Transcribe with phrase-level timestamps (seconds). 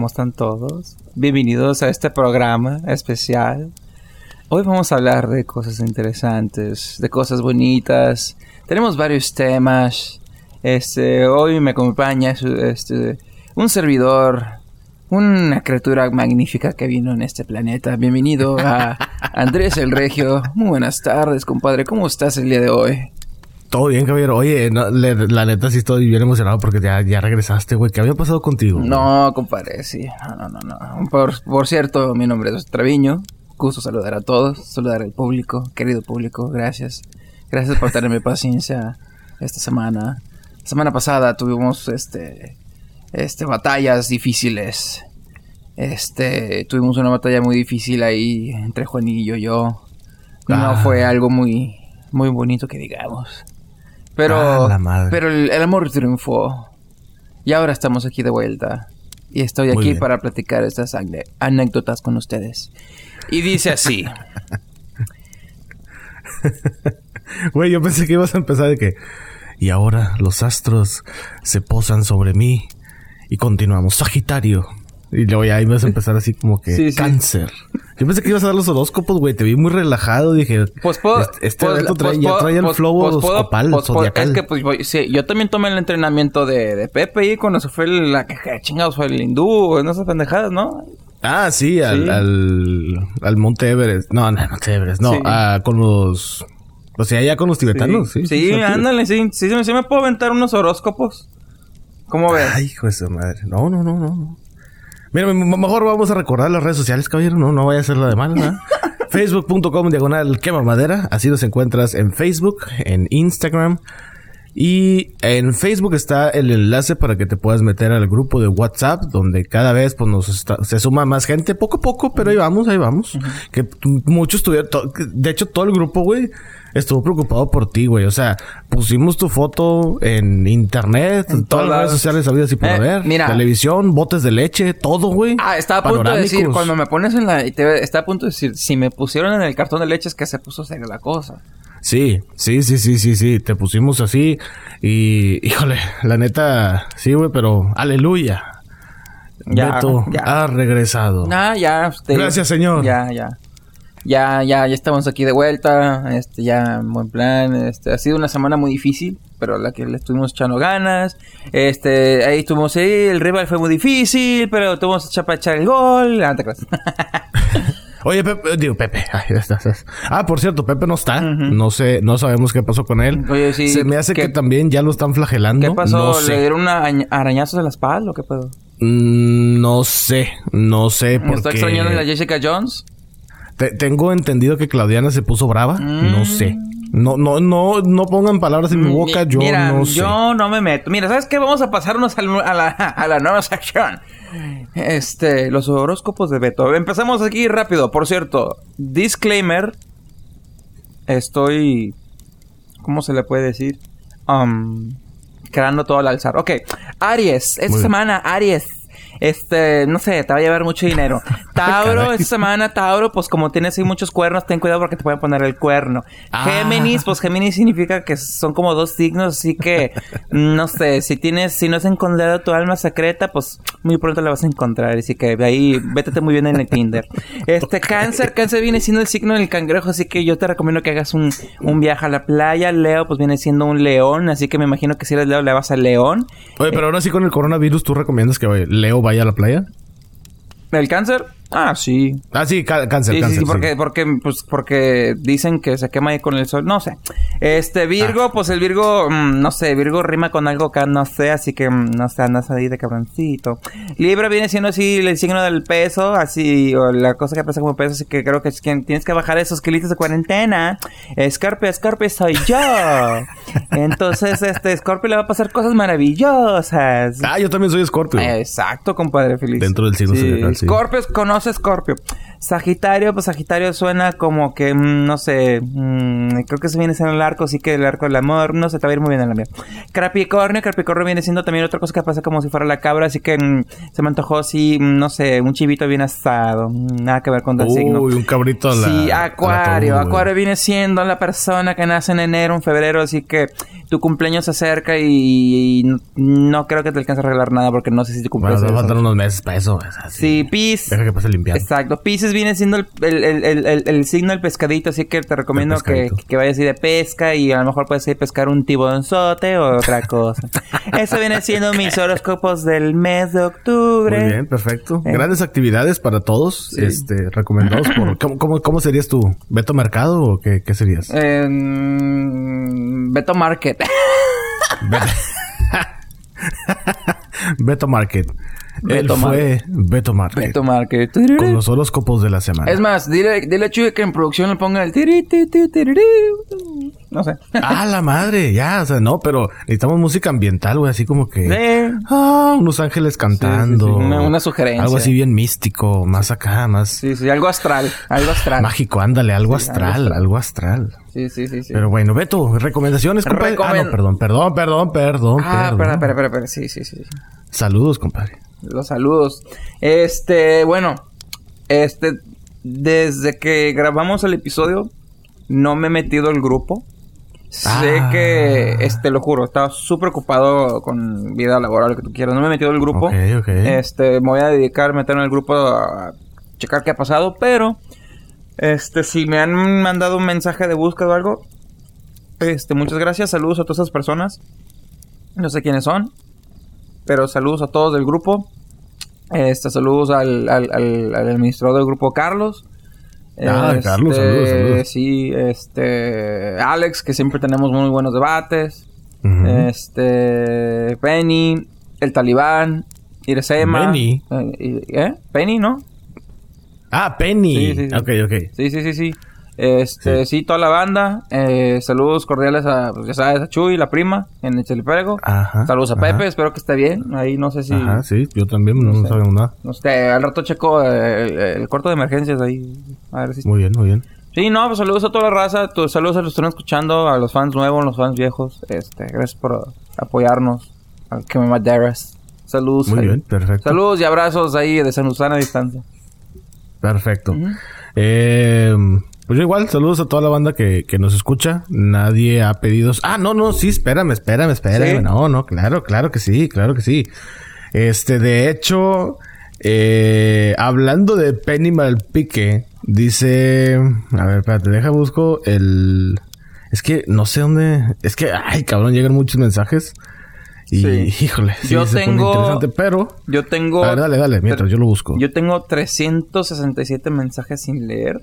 [0.00, 0.96] ¿cómo están todos?
[1.14, 3.70] Bienvenidos a este programa especial.
[4.48, 8.38] Hoy vamos a hablar de cosas interesantes, de cosas bonitas.
[8.66, 10.22] Tenemos varios temas.
[10.62, 13.18] Este, hoy me acompaña este,
[13.54, 14.46] un servidor,
[15.10, 17.96] una criatura magnífica que vino en este planeta.
[17.96, 18.96] Bienvenido a
[19.34, 20.42] Andrés el Regio.
[20.54, 21.84] Muy buenas tardes, compadre.
[21.84, 23.10] ¿Cómo estás el día de hoy?
[23.70, 24.36] Todo bien, caballero.
[24.36, 27.92] Oye, la neta sí estoy bien emocionado porque ya, ya regresaste, güey.
[27.92, 28.80] ¿Qué había pasado contigo?
[28.80, 30.08] No, compadre, sí.
[30.28, 31.04] No, no, no, no.
[31.08, 33.22] Por, por cierto, mi nombre es Treviño.
[33.56, 36.48] Gusto saludar a todos, saludar al público, querido público.
[36.48, 37.02] Gracias.
[37.48, 38.98] Gracias por tenerme paciencia
[39.38, 40.16] esta semana.
[40.62, 42.56] La semana pasada tuvimos este
[43.12, 45.04] este batallas difíciles.
[45.76, 49.82] Este, tuvimos una batalla muy difícil ahí entre Juanillo y yo.
[50.48, 50.80] No ah.
[50.82, 51.76] fue algo muy
[52.10, 53.44] muy bonito que digamos.
[54.20, 56.68] Pero, ah, pero el, amor triunfó.
[57.46, 58.88] Y ahora estamos aquí de vuelta.
[59.30, 60.94] Y estoy aquí para platicar estas
[61.38, 62.70] anécdotas con ustedes.
[63.30, 64.04] Y dice así.
[67.54, 68.94] Güey, yo pensé que ibas a empezar de que...
[69.58, 71.04] Y ahora los astros
[71.42, 72.68] se posan sobre mí.
[73.30, 73.94] Y continuamos.
[73.94, 74.66] Sagitario.
[75.12, 77.50] Y luego ya ibas a empezar así como que cáncer.
[78.00, 79.34] Yo pensé que ibas a dar los horóscopos, güey.
[79.34, 80.32] Te vi muy relajado.
[80.32, 84.28] Dije, pues puedo, este, este pues, trae, ya trae el pues, flow pues, zodiacal.
[84.28, 87.68] Es que, pues, sí, yo también tomé el entrenamiento de, de Pepe ahí cuando se
[87.68, 90.82] fue la que chingados fue el hindú, en esas pendejadas, ¿no?
[91.20, 94.10] Ah, sí, al, al, al Monte Everest.
[94.10, 95.02] No, no, Monte Everest.
[95.02, 96.46] No, ah, con los...
[96.96, 98.26] O sea, ya con los tibetanos, sí.
[98.26, 101.28] Sí, ándale, sí, sí, sí, me puedo aventar unos horóscopos.
[102.08, 102.48] ¿Cómo ves?
[102.54, 103.40] Ay, hijo de su madre.
[103.44, 104.36] No, no, no, no.
[105.12, 107.36] Mira, mejor vamos a recordar las redes sociales, caballero.
[107.36, 108.34] No, no vaya a ser la de mal,
[109.10, 111.08] Facebook.com diagonal quema madera.
[111.10, 113.78] Así nos encuentras en Facebook, en Instagram.
[114.54, 119.02] Y en Facebook está el enlace para que te puedas meter al grupo de WhatsApp,
[119.04, 122.66] donde cada vez pues nos se suma más gente, poco a poco, pero ahí vamos,
[122.66, 123.18] ahí vamos.
[123.52, 123.68] Que
[124.06, 124.68] muchos tuvieron,
[125.12, 126.30] de hecho todo el grupo, güey,
[126.74, 128.04] estuvo preocupado por ti, güey.
[128.04, 128.36] O sea,
[128.68, 133.02] pusimos tu foto en internet, en todas las redes sociales habidas y por eh.
[133.04, 133.26] Mira.
[133.26, 135.36] Televisión, botes de leche, todo, güey.
[135.38, 138.26] Ah, estaba a punto de decir, cuando me pones en la TV, está a punto
[138.26, 140.86] de decir, si me pusieron en el cartón de leche es que se puso seria
[140.86, 141.40] la cosa.
[141.82, 143.40] Sí, sí, sí, sí, sí, sí.
[143.40, 144.38] Te pusimos así.
[144.82, 148.42] Y, híjole, la neta, sí, güey, pero aleluya.
[149.46, 150.20] Ya, Beto ya.
[150.20, 151.26] ha regresado.
[151.30, 151.90] Ah, ya.
[152.06, 152.84] Gracias, señor.
[152.84, 153.30] Ya, ya
[154.04, 158.16] ya, ya, ya estamos aquí de vuelta, este, ya en buen plan, este, ha sido
[158.16, 161.16] una semana muy difícil, pero la que le estuvimos echando ganas,
[161.52, 166.22] este, ahí estuvimos ahí, el rival fue muy difícil, pero tuvimos para echar el gol,
[166.22, 166.34] ah,
[168.04, 169.04] Oye, Pepe, digo, Pepe.
[169.12, 171.20] Ay, estás, Ah, por cierto, Pepe no está.
[171.20, 173.24] No sé, no sabemos qué pasó con él.
[173.28, 173.68] Oye, sí.
[173.68, 175.68] Se me hace que también ya lo están flagelando.
[175.68, 176.18] ¿Qué pasó?
[176.26, 178.50] ¿Le dieron una arañazos en la espalda o qué pedo?
[178.80, 181.18] Mm, no sé, no sé.
[181.18, 182.86] ¿Me está extrañando la Jessica Jones?
[183.68, 185.78] Tengo entendido que Claudiana se puso brava.
[185.78, 186.24] No mm.
[186.24, 186.56] sé.
[186.92, 189.22] No, no, no, no pongan palabras en mi boca.
[189.22, 189.94] Yo no sé.
[189.94, 190.90] Yo no me meto.
[190.90, 191.38] Mira, ¿sabes qué?
[191.38, 194.00] Vamos a pasarnos a la, a la nueva sección.
[194.74, 196.74] Este, los horóscopos de Beto.
[196.74, 197.90] Empezamos aquí rápido.
[197.90, 199.72] Por cierto, disclaimer.
[201.06, 201.94] Estoy.
[202.82, 203.78] ¿Cómo se le puede decir?
[204.26, 204.90] Um,
[205.52, 206.36] creando todo al alzar.
[206.38, 206.52] Ok,
[206.98, 207.58] Aries.
[207.58, 208.79] Esta semana, Aries
[209.20, 211.22] este, no sé, te va a llevar mucho dinero.
[211.54, 215.20] Tauro, esta semana, Tauro, pues como tienes ahí muchos cuernos, ten cuidado porque te pueden
[215.20, 216.02] poner el cuerno.
[216.32, 216.44] Ah.
[216.44, 219.92] Géminis, pues Géminis significa que son como dos signos, así que,
[220.30, 224.30] no sé, si tienes, si no has encontrado tu alma secreta, pues muy pronto la
[224.30, 224.96] vas a encontrar.
[224.96, 227.06] Así que de ahí, vétete muy bien en el Tinder.
[227.46, 230.90] Este, Cáncer, Cáncer viene siendo el signo del cangrejo, así que yo te recomiendo que
[230.90, 231.30] hagas un,
[231.60, 232.70] un viaje a la playa.
[232.70, 235.52] Leo, pues viene siendo un león, así que me imagino que si eres Leo, le
[235.52, 236.26] vas al león.
[236.58, 239.64] Oye, pero ahora sí con el coronavirus, ¿tú recomiendas que Leo vaya a la playa?
[240.72, 241.24] ¿El cáncer?
[241.52, 242.14] Ah, sí.
[242.32, 243.40] Ah, sí, cáncer, sí, cáncer.
[243.40, 246.64] Sí, porque, porque, pues, porque dicen que se quema ahí con el sol.
[246.64, 246.96] No sé.
[247.40, 248.32] Este, Virgo, ah.
[248.32, 251.68] pues el Virgo, mm, no sé, Virgo rima con algo que no sé, así que,
[251.68, 253.58] mm, no sé, andas ahí de cabroncito.
[253.98, 257.74] Libra viene siendo así el signo del peso, así, o la cosa que pesa como
[257.74, 260.78] peso, así que creo que tienes que bajar esos kilitos de cuarentena.
[261.30, 262.56] Scorpio, Scorpio soy yo.
[263.72, 267.18] Entonces, este, Scorpio le va a pasar cosas maravillosas.
[267.24, 268.20] Ah, yo también soy Scorpio.
[268.20, 269.60] Exacto, compadre feliz.
[269.60, 270.66] Dentro del signo sí.
[270.66, 271.96] Scorpio conoce Scorpio.
[272.42, 277.14] Sagitario, pues Sagitario suena como que, mm, no sé, mm, creo que se viene siendo
[277.14, 279.10] el arco, sí que el arco del amor, no sé, te va a ir muy
[279.10, 279.44] bien en la mía.
[279.92, 283.20] Capricornio, Capricornio viene siendo también otra cosa que pasa como si fuera la cabra, así
[283.20, 287.42] que mm, se me antojó así, no sé, un chivito bien asado, nada que ver
[287.42, 288.00] con el signo.
[288.00, 292.20] Uy, un cabrito a la, Sí, Acuario, Acuario viene siendo la persona que nace en
[292.20, 293.48] enero, en febrero, así que
[293.90, 295.84] tu cumpleaños se acerca y, y
[296.16, 298.66] no creo que te alcance a regalar nada porque no sé si tu Bueno, cumpleaños
[298.66, 299.78] te faltan unos meses para eso.
[299.86, 300.20] es así.
[300.20, 300.88] Sí, Pis.
[300.90, 301.60] Deja que pase limpiando.
[301.60, 302.00] Exacto.
[302.00, 305.36] Pisces viene siendo el, el, el, el, el- el signo del pescadito, así que te
[305.36, 308.64] recomiendo que, vayas así de pesca y a lo mejor puedes ir a pescar un
[308.64, 310.42] tibonzote o otra cosa.
[310.98, 314.20] Eso viene siendo mis horóscopos del mes de octubre.
[314.20, 315.02] Muy bien, perfecto.
[315.04, 315.12] Eh.
[315.12, 316.70] Grandes actividades para todos.
[316.74, 316.84] Sí.
[316.84, 318.18] Este, recomendados por.
[318.18, 319.20] ¿cómo, cómo, cómo serías tú?
[319.48, 321.10] ¿Beto Mercado o qué, qué serías?
[321.10, 323.78] Eh, En Beto Market.
[324.88, 325.06] Beto.
[327.58, 328.26] Beto Market.
[328.82, 330.46] Él Beto fue Beto Market.
[330.46, 331.12] Beto Market.
[331.12, 332.70] Con los horóscopos de la semana.
[332.70, 335.68] Es más, dile, dile a Chuy que en producción le ponga el tiri, ti, ti,
[335.68, 336.00] tiriri.
[337.10, 337.34] No sé.
[337.60, 341.48] Ah, la madre, ya, o sea, no, pero necesitamos música ambiental, güey, así como que.
[341.48, 341.98] Sí.
[342.08, 343.86] Ah, unos ángeles cantando.
[343.86, 344.82] Sí, sí, sí, una- una sugerencia.
[344.84, 347.90] Algo así bien místico, más acá, más Sí, sí, algo astral.
[348.08, 348.62] Algo astral.
[348.62, 350.94] mágico, ándale, algo Sí, astral, algo algo astral.
[351.12, 351.72] Sí, sí, sí, sí.
[351.72, 353.56] Pero bueno, Beto, recomendaciones, compadre.
[353.60, 355.42] Ah, no, perdón, perdón, perdón, perdón.
[355.44, 355.94] Ah, perdón.
[355.94, 356.46] espera, espera, espera.
[356.46, 357.02] Sí, sí, sí.
[357.50, 358.38] Saludos, compadre.
[358.62, 359.42] Los saludos.
[359.80, 360.94] Este, bueno,
[361.68, 362.12] este,
[362.62, 364.90] desde que grabamos el episodio,
[365.48, 366.84] no me he metido al grupo.
[367.48, 367.68] Sé
[367.98, 368.10] Ah.
[368.12, 372.34] que, este, lo juro, estaba súper ocupado con vida laboral, lo que tú quieras.
[372.34, 373.10] No me he metido al grupo.
[373.78, 376.12] Este, me voy a dedicar a meterme el grupo a
[376.58, 377.76] checar qué ha pasado, pero,
[378.58, 379.52] este, si me han
[379.82, 381.40] mandado un mensaje de búsqueda o algo,
[382.38, 384.40] este, muchas gracias, saludos a todas esas personas.
[385.34, 386.12] No sé quiénes son,
[387.10, 388.48] pero saludos a todos del grupo.
[389.32, 392.64] Este, saludos al, al, al, al administrador del grupo Carlos.
[393.36, 394.88] Ah, Carlos, saludos, saludos.
[394.88, 398.86] Sí, este, Alex, que siempre tenemos muy buenos debates.
[399.44, 401.66] Este, Penny,
[401.98, 402.84] el Talibán,
[403.26, 403.86] Iresema.
[403.86, 404.22] Penny.
[404.30, 405.14] Eh, ¿Eh?
[405.32, 405.78] Penny, ¿no?
[406.92, 407.56] Ah, Penny.
[407.56, 407.96] Sí, sí, sí.
[407.96, 408.52] Ok, ok.
[408.52, 409.14] Sí, sí, sí, sí.
[409.62, 411.24] Este, sí, toda la banda.
[411.30, 415.18] Eh, saludos cordiales a, pues ya sabes, a Chuy, la prima, en el Chelipérego.
[415.22, 415.66] Ajá.
[415.66, 416.02] Saludos a ajá.
[416.02, 417.14] Pepe, espero que esté bien.
[417.14, 417.74] Ahí no sé si.
[417.74, 419.08] Ajá, sí, yo también, no, No sé.
[419.08, 419.52] sabemos nada.
[419.62, 422.72] No sé, al rato checo eh, el, el cuarto de emergencias ahí.
[423.12, 423.46] A ver si.
[423.46, 424.02] Muy bien, muy bien.
[424.34, 425.68] Sí, no, pues saludos a toda la raza.
[425.88, 428.64] saludos a los que están escuchando, a los fans nuevos, a los fans viejos.
[428.68, 430.72] Este, gracias por apoyarnos.
[431.10, 432.16] Al que me maderas.
[432.46, 432.88] Saludos.
[432.88, 433.06] Muy ahí.
[433.08, 433.68] bien, perfecto.
[433.68, 435.82] Saludos y abrazos ahí de San Susana a distancia.
[436.80, 437.34] Perfecto.
[437.94, 438.74] Eh,
[439.30, 441.62] pues yo igual, saludos a toda la banda que, que nos escucha.
[441.68, 442.90] Nadie ha pedido...
[443.04, 444.96] Ah, no, no, sí, espérame, espérame, espérame.
[444.96, 445.02] ¿Sí?
[445.04, 447.06] No, no, claro, claro que sí, claro que sí.
[447.72, 449.18] Este, de hecho,
[449.60, 453.78] eh, hablando de Penny Malpique, dice...
[454.18, 456.18] A ver, espérate, deja busco el...
[456.72, 457.84] Es que no sé dónde...
[458.02, 459.92] Es que, ay, cabrón, llegan muchos mensajes.
[460.72, 461.24] Y, Sí.
[461.24, 463.14] híjole, sí, Yo tengo- interesante, pero...
[463.28, 463.84] Yo tengo.
[463.84, 465.16] A ver, dale, dale, mientras yo lo busco.
[465.20, 468.20] Yo tengo 367 mensajes sin leer.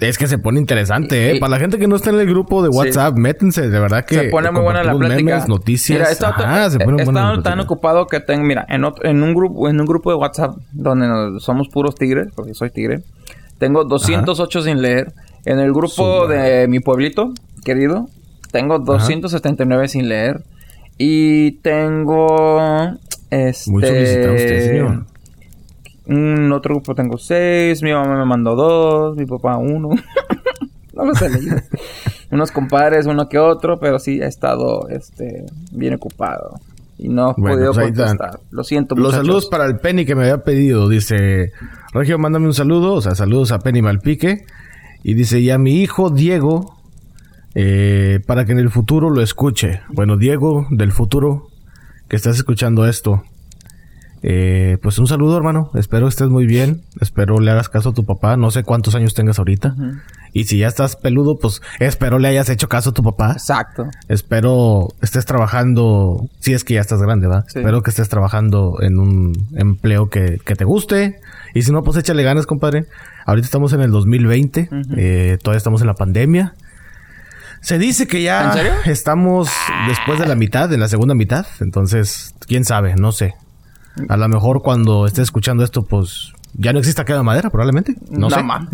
[0.00, 1.36] Es que se pone interesante, ¿eh?
[1.36, 4.04] Y- Para la gente que no está en el grupo de WhatsApp, métense, de verdad
[4.04, 4.14] que...
[4.14, 5.22] se pone muy buena la plática.
[5.22, 5.98] memes, noticias.
[5.98, 9.22] Mira, Ajá, se pone buena estado la tan ocupado que tengo, mira, en, otro- en
[9.22, 13.02] un grupo, en un grupo de WhatsApp donde nos- somos puros tigres, porque soy tigre,
[13.58, 15.12] tengo 208 sin leer.
[15.44, 17.32] En el grupo de mi pueblito,
[17.64, 18.08] querido,
[18.52, 20.42] tengo 279 sin leer.
[20.98, 22.90] Y tengo
[23.30, 25.04] este Muy solicitado usted, señor.
[26.10, 29.90] Un otro grupo tengo 6, mi mamá me mandó 2, mi papá uno.
[30.92, 31.56] no los he leído.
[32.32, 36.58] Unos compadres, uno que otro, pero sí he estado este bien ocupado.
[36.98, 38.40] Y no he Bueno, podido pues contestar.
[38.50, 40.88] Lo siento, Los saludos para el Penny que me había pedido.
[40.88, 41.52] Dice,
[41.94, 42.94] Regio, mándame un saludo.
[42.94, 44.44] O sea, saludos a Penny Malpique.
[45.04, 46.76] Y dice, y a mi hijo Diego,
[47.54, 49.80] eh, para que en el futuro lo escuche.
[49.88, 51.46] Bueno, Diego, del futuro,
[52.08, 53.22] que estás escuchando esto.
[54.22, 55.70] Eh, pues un saludo, hermano.
[55.74, 56.82] Espero estés muy bien.
[57.00, 58.36] Espero le hagas caso a tu papá.
[58.36, 59.74] No sé cuántos años tengas ahorita.
[60.32, 63.32] Y si ya estás peludo, pues espero le hayas hecho caso a tu papá.
[63.32, 63.88] Exacto.
[64.08, 67.44] Espero estés trabajando, si es que ya estás grande, ¿va?
[67.48, 67.58] Sí.
[67.58, 71.20] Espero que estés trabajando en un empleo que, que te guste.
[71.54, 72.84] Y si no, pues échale ganas, compadre.
[73.26, 74.82] Ahorita estamos en el 2020, Ujú.
[74.96, 76.54] eh, todavía estamos en la pandemia.
[77.60, 78.54] Se dice que ya
[78.86, 79.50] estamos
[79.88, 81.46] después de la mitad, en la segunda mitad.
[81.60, 83.34] Entonces, quién sabe, no sé.
[84.08, 87.94] A lo mejor cuando estés escuchando esto, pues ya no exista queda madera, probablemente.
[88.10, 88.42] No, sé.
[88.42, 88.68] mames.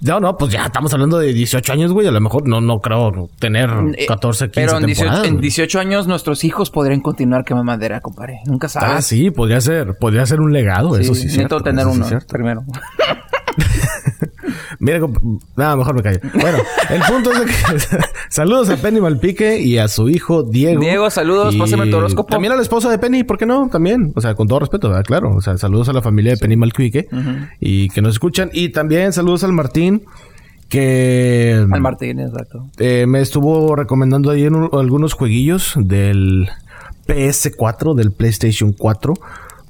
[0.00, 2.06] No, no, pues ya estamos hablando de 18 años, güey.
[2.06, 5.26] A lo mejor no, no creo tener Eh, 14, 15 Pero en 18, temporadas.
[5.28, 5.42] en güey.
[5.42, 8.40] 18 años nuestros hijos podrían continuar quemando madera, compadre.
[8.46, 8.90] Nunca sabes.
[8.90, 11.62] Ah, sí, podría ser, podría ser un legado, eso sí es necesito cierto.
[11.62, 12.64] tener sí uno primero.
[14.84, 14.98] Mira,
[15.56, 16.18] nada, mejor me callo.
[16.34, 16.58] Bueno,
[16.90, 17.98] el punto es que
[18.30, 20.80] saludos a Penny Malpique y a su hijo Diego.
[20.80, 22.28] Diego, saludos, Y pásame tu horóscopo.
[22.30, 23.68] También a la esposa de Penny, ¿por qué no?
[23.70, 25.04] También, o sea, con todo respeto, ¿verdad?
[25.04, 25.36] claro.
[25.36, 27.06] O sea, saludos a la familia de Penny Malpique
[27.60, 28.50] y que nos escuchan.
[28.52, 30.02] Y también saludos al Martín,
[30.68, 31.64] Que...
[31.70, 32.66] Al Martín, exacto.
[32.78, 36.48] eh, me estuvo recomendando un- algunos jueguillos del
[37.06, 39.14] PS4, del PlayStation 4.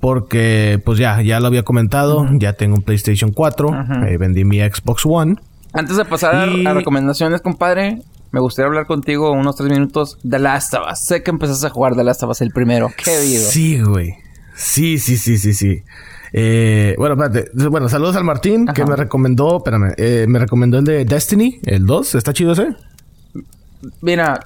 [0.03, 2.27] Porque, pues ya, ya lo había comentado.
[2.33, 3.69] Ya tengo un PlayStation 4.
[3.69, 3.93] Ujú.
[4.05, 5.37] eh, vendí mi Xbox One.
[5.73, 10.19] Antes de pasar a- Y- a recomendaciones, compadre, me gustaría hablar contigo unos tres minutos
[10.25, 10.99] de Last of Us.
[11.07, 12.91] Sé que empezaste a jugar The Last of Us el primero.
[12.97, 13.45] Qué vivo.
[13.45, 14.17] Sí, güey.
[14.57, 15.83] Sí, sí, sí, sí, sí.
[16.33, 17.51] Eh, bueno, espérate.
[17.69, 21.87] Bueno, saludos al Martín, que me recomendó, espérame, eh, me recomendó el de Destiny, el
[21.87, 22.17] 2.
[22.17, 22.75] ¿Está chido ese?
[24.01, 24.41] Mira,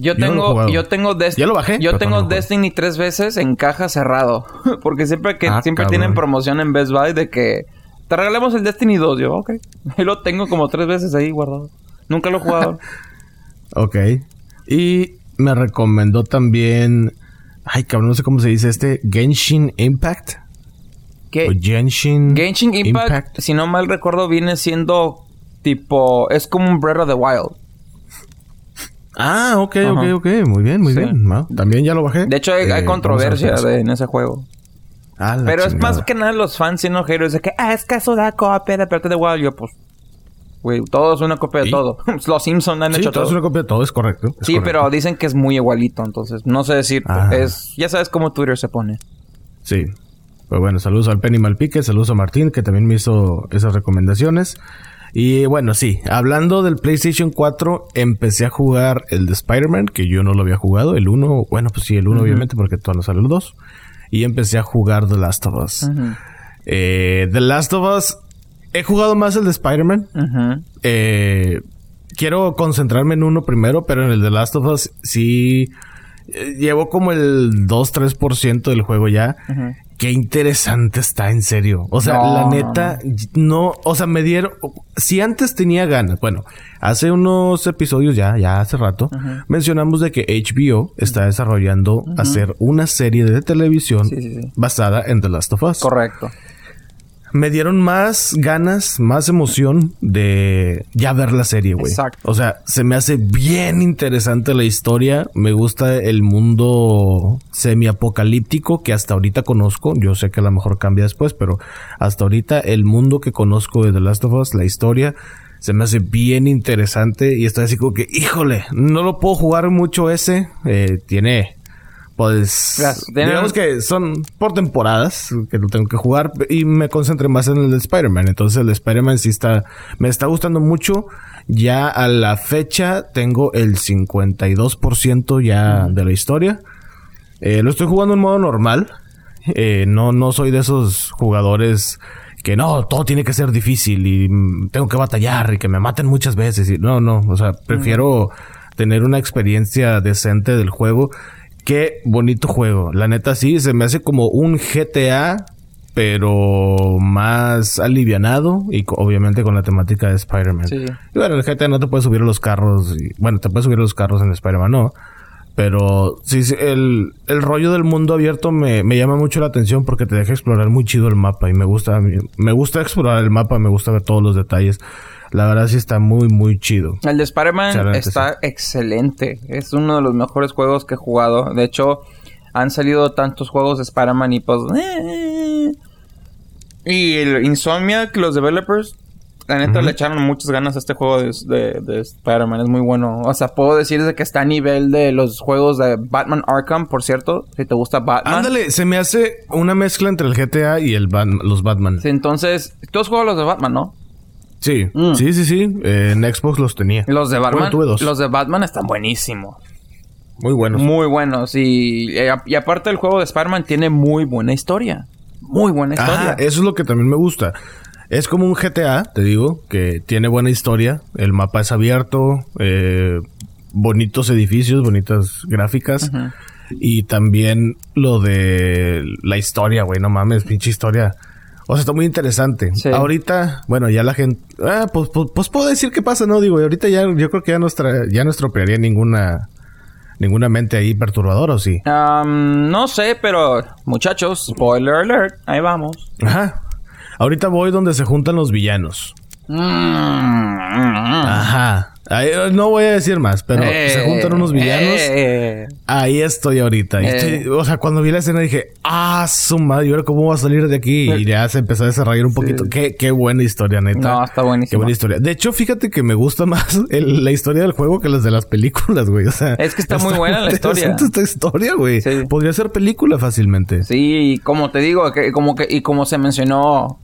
[0.00, 1.46] yo tengo, yo tengo Destiny.
[1.46, 2.28] Lo bajé, Yo tengo no.
[2.28, 4.44] Destiny tres veces en caja cerrado.
[4.82, 6.00] Porque siempre que Ah, siempre cabrón.
[6.00, 7.62] tienen promoción en Best Buy de que
[8.08, 9.20] te regalamos el Destiny 2.
[9.20, 9.50] Yo, ok.
[9.98, 11.70] Y lo tengo como tres veces ahí guardado.
[12.08, 12.78] Nunca lo he jugado.
[13.74, 13.96] Ok.
[14.66, 17.12] Y me recomendó también.
[17.64, 19.00] Ay, cabrón, no sé cómo se dice este.
[19.10, 20.32] Genshin Impact.
[21.30, 21.48] ¿Qué?
[21.48, 22.34] O Genshin.
[22.34, 25.18] Genshin Impact, si no mal recuerdo, viene siendo
[25.60, 26.30] tipo.
[26.30, 27.50] Es como un Breath of the Wild.
[29.18, 29.92] Ah, ok, Ajá.
[29.92, 30.26] ok, ok.
[30.46, 31.00] Muy bien, muy Sí.
[31.00, 31.24] bien.
[31.56, 32.26] También ya lo bajé.
[32.26, 34.44] De hecho, hay, Eh, hay a controversia ver de- en ese juego.
[35.18, 37.84] Ah, la Pero es más que nada los fans siendo haters de que, ah, es
[37.84, 39.42] que eso da copia de of the Wild.
[39.42, 39.72] Yo, pues,
[40.62, 41.70] güey, todo es una copia de ¿Y?
[41.72, 41.98] todo.
[42.28, 43.30] los Simpsons han Sí, hecho todo todo.
[43.32, 44.28] es una copia de todo, es correcto.
[44.28, 44.62] es Sí, correcto.
[44.64, 47.02] pero dicen que es muy igualito, entonces no sé decir.
[47.06, 47.30] Ah.
[47.32, 48.98] Es, ya sabes cómo Twitter se pone.
[49.62, 49.86] Sí.
[50.48, 54.56] Pues bueno, saludos al Penny Malpique, saludos a Martín, que también me hizo esas recomendaciones.
[55.12, 60.22] Y bueno, sí, hablando del PlayStation 4, empecé a jugar el de Spider-Man, que yo
[60.22, 63.02] no lo había jugado, el 1, bueno, pues sí, el 1 obviamente, porque todavía no
[63.02, 63.54] sale el 2.
[64.10, 65.90] Y empecé a jugar The Last of Us.
[66.66, 68.18] Eh, The Last of Us,
[68.72, 70.08] he jugado más el de Spider-Man.
[70.82, 71.60] Eh,
[72.16, 75.68] quiero concentrarme en uno primero, pero en el The Last of Us sí
[76.28, 79.36] eh, llevo como el 2-3% del juego ya.
[79.98, 81.86] Qué interesante está, en serio.
[81.90, 83.00] O sea, No, la neta,
[83.34, 84.52] no, o sea, me dieron,
[84.96, 86.44] si antes tenía ganas, bueno,
[86.80, 89.10] hace unos episodios ya, ya hace rato,
[89.48, 94.52] mencionamos de que HBO está desarrollando hacer una serie de televisión Sí, sí, sí.
[94.54, 96.30] basada en The Last of Us Correcto.
[97.32, 101.90] Me dieron más ganas, más emoción de ya ver la serie, güey.
[101.90, 102.18] Exacto.
[102.24, 105.28] O sea, se me hace bien interesante la historia.
[105.34, 109.94] Me gusta el mundo semi-apocalíptico que hasta ahorita conozco.
[109.96, 111.58] Yo sé que a lo mejor cambia después, pero
[111.98, 115.14] hasta ahorita el mundo que conozco de The Last of Us, la historia,
[115.60, 117.36] se me hace bien interesante.
[117.36, 120.48] Y estoy así como que, híjole, no lo puedo jugar mucho ese.
[120.64, 121.57] Eh, tiene
[122.18, 122.82] pues
[123.14, 127.58] digamos que son por temporadas que lo tengo que jugar y me concentré más en
[127.58, 128.26] el de Spider-Man.
[128.26, 129.62] Entonces el de Spider-Man sí está,
[130.00, 131.06] me está gustando mucho.
[131.46, 136.58] Ya a la fecha tengo el 52% ya de la historia.
[137.40, 138.90] Eh, lo estoy jugando en modo normal.
[139.54, 142.00] Eh, no, no soy de esos jugadores
[142.42, 144.28] que no, todo tiene que ser difícil y
[144.70, 146.68] tengo que batallar y que me maten muchas veces.
[146.68, 148.30] Y, no, no, o sea, prefiero
[148.74, 151.10] tener una experiencia decente del juego.
[151.68, 152.94] Qué bonito juego.
[152.94, 155.44] La neta sí, se me hace como un GTA,
[155.92, 160.66] pero más alivianado y obviamente con la temática de Spider-Man.
[160.66, 160.76] Sí.
[161.14, 162.96] Y bueno, el GTA no te puedes subir a los carros.
[162.98, 164.92] y- bueno, te puedes subir a los carros en Spider-Man, no.
[165.56, 169.84] Pero sí, sí, el, el rollo del mundo abierto me, me llama mucho la atención
[169.84, 173.30] porque te deja explorar muy chido el mapa y me gusta, me gusta explorar el
[173.30, 174.78] mapa, me gusta ver todos los detalles.
[175.30, 176.94] La verdad sí está muy, muy chido.
[177.02, 179.40] El de Spider-Man está excelente.
[179.48, 181.52] Es uno de los mejores juegos que he jugado.
[181.54, 182.00] De hecho,
[182.54, 184.60] han salido tantos juegos de Spider-Man y pues...
[184.76, 185.72] eh.
[186.84, 188.94] Y el Insomniac, los developers,
[189.46, 192.60] la neta le echaron muchas ganas a este juego de, de- de Spider-Man.
[192.60, 193.20] Es muy bueno.
[193.24, 196.86] O sea, puedo decir de que está a nivel de los juegos de Batman Arkham,
[196.88, 197.46] por cierto.
[197.56, 198.34] Si te gusta Batman.
[198.36, 202.00] Ándale, se me hace una mezcla entre el GTA y el Bat- los Batman.
[202.00, 203.94] Sí, Entonces, tú has jugado los de Batman, ¿no?
[204.60, 205.14] Sí, Mm.
[205.14, 205.68] sí, sí, sí.
[205.84, 207.04] Eh, en Xbox los tenía.
[207.06, 207.60] Los de Batman.
[207.60, 208.02] Bueno, tuve dos.
[208.02, 209.56] Los de Batman están buenísimos.
[210.40, 210.80] Muy buenos.
[210.82, 211.54] Muy buenos.
[211.54, 215.06] Y, y a- y aparte el juego de Spider-Man tiene muy buena historia.
[215.40, 216.32] Muy buena historia.
[216.38, 217.54] Eso es lo que también me gusta.
[218.10, 221.02] Es como un GTA, te digo, que tiene buena historia.
[221.16, 223.18] El mapa es abierto, eh,
[223.72, 226.10] bonitos edificios, bonitas gráficas.
[226.70, 231.14] Y también lo de la historia, güey, no mames, pinche historia.
[231.70, 232.70] O sea, está muy interesante.
[232.74, 232.88] Sí.
[232.88, 234.40] Ahorita, bueno, ya la gente...
[234.64, 236.40] Ah, pues, pues, pues puedo decir qué pasa, ¿no?
[236.40, 239.48] Digo, y ahorita ya yo creo que ya no, estra- ya no estropearía ninguna...
[240.18, 241.80] Ninguna mente ahí perturbadora, ¿o sí?
[241.84, 246.10] No sé, pero muchachos, spoiler alert, ahí vamos.
[246.24, 246.62] Ajá.
[247.20, 249.14] Ahorita voy donde se juntan los villanos.
[249.46, 249.56] Mm.
[251.26, 251.94] Ajá.
[252.10, 254.96] Ahí, no voy a decir más, pero Eh, se juntan unos villanos.
[254.98, 255.66] eh.
[255.86, 257.02] Ahí estoy ahorita.
[257.02, 257.16] Eh.
[257.42, 260.34] estoy- o sea, cuando vi la escena dije, ah, su madre, ¿y ahora cómo voy
[260.34, 261.10] a salir de aquí?
[261.12, 262.64] Y ya se empezó a desarrollar un poquito.
[262.70, 263.98] Qué, qué buena historia, neta.
[264.00, 264.78] No, está Qué buenísimo.
[264.80, 265.18] buena historia.
[265.20, 268.30] De hecho, fíjate que me gusta más el- la historia del juego que las de
[268.30, 269.26] las películas, güey.
[269.26, 270.96] O sea, Es que está muy buena la historia.
[270.98, 272.00] esta historia, güey.
[272.00, 272.10] Sí.
[272.28, 273.84] Podría ser película fácilmente.
[273.84, 276.98] Sí, y como te digo, que, como que, y como se mencionó,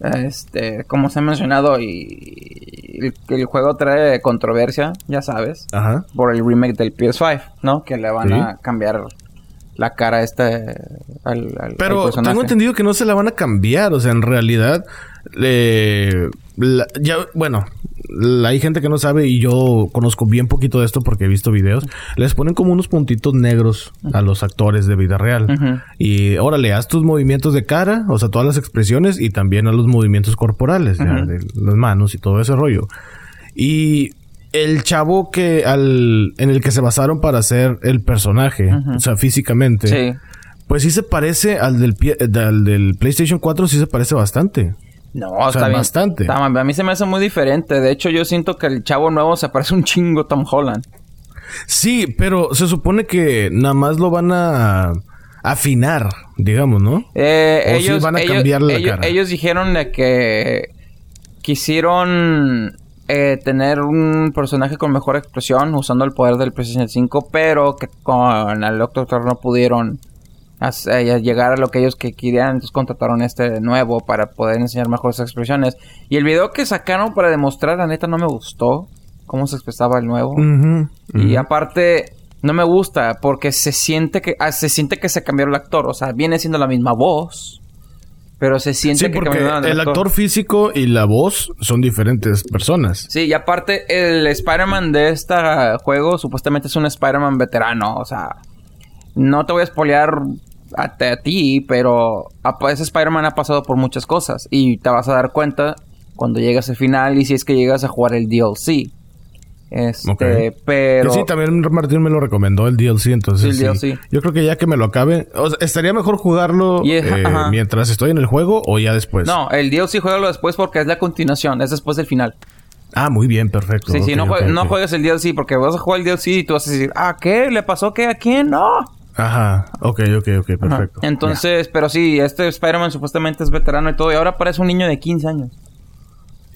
[0.00, 2.57] este, como se ha mencionado, y,
[2.88, 6.04] el, el juego trae controversia, ya sabes, Ajá.
[6.16, 7.84] por el remake del PS5, ¿no?
[7.84, 8.34] Que le van Sí.
[8.34, 9.02] a cambiar
[9.76, 10.44] la cara a este
[11.24, 12.30] al, al- al Pero personaje.
[12.30, 13.92] tengo entendido que no se la van a cambiar.
[13.92, 14.84] O sea, en realidad,
[15.40, 17.64] eh, la- ya, bueno,
[18.46, 21.50] hay gente que no sabe y yo conozco bien poquito de esto porque he visto
[21.50, 21.86] videos.
[22.16, 25.44] Les ponen como unos puntitos negros a los actores de vida real.
[25.50, 25.80] Ujú.
[25.98, 29.72] Y órale, haz tus movimientos de cara, o sea, todas las expresiones y también a
[29.72, 32.88] los movimientos corporales, ya, de las manos y todo ese rollo.
[33.54, 34.10] Y
[34.52, 39.16] el chavo que al en el que se basaron para hacer el personaje, o sea,
[39.16, 40.18] físicamente, Sí.
[40.66, 44.14] pues sí se parece al del, pie- eh, al del PlayStation 4, sí se parece
[44.14, 44.74] bastante.
[45.14, 45.78] No, O sea, está bien.
[45.78, 46.22] bastante.
[46.24, 47.80] Está- a mí se me hace muy diferente.
[47.80, 50.84] De hecho, yo siento que el chavo nuevo se parece un chingo a Tom Holland.
[51.66, 54.92] Sí, pero se supone que nada más lo van a
[55.42, 57.04] afinar, digamos, ¿no?
[57.14, 59.06] Eh, ¿O sí ellos, van a ellos- cambiarle la ellos- cara?
[59.06, 60.68] ellos dijeron de que
[61.42, 62.76] quisieron
[63.10, 67.88] eh, tener un personaje con mejor expresión usando el poder del PlayStation 5, pero que
[68.02, 69.98] con el Doctor no pudieron
[70.60, 74.88] eh, llegar a lo que ellos que querían, entonces contrataron este nuevo para poder enseñar
[74.88, 75.76] mejores expresiones.
[76.08, 78.88] Y el video que sacaron para demostrar, la neta, no me gustó
[79.26, 80.34] cómo se expresaba el nuevo.
[81.14, 82.12] Y aparte,
[82.42, 85.86] no me gusta porque se siente que ah, se siente que se cambió el actor.
[85.88, 87.60] O sea, viene siendo la misma voz.
[88.40, 92.44] Pero se siente Sí, que porque cambiaron el actor físico y la voz son diferentes
[92.44, 93.06] personas.
[93.08, 95.34] Sí, y aparte, el Spider-Man de este
[95.82, 97.96] juego supuestamente es un Spider-Man veterano.
[97.96, 98.28] O sea,
[99.16, 100.20] no te voy a spoilear
[100.76, 104.46] a, a ti, pero a- ese Spider-Man ha pasado por muchas cosas.
[104.50, 105.76] Y te vas a dar cuenta
[106.16, 108.90] cuando llegas al final y si es que llegas a jugar el DLC.
[109.70, 110.22] Este, Ok.
[110.64, 111.12] pero.
[111.12, 113.88] Sí, también Martín me lo recomendó el DLC, entonces Sí, el sí.
[113.92, 114.00] DLC.
[114.10, 117.02] Yo creo que ya que me lo acabe, o sea, estaría mejor jugarlo eh,
[117.50, 119.26] mientras estoy en el juego o ya después.
[119.26, 122.34] No, el DLC juégalo después porque es la continuación, es después del final.
[122.94, 123.92] Ah, muy bien, perfecto.
[123.92, 126.26] Sí, sí, no, jue- ok, no juegues el DLC porque vas a jugar el DLC
[126.28, 127.50] y tú vas a decir, ah, ¿qué?
[127.50, 128.06] ¿Le pasó qué?
[128.06, 128.48] ¿A quién?
[128.48, 128.64] No.
[129.18, 130.58] Ajá, ok, ok, ok, Ajá.
[130.58, 131.00] perfecto.
[131.02, 134.86] Entonces, pero sí, este Spider-Man supuestamente es veterano y todo, y ahora parece un niño
[134.86, 135.50] de 15 años.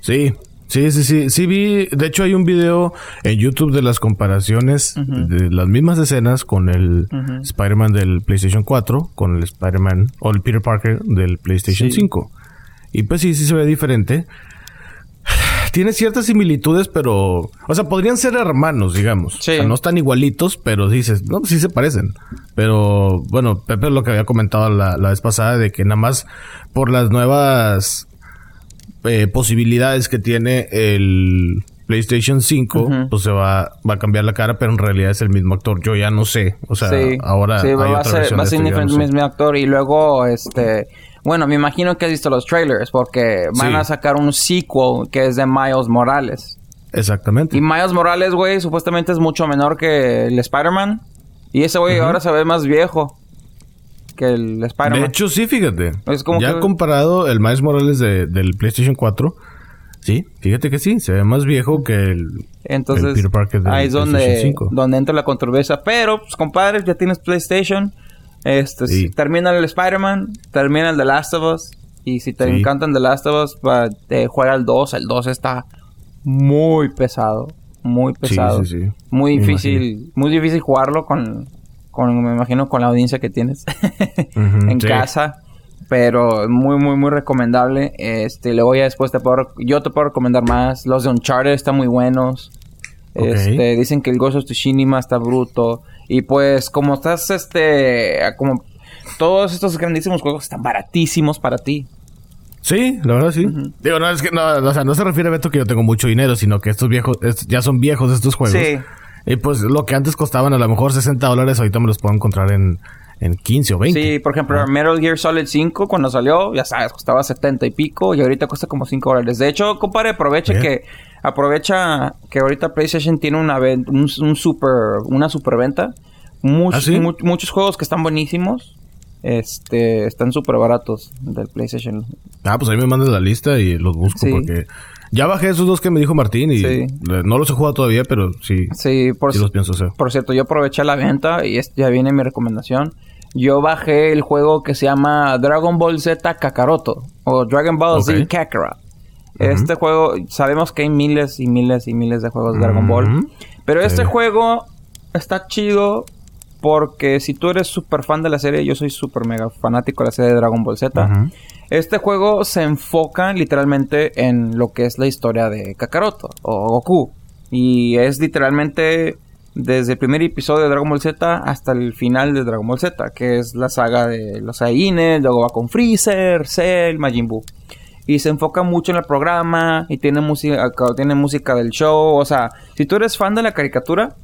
[0.00, 0.32] Sí,
[0.68, 1.28] sí, sí, sí.
[1.30, 2.94] Sí vi, de hecho hay un video
[3.24, 7.42] en YouTube de las comparaciones de las mismas escenas con el Ujú.
[7.42, 11.96] Spider-Man del PlayStation 4, con el Spider-Man o el Peter Parker del PlayStation Sí.
[12.00, 12.30] 5.
[12.92, 14.26] Y pues sí, sí se ve diferente.
[15.72, 17.50] Tiene ciertas similitudes, pero...
[17.66, 19.38] O sea, podrían ser hermanos, digamos.
[19.40, 19.52] Sí.
[19.52, 21.22] O sea, no están igualitos, pero dices...
[21.28, 22.12] No, sí se parecen.
[22.54, 26.26] Pero, bueno, Pepe lo que había comentado la, la vez pasada de que nada más
[26.74, 28.06] por las nuevas
[29.04, 33.08] eh, posibilidades que tiene el PlayStation 5, Ujú.
[33.10, 35.80] pues se va, va a cambiar la cara, pero en realidad es el mismo actor.
[35.82, 36.56] Yo ya no sé.
[36.68, 38.98] O sea, sí, ahora sí, hay va, a otra ser, versión va a ser el
[38.98, 39.56] mismo actor.
[39.56, 40.86] Y luego, este.
[41.24, 43.76] Bueno, me imagino que has visto los trailers porque van Sí.
[43.76, 46.58] a sacar un sequel que es de Miles Morales.
[46.92, 47.56] Exactamente.
[47.56, 51.00] Y Miles Morales, güey, supuestamente es mucho menor que el Spider-Man.
[51.52, 53.16] Y ese güey ahora se ve más viejo
[54.16, 55.04] que el De Spider-Man.
[55.04, 55.92] hecho, sí, fíjate.
[56.06, 59.34] Es como ya que- comparado el Miles Morales de- del PlayStation 4,
[60.00, 62.26] sí, fíjate que sí, se ve más viejo que el,
[62.64, 64.68] Entonces, el Peter Parker del ahí es donde, 5.
[64.72, 65.82] donde entra la controversia.
[65.84, 67.92] Pero, pues, compadre, ya tienes PlayStation.
[68.44, 68.94] Este, Sí.
[69.02, 71.70] si termina el Spider-Man, termina el The Last of Us.
[72.04, 72.50] Y si te Sí.
[72.58, 74.94] encantan The Last of Us, pa- te juega el 2.
[74.94, 75.66] El 2 está
[76.24, 77.48] muy pesado.
[77.84, 78.64] Muy pesado.
[78.64, 78.90] sí.
[79.10, 81.48] Muy difícil, muy difícil jugarlo con,
[81.90, 83.64] con, me imagino, con la audiencia que tienes
[84.36, 85.36] en casa.
[85.88, 87.92] Pero muy, muy, muy recomendable.
[87.98, 90.86] Este, luego ya después te puedo, yo te puedo recomendar más.
[90.86, 92.50] Los de Uncharted están muy buenos.
[93.14, 95.82] Este, dicen que el Ghost of Tsushima está bruto.
[96.14, 98.64] Y pues, como estás, este, como
[99.18, 101.86] todos estos grandísimos juegos están baratísimos para ti.
[102.60, 103.46] Sí, la verdad sí.
[103.80, 105.82] Digo, no, es que no, o sea, no se refiere a Beto que yo tengo
[105.82, 108.60] mucho dinero, sino que estos viejos, es- ya son viejos estos juegos.
[108.60, 108.78] Sí.
[109.24, 112.14] Y pues lo que antes costaban a lo mejor 60 dólares, ahorita me los puedo
[112.14, 112.78] encontrar en,
[113.20, 114.02] en 15 o 20.
[114.02, 118.14] Sí, por ejemplo, Metal Gear Solid 5 cuando salió, ya sabes, costaba 70 y pico
[118.14, 119.38] y ahorita cuesta como 5 dólares.
[119.38, 120.62] De hecho, compadre, aprovecha Bien.
[120.62, 120.84] que
[121.22, 125.94] aprovecha que ahorita PlayStation tiene una un, un super una superventa.
[126.42, 126.98] Muchos, ¿Ah, sí?
[127.00, 128.76] mu- muchos juegos que están buenísimos.
[129.22, 132.04] Este, están súper baratos del PlayStation.
[132.42, 134.30] Ah, pues ahí me mandas la lista y los busco Sí.
[134.32, 134.64] porque
[135.14, 136.86] Ya bajé esos dos que me dijo Martín y Sí.
[137.02, 139.88] no los he jugado todavía, pero sí, Sí, por, los pienso hacer.
[139.96, 142.94] por cierto, yo aproveché la venta y es- ya viene mi recomendación.
[143.34, 148.26] Yo bajé el juego que se llama Dragon Ball Z Kakaroto o Dragon Ball Z
[149.38, 153.28] Este juego, sabemos que hay miles y miles y miles de juegos de Dragon Ball.
[153.64, 154.08] Pero este Sí.
[154.08, 154.64] juego
[155.14, 156.04] está chido
[156.60, 160.08] porque si tú eres súper fan de la serie, yo soy súper mega fanático de
[160.08, 161.30] la serie de Dragon Ball Z.
[161.70, 167.10] Este juego se enfoca literalmente en lo que es la historia de Kakaroto o Goku.
[167.50, 169.16] Y es literalmente
[169.54, 173.10] desde el primer episodio de Dragon Ball Z hasta el final de Dragon Ball Z,
[173.14, 177.42] que es la saga de los Saiyajines, luego va con Freezer, Cell, Majin Buu.
[178.06, 182.16] Y se enfoca mucho en el programa y tiene música, tiene música del show.
[182.16, 184.16] O sea, si tú eres fan de la caricatura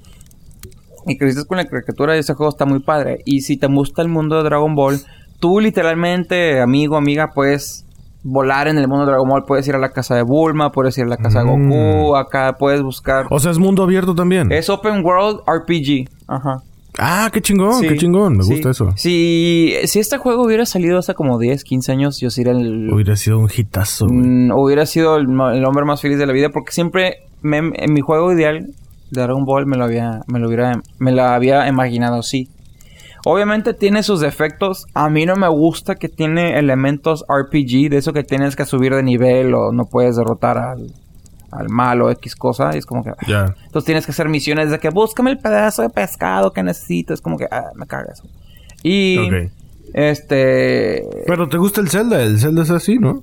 [1.07, 3.19] y creciste con la caricatura, ese juego está muy padre.
[3.25, 5.01] Y si te gusta el mundo de Dragon Ball,
[5.41, 7.85] tú literalmente, amigo, amiga, puedes
[8.25, 9.45] volar en el mundo de Dragon Ball.
[9.45, 11.71] Puedes ir a la casa de Bulma, puedes ir a la casa de Mm.
[11.71, 13.27] Goku, acá puedes buscar.
[13.31, 14.51] O sea, es mundo abierto también.
[14.51, 16.09] Es Open World RPG.
[16.27, 16.63] Ajá.
[16.99, 18.37] Ah, qué chingón, Sí, qué chingón.
[18.37, 18.53] Me sí.
[18.53, 18.93] gusta eso.
[18.97, 22.91] Si, si este juego hubiera salido hace como 10, 15 años, yo sería el...
[22.93, 24.07] Hubiera sido un hitazo.
[24.09, 25.29] Mm, hubiera sido el,
[25.65, 28.67] hombre más feliz de la vida porque siempre me- en mi juego ideal
[29.11, 32.49] de Dragon Ball me lo había me lo hubiera me había imaginado así.
[33.25, 34.87] Obviamente tiene sus defectos.
[34.95, 38.95] A mí no me gusta que tiene elementos RPG, de eso que tienes que subir
[38.95, 40.93] de nivel o no puedes derrotar al,
[41.51, 42.71] al malo X cosa.
[42.75, 43.11] Y es como que...
[43.11, 43.17] ah.
[43.27, 43.55] Ya.
[43.67, 47.15] Entonces tienes que hacer misiones de que búscame el pedazo de pescado que necesito.
[47.15, 47.47] Es como que...
[47.51, 48.25] Ah, me caga eso.
[48.83, 49.19] Y...
[49.95, 51.05] Este...
[51.27, 52.23] Pero te gusta el Zelda.
[52.23, 53.23] El Zelda es así, ¿no?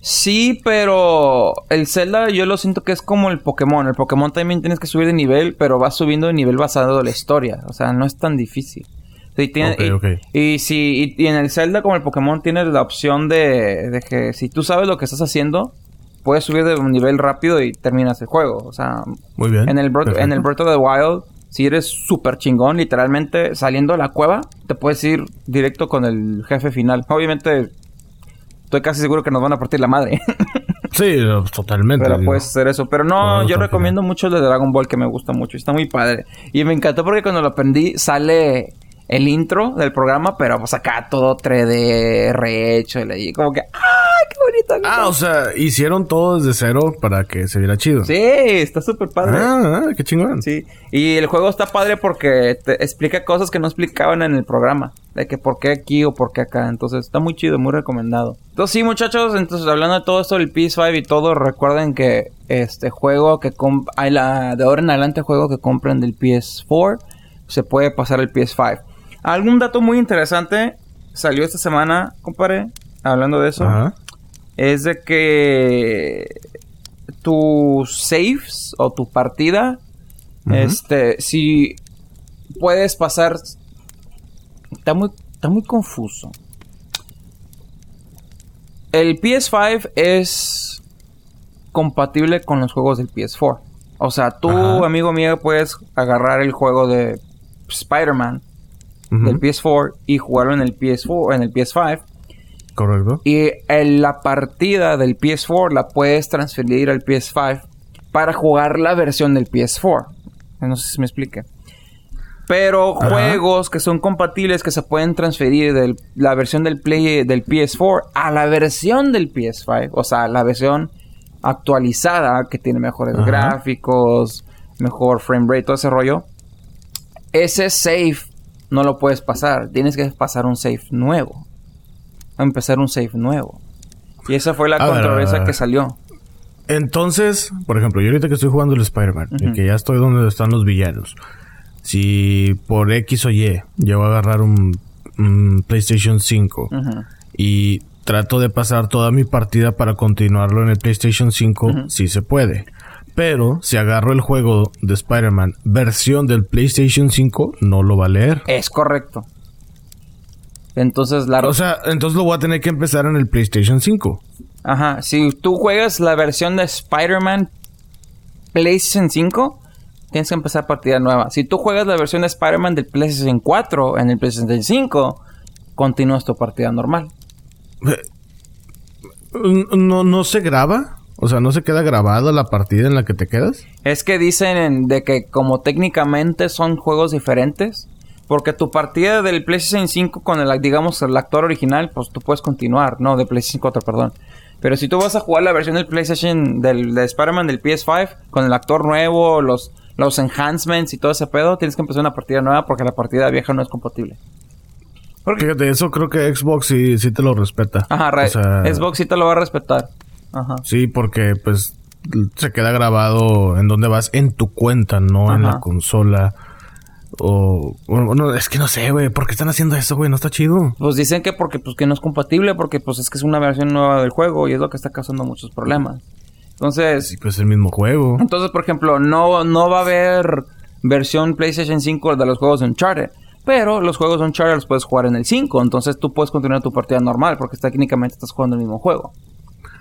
[0.00, 3.86] Sí, pero el Zelda yo lo siento que es como el Pokémon.
[3.86, 7.04] El Pokémon también tienes que subir de nivel, pero vas subiendo de nivel basado en
[7.04, 7.60] la historia.
[7.66, 8.86] O sea, no es tan difícil.
[10.32, 14.00] Y si y, y en el Zelda como el Pokémon tienes la opción de, de
[14.00, 15.74] que si tú sabes lo que estás haciendo,
[16.28, 18.58] puedes subir de un nivel rápido y terminas el juego.
[18.58, 18.96] O sea,
[19.38, 19.66] Muy bien.
[19.66, 20.40] en el, Breath- en el.
[20.40, 25.02] Breath of the Wild, si eres súper chingón, literalmente saliendo de la cueva, te puedes
[25.04, 27.00] ir directo con el jefe final.
[27.08, 27.70] Obviamente,
[28.64, 30.20] estoy casi seguro que nos van a partir la madre.
[30.90, 32.02] Sí, no, totalmente.
[32.04, 32.86] pero puedes hacer eso.
[32.86, 35.56] Pero no, No, yo recomiendo mucho el de Dragon Ball que me gusta mucho.
[35.56, 36.24] Está muy padre.
[36.52, 38.72] Y me encantó porque cuando lo aprendí sale
[39.08, 43.00] el intro del programa, pero pues acá todo 3D rehecho.
[43.16, 44.36] Y como que, ¡ay, qué
[44.68, 44.86] bonito!
[44.88, 48.04] Ah, o sea, hicieron todo desde cero para que se viera chido.
[48.04, 49.38] Sí, está súper padre.
[49.38, 50.42] Ah, ah, qué chingón.
[50.42, 54.44] Sí, y el juego está padre porque te explica cosas que no explicaban en el
[54.44, 54.92] programa.
[55.14, 56.68] De que por qué aquí o por qué acá.
[56.68, 58.36] Entonces está muy chido, muy recomendado.
[58.50, 62.90] Entonces sí, muchachos, entonces hablando de todo esto del PS5 y todo, recuerden que este
[62.90, 66.98] juego que comp la, de ahora en adelante juego que compren del PS4
[67.48, 68.82] se puede pasar al PS5.
[69.28, 70.78] Algún dato muy interesante
[71.12, 72.68] salió esta semana, compadre,
[73.02, 73.94] hablando de eso Ajá.
[74.56, 76.40] es de que
[77.20, 79.80] tus saves o tu partida,
[80.50, 81.76] este, si
[82.58, 83.36] puedes pasar,
[84.70, 86.30] está muy, está muy confuso.
[88.92, 90.82] El PS5 es
[91.72, 93.58] compatible con los juegos del PS4.
[93.98, 94.86] O sea, tú, Ajá.
[94.86, 97.20] amigo mío, puedes agarrar el juego de
[97.68, 98.40] Spider-Man
[99.10, 102.02] Del PS4 y jugarlo en el PS4, en el PS5.
[102.74, 103.20] Correcto.
[103.24, 107.62] Y en la partida del PS4 la puedes transferir al PS5
[108.12, 110.06] para jugar la versión del PS4.
[110.60, 111.44] No sé si me explique.
[112.46, 113.10] Pero Ajá.
[113.10, 118.10] juegos que son compatibles que se pueden transferir de la versión del Play del PS4
[118.14, 120.90] a la versión del PS5, o sea, la versión
[121.42, 123.26] actualizada que tiene mejores Ajá.
[123.26, 124.44] gráficos,
[124.78, 126.24] mejor frame rate, todo ese rollo.
[127.32, 128.16] Ese save
[128.70, 131.46] no lo puedes pasar, tienes que pasar un save nuevo
[132.38, 133.60] empezar un save nuevo.
[134.28, 135.46] Y esa fue la A ver, controversia a ver.
[135.48, 135.96] que salió.
[136.68, 139.54] Entonces, por ejemplo, yo ahorita que estoy jugando el Spider-Man y Ujú.
[139.54, 141.16] que ya estoy donde están los villanos,
[141.82, 144.78] si por X o Y llego a agarrar un,
[145.18, 147.04] un PlayStation 5 Ujú.
[147.36, 151.90] y trato de pasar toda mi partida para continuarlo en el PlayStation 5, Ujú.
[151.90, 152.66] sí se puede.
[153.18, 158.08] Pero si agarro el juego de Spider-Man versión del PlayStation 5, no lo va a
[158.08, 158.44] leer.
[158.46, 159.24] Es correcto.
[160.76, 161.40] Entonces, la...
[161.40, 164.22] O sea, entonces lo voy a tener que empezar en el PlayStation 5.
[164.62, 165.02] Ajá.
[165.02, 167.50] Si tú juegas la versión de Spider-Man
[168.52, 169.62] PlayStation 5,
[170.12, 171.28] tienes que empezar partida nueva.
[171.30, 175.24] Si tú juegas la versión de Spider-Man del PlayStation 4 en el PlayStation 5,
[175.74, 177.08] continúas tu partida normal.
[179.32, 180.97] No, no se graba.
[181.20, 183.64] O sea, no se queda grabada la partida en la que te quedas.
[183.84, 187.88] Es que dicen en- de que como técnicamente son juegos diferentes,
[188.28, 192.40] porque tu partida del PlayStation 5 con el, digamos, el actor original, pues tú puedes
[192.40, 194.12] continuar, no, de PlayStation 4, perdón.
[194.60, 198.10] Pero si tú vas a jugar la versión del PlayStation del de Spider-Man del PS5
[198.30, 202.14] con el actor nuevo, los los enhancements y todo ese pedo, tienes que empezar una
[202.14, 204.16] partida nueva porque la partida vieja no es compatible.
[205.24, 207.84] Porque Fíjate, eso creo que Xbox sí, sí te lo respeta.
[207.90, 209.88] Ajá, O sea, Xbox sí te lo va a respetar.
[210.32, 210.56] Ajá.
[210.64, 211.74] Sí, porque pues
[212.36, 216.34] se queda grabado en donde vas en tu cuenta, no en la consola.
[217.20, 220.10] O no, es que no sé, güey, ¿por qué están haciendo eso, güey?
[220.10, 220.74] No está chido.
[220.78, 223.38] Pues dicen que porque pues que no es compatible porque pues es que es una
[223.38, 226.00] versión nueva del juego y es lo que está causando muchos problemas.
[226.52, 228.18] Entonces, Sí, pues es el mismo juego.
[228.20, 230.44] entonces por ejemplo, no no va a haber
[230.82, 233.10] versión PlayStation 5 de los juegos Uncharted,
[233.44, 236.72] pero los juegos Uncharted los puedes jugar en el 5, entonces tú puedes continuar tu
[236.72, 239.12] partida normal porque técnicamente estás jugando el mismo juego.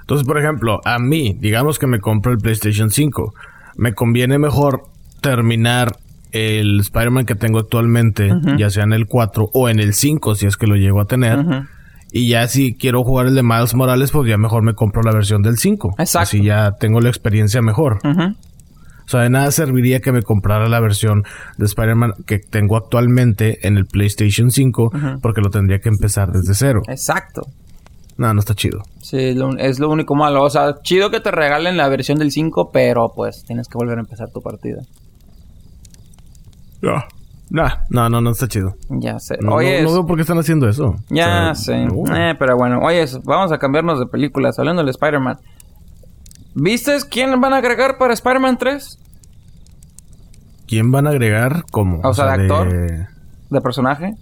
[0.08, 3.34] Entonces, por ejemplo, a mí, digamos que me compro el PlayStation 5,
[3.76, 4.84] me conviene mejor
[5.20, 5.98] terminar
[6.32, 10.46] el Spider-Man que tengo actualmente, ya sea en el 4 o en el 5, si
[10.46, 11.46] es que lo llego a tener.
[12.14, 15.12] Y ya si quiero jugar el de Miles Morales, pues ya mejor me compro la
[15.12, 15.96] versión del 5.
[16.00, 16.20] Exacto.
[16.20, 18.00] Así ya tengo la experiencia mejor.
[18.06, 21.26] O sea, de nada serviría que me comprara la versión
[21.58, 26.54] de Spider-Man que tengo actualmente en el PlayStation 5, porque lo tendría que empezar desde
[26.54, 26.82] cero.
[26.88, 27.42] Exacto.
[28.18, 28.84] No, no está chido.
[29.02, 30.44] Sí, lo- es lo único malo.
[30.44, 33.98] O sea, chido que te regalen la versión del 5, pero pues tienes que volver
[33.98, 34.82] a empezar tu partida.
[36.82, 37.04] No.
[37.50, 38.76] Nah, no, no, no está chido.
[38.90, 39.38] Ya sé.
[39.40, 40.96] No, Oye, no, no veo por qué están haciendo eso.
[41.10, 41.86] ya O sea, sé.
[41.86, 42.04] no.
[42.16, 44.60] Eh, pero bueno, oye, vamos a cambiarnos de películas.
[44.60, 45.38] Hablando del Spider-Man.
[46.56, 49.00] ¿Viste quién van a agregar para Spider-Man 3?
[50.68, 51.64] ¿Quién van a agregar?
[51.72, 52.02] ¿Cómo?
[52.04, 52.70] O sea, ¿de actor?
[53.50, 54.16] ¿De personaje?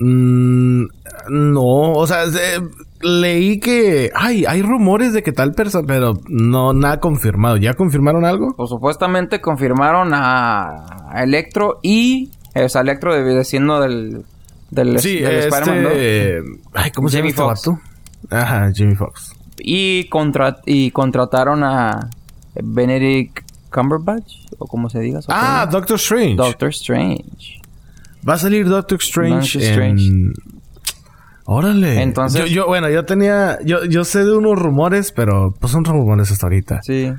[0.00, 0.86] Mm,
[1.28, 2.60] no, o sea, eh,
[3.02, 4.10] leí que...
[4.14, 5.86] Ay, hay rumores de que tal persona...
[5.86, 7.58] Pero no, nada confirmado.
[7.58, 8.54] ¿Ya confirmaron algo?
[8.56, 12.30] Pues supuestamente confirmaron a a Electro y...
[12.54, 14.24] O sea, Electro debe siendo del...
[14.70, 15.92] Del, Sí, del Spider-Man 2.
[15.92, 16.42] este...
[16.74, 17.78] Ay, ¿cómo se llama este vato?
[18.30, 19.34] Ajá, Jimmy Fox.
[19.58, 22.08] Y, contra y contrataron a
[22.54, 25.20] Benedict Cumberbatch, o como se diga.
[25.28, 25.68] Ah.
[25.70, 26.36] Doctor Strange.
[26.36, 27.59] Doctor Strange.
[28.28, 29.98] Va a salir Doctor Strange Doctor en...
[29.98, 30.32] Strange.
[31.44, 32.02] Órale.
[32.02, 33.58] Entonces- Yo, yo, bueno, yo tenía...
[33.64, 36.80] Yo, yo sé de unos rumores, pero pues son rumores hasta ahorita.
[36.82, 37.12] Sí.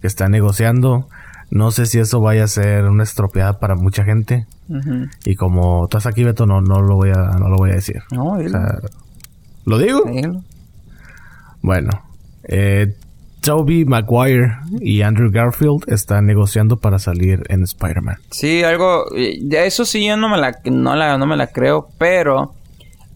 [0.00, 1.08] Que está negociando.
[1.50, 4.46] No sé si eso vaya a ser una estropeada para mucha gente.
[4.68, 5.06] Ujú.
[5.24, 8.02] Y como estás aquí, Beto, no, no lo voy a, no lo voy a decir.
[8.10, 8.78] No, O sea,
[9.64, 10.02] ¿Lo digo?
[10.04, 10.42] Dilo.
[11.62, 11.90] Bueno.
[12.44, 12.94] Eh,
[13.48, 18.16] Toby Maguire y Andrew Garfield están negociando para salir en Spider-Man.
[18.30, 19.06] Sí, algo...
[19.16, 22.54] eh, eso sí yo no me la, no la, no me la creo, pero...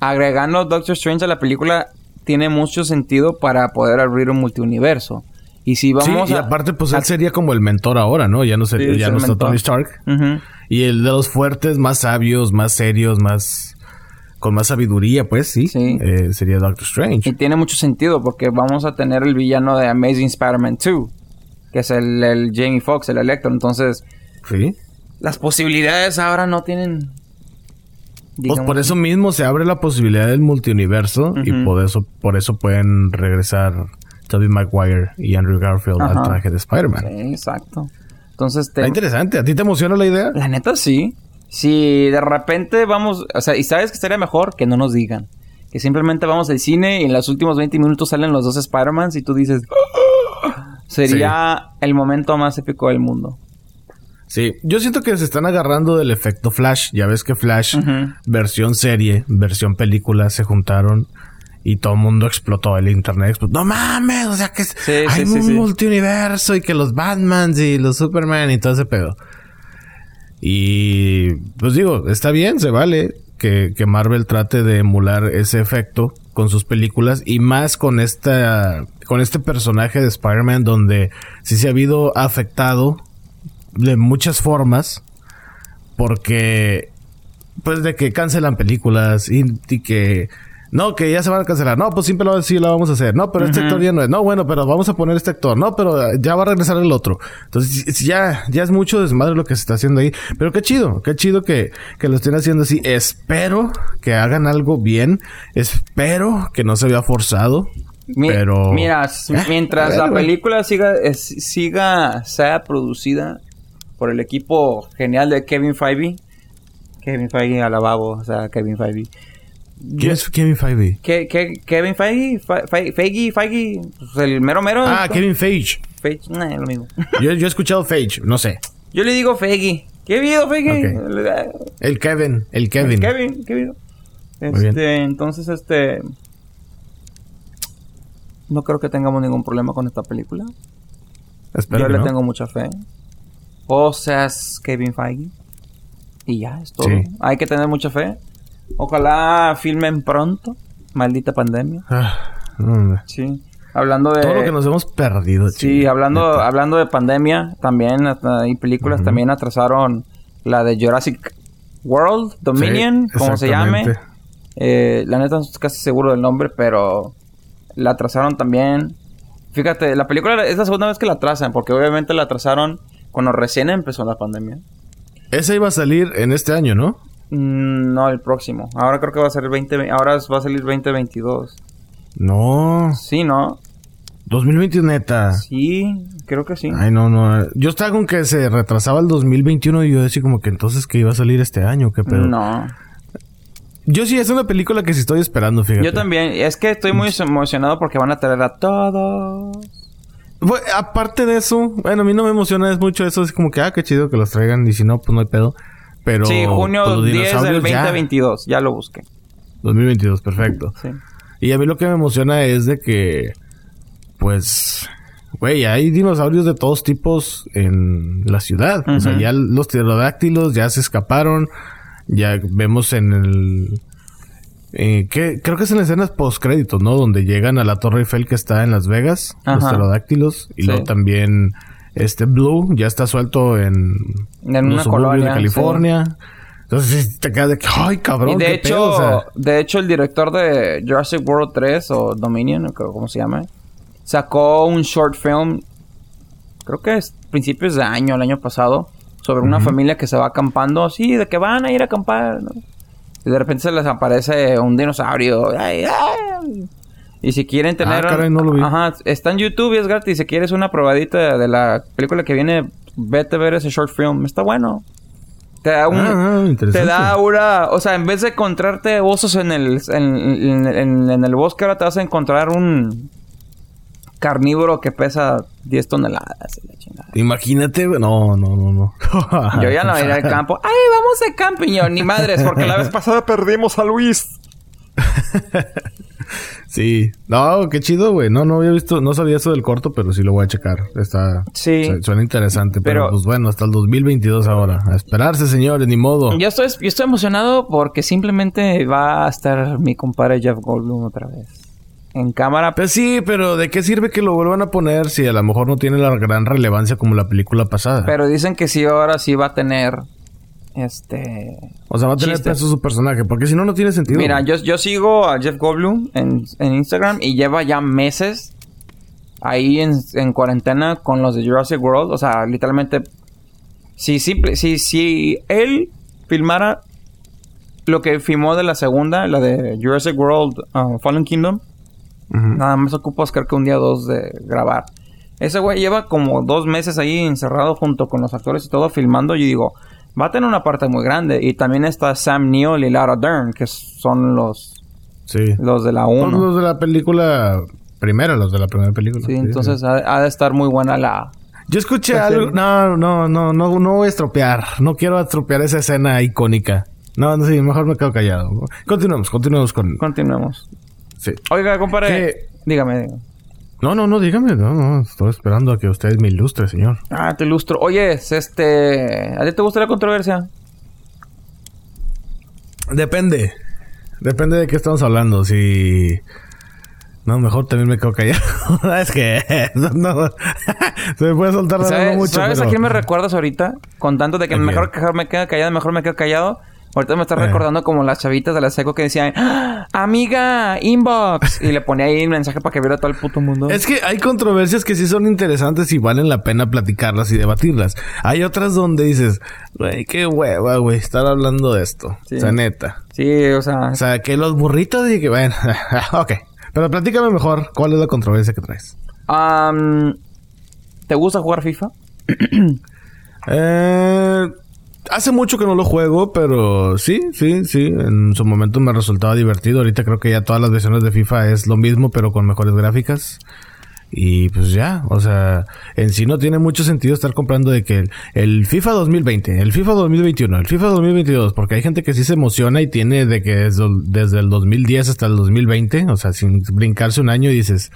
[0.01, 1.87] Agregando Doctor Strange a la película
[2.25, 5.23] tiene mucho sentido para poder abrir un multiuniverso.
[5.65, 6.41] Y si vamos sí, y a...
[6.41, 8.43] aparte, pues a- él sería como el mentor ahora, ¿no?
[8.43, 9.49] Ya no, sé, Sí, ya no está mentor.
[9.49, 9.89] Tony Stark.
[10.69, 13.77] Y el de los fuertes, más sabios, más serios, más...
[14.43, 15.69] Con más sabiduría, pues, sí.
[15.69, 15.99] Sí.
[16.01, 17.31] Eh, sería Doctor Strange.
[17.31, 21.09] Y tiene mucho sentido porque vamos a tener el villano de Amazing Spider-Man 2,
[21.73, 23.53] que es el, el Jamie Foxx, el Electro.
[23.53, 24.03] Entonces,
[24.49, 24.75] Sí.
[25.21, 27.11] las posibilidades ahora no tienen.
[28.45, 32.55] Pues por eso mismo se abre la posibilidad del multiuniverso y por eso, por eso
[32.59, 33.75] pueden regresar
[34.29, 37.05] Tobey Maguire y Andrew Garfield al traje de Spider-Man.
[37.09, 37.87] Sí, exacto.
[38.31, 39.39] Entonces, te- Está interesante.
[39.39, 40.31] ¿A ti te emociona la idea?
[40.35, 41.15] la neta sí.
[41.55, 45.29] Si de repente vamos, o sea, y sabes que estaría mejor que no nos digan.
[45.71, 49.17] Que simplemente vamos al cine y en los últimos 20 minutos salen los dos Spider-Mans
[49.17, 49.63] y tú dices,
[50.47, 50.79] "Ah".
[50.87, 53.37] sería el momento más épico del mundo.
[54.29, 54.55] Sí.
[54.63, 56.89] Yo siento que se están agarrando del efecto Flash.
[56.95, 57.77] Ya ves que Flash,
[58.27, 61.07] versión serie, versión película, se juntaron
[61.65, 62.79] y todo el mundo explotó.
[62.79, 63.53] El internet explotó.
[63.59, 64.27] ¡No mames!
[64.29, 68.51] O sea que Sí, hay sí, un multiuniverso y que los Batmans y los Superman
[68.51, 69.17] y todo ese pedo.
[70.45, 76.15] Y pues digo, está bien, se vale que, que Marvel trate de emular ese efecto
[76.33, 81.11] con sus películas y más con esta con este personaje de Spider-Man donde
[81.43, 82.97] sí se ha habido afectado
[83.75, 85.05] de muchas formas
[85.97, 86.91] porque
[87.63, 90.29] pues de que cancelan películas y, y que
[90.73, 91.79] no, que ya se van a cancelar.
[91.79, 93.15] No, pues siempre lo sí la vamos a hacer.
[93.15, 94.09] No, pero este actor ya no es.
[94.09, 95.57] No, bueno, pero vamos a poner este actor.
[95.57, 97.19] No, pero eh, ya va a regresar el otro.
[97.45, 100.13] Entonces, ya, ya es mucho desmadre lo que se está haciendo ahí.
[100.39, 102.81] Pero qué chido, qué chido que, que lo estén haciendo así.
[102.85, 105.21] Espero que hagan algo bien.
[105.55, 107.69] Espero que no se vea forzado.
[108.07, 108.73] Mi- pero.
[108.73, 113.41] Mira, Eh, mientras ver, la película siga, es- siga, sea producida
[113.99, 116.17] por el equipo genial de Kevin Feige,
[117.03, 119.05] Kevin Feige al lavabo, o sea, Kevin Feige.
[119.99, 120.99] ¿Quién es Kevin Feige?
[121.03, 124.85] Ke- Ke- Kevin Feige, Fe- Fe- Feige, Feige, pues el mero mero.
[124.87, 125.81] Ah, Kevin Feige.
[126.01, 126.87] Feige, nah, es lo mismo.
[127.23, 128.59] Yo, yo he escuchado Feige, no sé.
[128.93, 129.87] Yo le digo Feige.
[130.05, 130.71] ¿Qué video Feige?
[130.99, 131.07] Ok.
[131.11, 133.01] El- El Kevin, el Kevin.
[133.01, 133.77] Kevin, ¿qué video?
[134.41, 134.67] Muy bien.
[134.69, 136.01] Este, entonces, este...
[138.49, 140.45] no creo que tengamos ningún problema con esta película.
[141.55, 142.05] Espero Yo le no.
[142.05, 142.69] tengo mucha fe.
[143.67, 145.29] O seas Kevin Feige.
[146.27, 146.89] Y ya, es todo.
[146.89, 147.03] Sí.
[147.21, 148.17] Hay que tener mucha fe.
[148.77, 150.57] Ojalá filmen pronto.
[150.95, 151.83] Maldita pandemia.
[151.89, 152.15] Ah.
[153.07, 153.43] Sí.
[153.75, 154.21] Hablando de...
[154.23, 155.49] Todo lo que nos hemos perdido.
[155.49, 155.91] Sí, chico.
[155.91, 156.47] hablando, Neta.
[156.47, 158.01] hablando de pandemia, también
[158.47, 160.05] y películas también atrasaron
[160.45, 161.35] la de Jurassic
[161.85, 163.85] World, Dominion, Sí, como se llame.
[164.57, 167.15] Eh, la neta no estoy casi seguro del nombre, pero
[167.75, 168.95] la atrasaron también.
[169.53, 172.81] Fíjate, la película es la segunda vez que la atrasan, porque obviamente la atrasaron
[173.11, 174.59] cuando recién empezó la pandemia.
[175.31, 176.99] Esa iba a salir en este año, ¿no?
[177.33, 178.69] Mm, no, el próximo.
[178.75, 181.57] Ahora creo que va a ser 20, ahora va a salir 2022.
[182.17, 182.91] No.
[182.95, 183.59] Sí, ¿no?
[184.27, 185.33] 2021 neta.
[185.33, 186.71] Sí, creo que sí.
[186.75, 187.47] Ay, no, no.
[187.55, 190.99] Yo estaba con que se retrasaba el 2021 y yo decía como que entonces que
[190.99, 192.27] iba a salir este año, qué pedo.
[192.27, 192.67] No.
[193.87, 195.87] Yo sí, es una película que sí estoy esperando, fíjate.
[195.87, 196.33] Yo también.
[196.33, 199.57] Es que estoy muy emocionado porque van a traer a todos.
[200.41, 203.51] Bueno, aparte de eso, bueno, a mí no me emociona es mucho eso, es como
[203.51, 205.55] que, ah, qué chido que los traigan y si no, pues no hay pedo.
[206.05, 206.25] Pero...
[206.27, 207.83] sí, junio pues, los 10 del dinosaurios ya.
[207.83, 208.47] 2022.
[208.47, 209.03] Ya lo busqué.
[209.63, 210.73] 2022, perfecto.
[210.83, 210.89] Sí.
[211.41, 213.33] Y a mí lo que me emociona es de que,
[214.19, 214.89] pues,
[215.39, 218.85] güey, hay dinosaurios de todos tipos en la ciudad.
[218.89, 221.49] O sea, ya los pterodáctilos ya se escaparon.
[222.09, 223.81] Ya vemos en el...
[224.73, 226.97] eh, que creo que es en las escenas post créditos, ¿no?
[226.97, 230.49] Donde llegan a la Torre Eiffel que está en Las Vegas, los pterodáctilos.
[230.57, 230.67] Y Sí.
[230.69, 231.53] luego también
[231.95, 233.95] este Blue ya está suelto en,
[234.45, 236.17] En los una suburbios colonia, de California.
[236.63, 239.25] Entonces sí, te quedas de que, ay, cabrón, Y de qué hecho, pedo", o sea,
[239.35, 243.43] de hecho, el director de Jurassic World 3 o Dominion, creo cómo se llama,
[244.05, 245.61] sacó un short film,
[246.65, 248.89] creo que es principios de año, el año pasado,
[249.21, 252.43] sobre una familia que se va acampando, así, de que van a ir a acampar,
[252.43, 252.51] ¿no?
[253.25, 255.51] Y de repente se les aparece un dinosaurio.
[255.57, 256.69] ay, ay.
[257.23, 258.05] Y si quieren tener...
[258.05, 258.61] Ah, caray, no lo vi.
[258.61, 260.19] Ajá, está en YouTube y es gratis.
[260.19, 264.27] Si quieres una probadita de la película que viene, vete a ver ese short film.
[264.27, 264.83] Está bueno.
[265.63, 265.99] Te da un...
[265.99, 266.81] Ah, ah, interesante.
[266.81, 267.69] Te da una...
[267.71, 271.65] O sea, en vez de encontrarte osos en el, en, en- en- en el bosque,
[271.65, 273.09] ahora te vas a encontrar un
[274.19, 276.61] carnívoro que pesa 10 toneladas.
[276.63, 277.09] y la chingada.
[277.15, 278.95] Imagínate, no, no, no, no.
[279.63, 280.59] Yo ya no iré al campo.
[280.65, 281.73] ¡Ay, vamos de camping!
[281.73, 284.41] Yo, ni madres, porque la vez pasada perdimos a Luis.
[286.67, 287.11] Sí.
[287.29, 288.31] No, qué chido, güey.
[288.31, 290.79] No, no había visto, no sabía eso del corto, pero sí lo voy a checar.
[290.97, 291.85] Está, Sí.
[291.85, 294.79] su- suena interesante, pero, Pero- pues bueno, hasta el 2022 ahora.
[294.91, 296.39] A esperarse, señores, ni modo.
[296.39, 301.27] Yo estoy, yo estoy emocionado porque simplemente va a estar mi compadre Jeff Goldblum otra
[301.27, 301.47] vez.
[302.15, 302.75] En cámara.
[302.75, 305.67] Pues sí, pero ¿de qué sirve que lo vuelvan a poner si a lo mejor
[305.67, 308.05] no tiene la gran relevancia como la película pasada?
[308.05, 309.95] Pero dicen que sí, ahora sí va a tener.
[310.75, 311.59] Este.
[311.89, 312.51] o sea, va a tener chiste.
[312.51, 314.19] peso su personaje, porque si no, no tiene sentido.
[314.19, 318.57] Mira, yo, yo sigo a Jeff Goldblum en, en Instagram y lleva ya meses
[319.43, 322.13] ahí en, en cuarentena con los de Jurassic World.
[322.13, 323.03] O sea, literalmente,
[323.97, 325.91] si, simple, si, si él
[326.29, 326.81] filmara
[327.87, 331.59] lo que filmó de la segunda, la de Jurassic World uh, Fallen Kingdom,
[332.31, 334.85] nada más ocupa Oscar que un día o dos de grabar.
[335.41, 339.35] Ese güey lleva como dos meses ahí encerrado junto con los actores y todo filmando.
[339.35, 339.73] Y digo,
[340.21, 341.39] va a tener una parte muy grande.
[341.43, 344.75] Y también está Sam Neill y Laura Dern, que son los,
[345.25, 345.55] Sí.
[345.59, 346.39] los de la Son 1.
[346.39, 347.61] los de la película
[347.99, 349.25] primera, los de la primera película.
[349.27, 351.31] Sí, entonces ha, ha de estar muy buena la...
[351.69, 352.51] Yo escuché La algo.
[352.51, 354.65] No, no, no, no, no voy a estropear.
[354.81, 356.85] No quiero estropear esa escena icónica.
[357.17, 358.51] No, no, sí, mejor me quedo callado.
[358.87, 359.97] Continuemos, continuemos con.
[359.97, 360.69] Continuemos.
[361.19, 361.31] Sí.
[361.51, 362.49] Oiga, compadre.
[362.67, 363.23] Dígame, dígame.
[363.83, 364.55] No, no, no, dígame.
[364.55, 366.99] No, no, estoy esperando a que usted me ilustre, señor.
[367.11, 367.79] Ah, te ilustro.
[367.81, 369.35] Oye, es este...
[369.37, 370.49] ¿A ti te gusta la controversia?
[372.91, 373.53] Depende.
[374.21, 375.45] Depende de qué estamos hablando.
[375.45, 376.21] Si.
[377.25, 378.41] No, mejor también me quedo callado.
[379.01, 379.71] es que.
[379.75, 380.31] No, no.
[381.19, 382.33] Se me puede soltar la ¿Sabes, mucho.
[382.35, 383.75] ¿sabes pero- a quién me recuerdas ahorita?
[383.99, 386.61] Contando de que mejor que me quedo callado, mejor me quedo callado.
[386.95, 387.47] Ahorita me está Eh.
[387.47, 389.87] recordando como las chavitas de la seco que decían, "¡Ah!
[389.93, 391.61] amiga, inbox.
[391.63, 393.69] Y le ponía ahí el mensaje para que viera todo el puto mundo.
[393.71, 397.95] Es que hay controversias que sí son interesantes y valen la pena platicarlas y debatirlas.
[398.23, 399.41] Hay otras donde dices,
[399.75, 402.19] güey, qué hueva, güey, estar hablando de esto.
[402.27, 402.37] Sí.
[402.37, 403.03] O sea, neta.
[403.13, 405.55] Sí, o sea, O sea, que los burritos y que, bueno,
[406.13, 406.33] ok.
[406.75, 408.97] Pero platícame mejor, ¿cuál es la controversia que traes?
[411.07, 411.89] ¿te gusta jugar FIFA?
[413.49, 414.49] Eh,
[415.11, 417.87] hace mucho que no lo juego, pero sí, sí, sí.
[417.87, 419.79] En su momento me resultaba divertido.
[419.79, 422.75] Ahorita creo que ya todas las versiones de FIFA es lo mismo, pero con mejores
[422.75, 423.39] gráficas.
[424.15, 425.65] Y pues ya, o sea,
[425.97, 429.93] en sí no tiene mucho sentido estar comprando de que el, FIFA 2020, el FIFA
[429.93, 433.55] 2021, el FIFA 2022, porque hay gente que sí se emociona y tiene de que
[433.55, 437.91] desde, desde el 2010 hasta el 2020, o sea, sin brincarse un año y dices,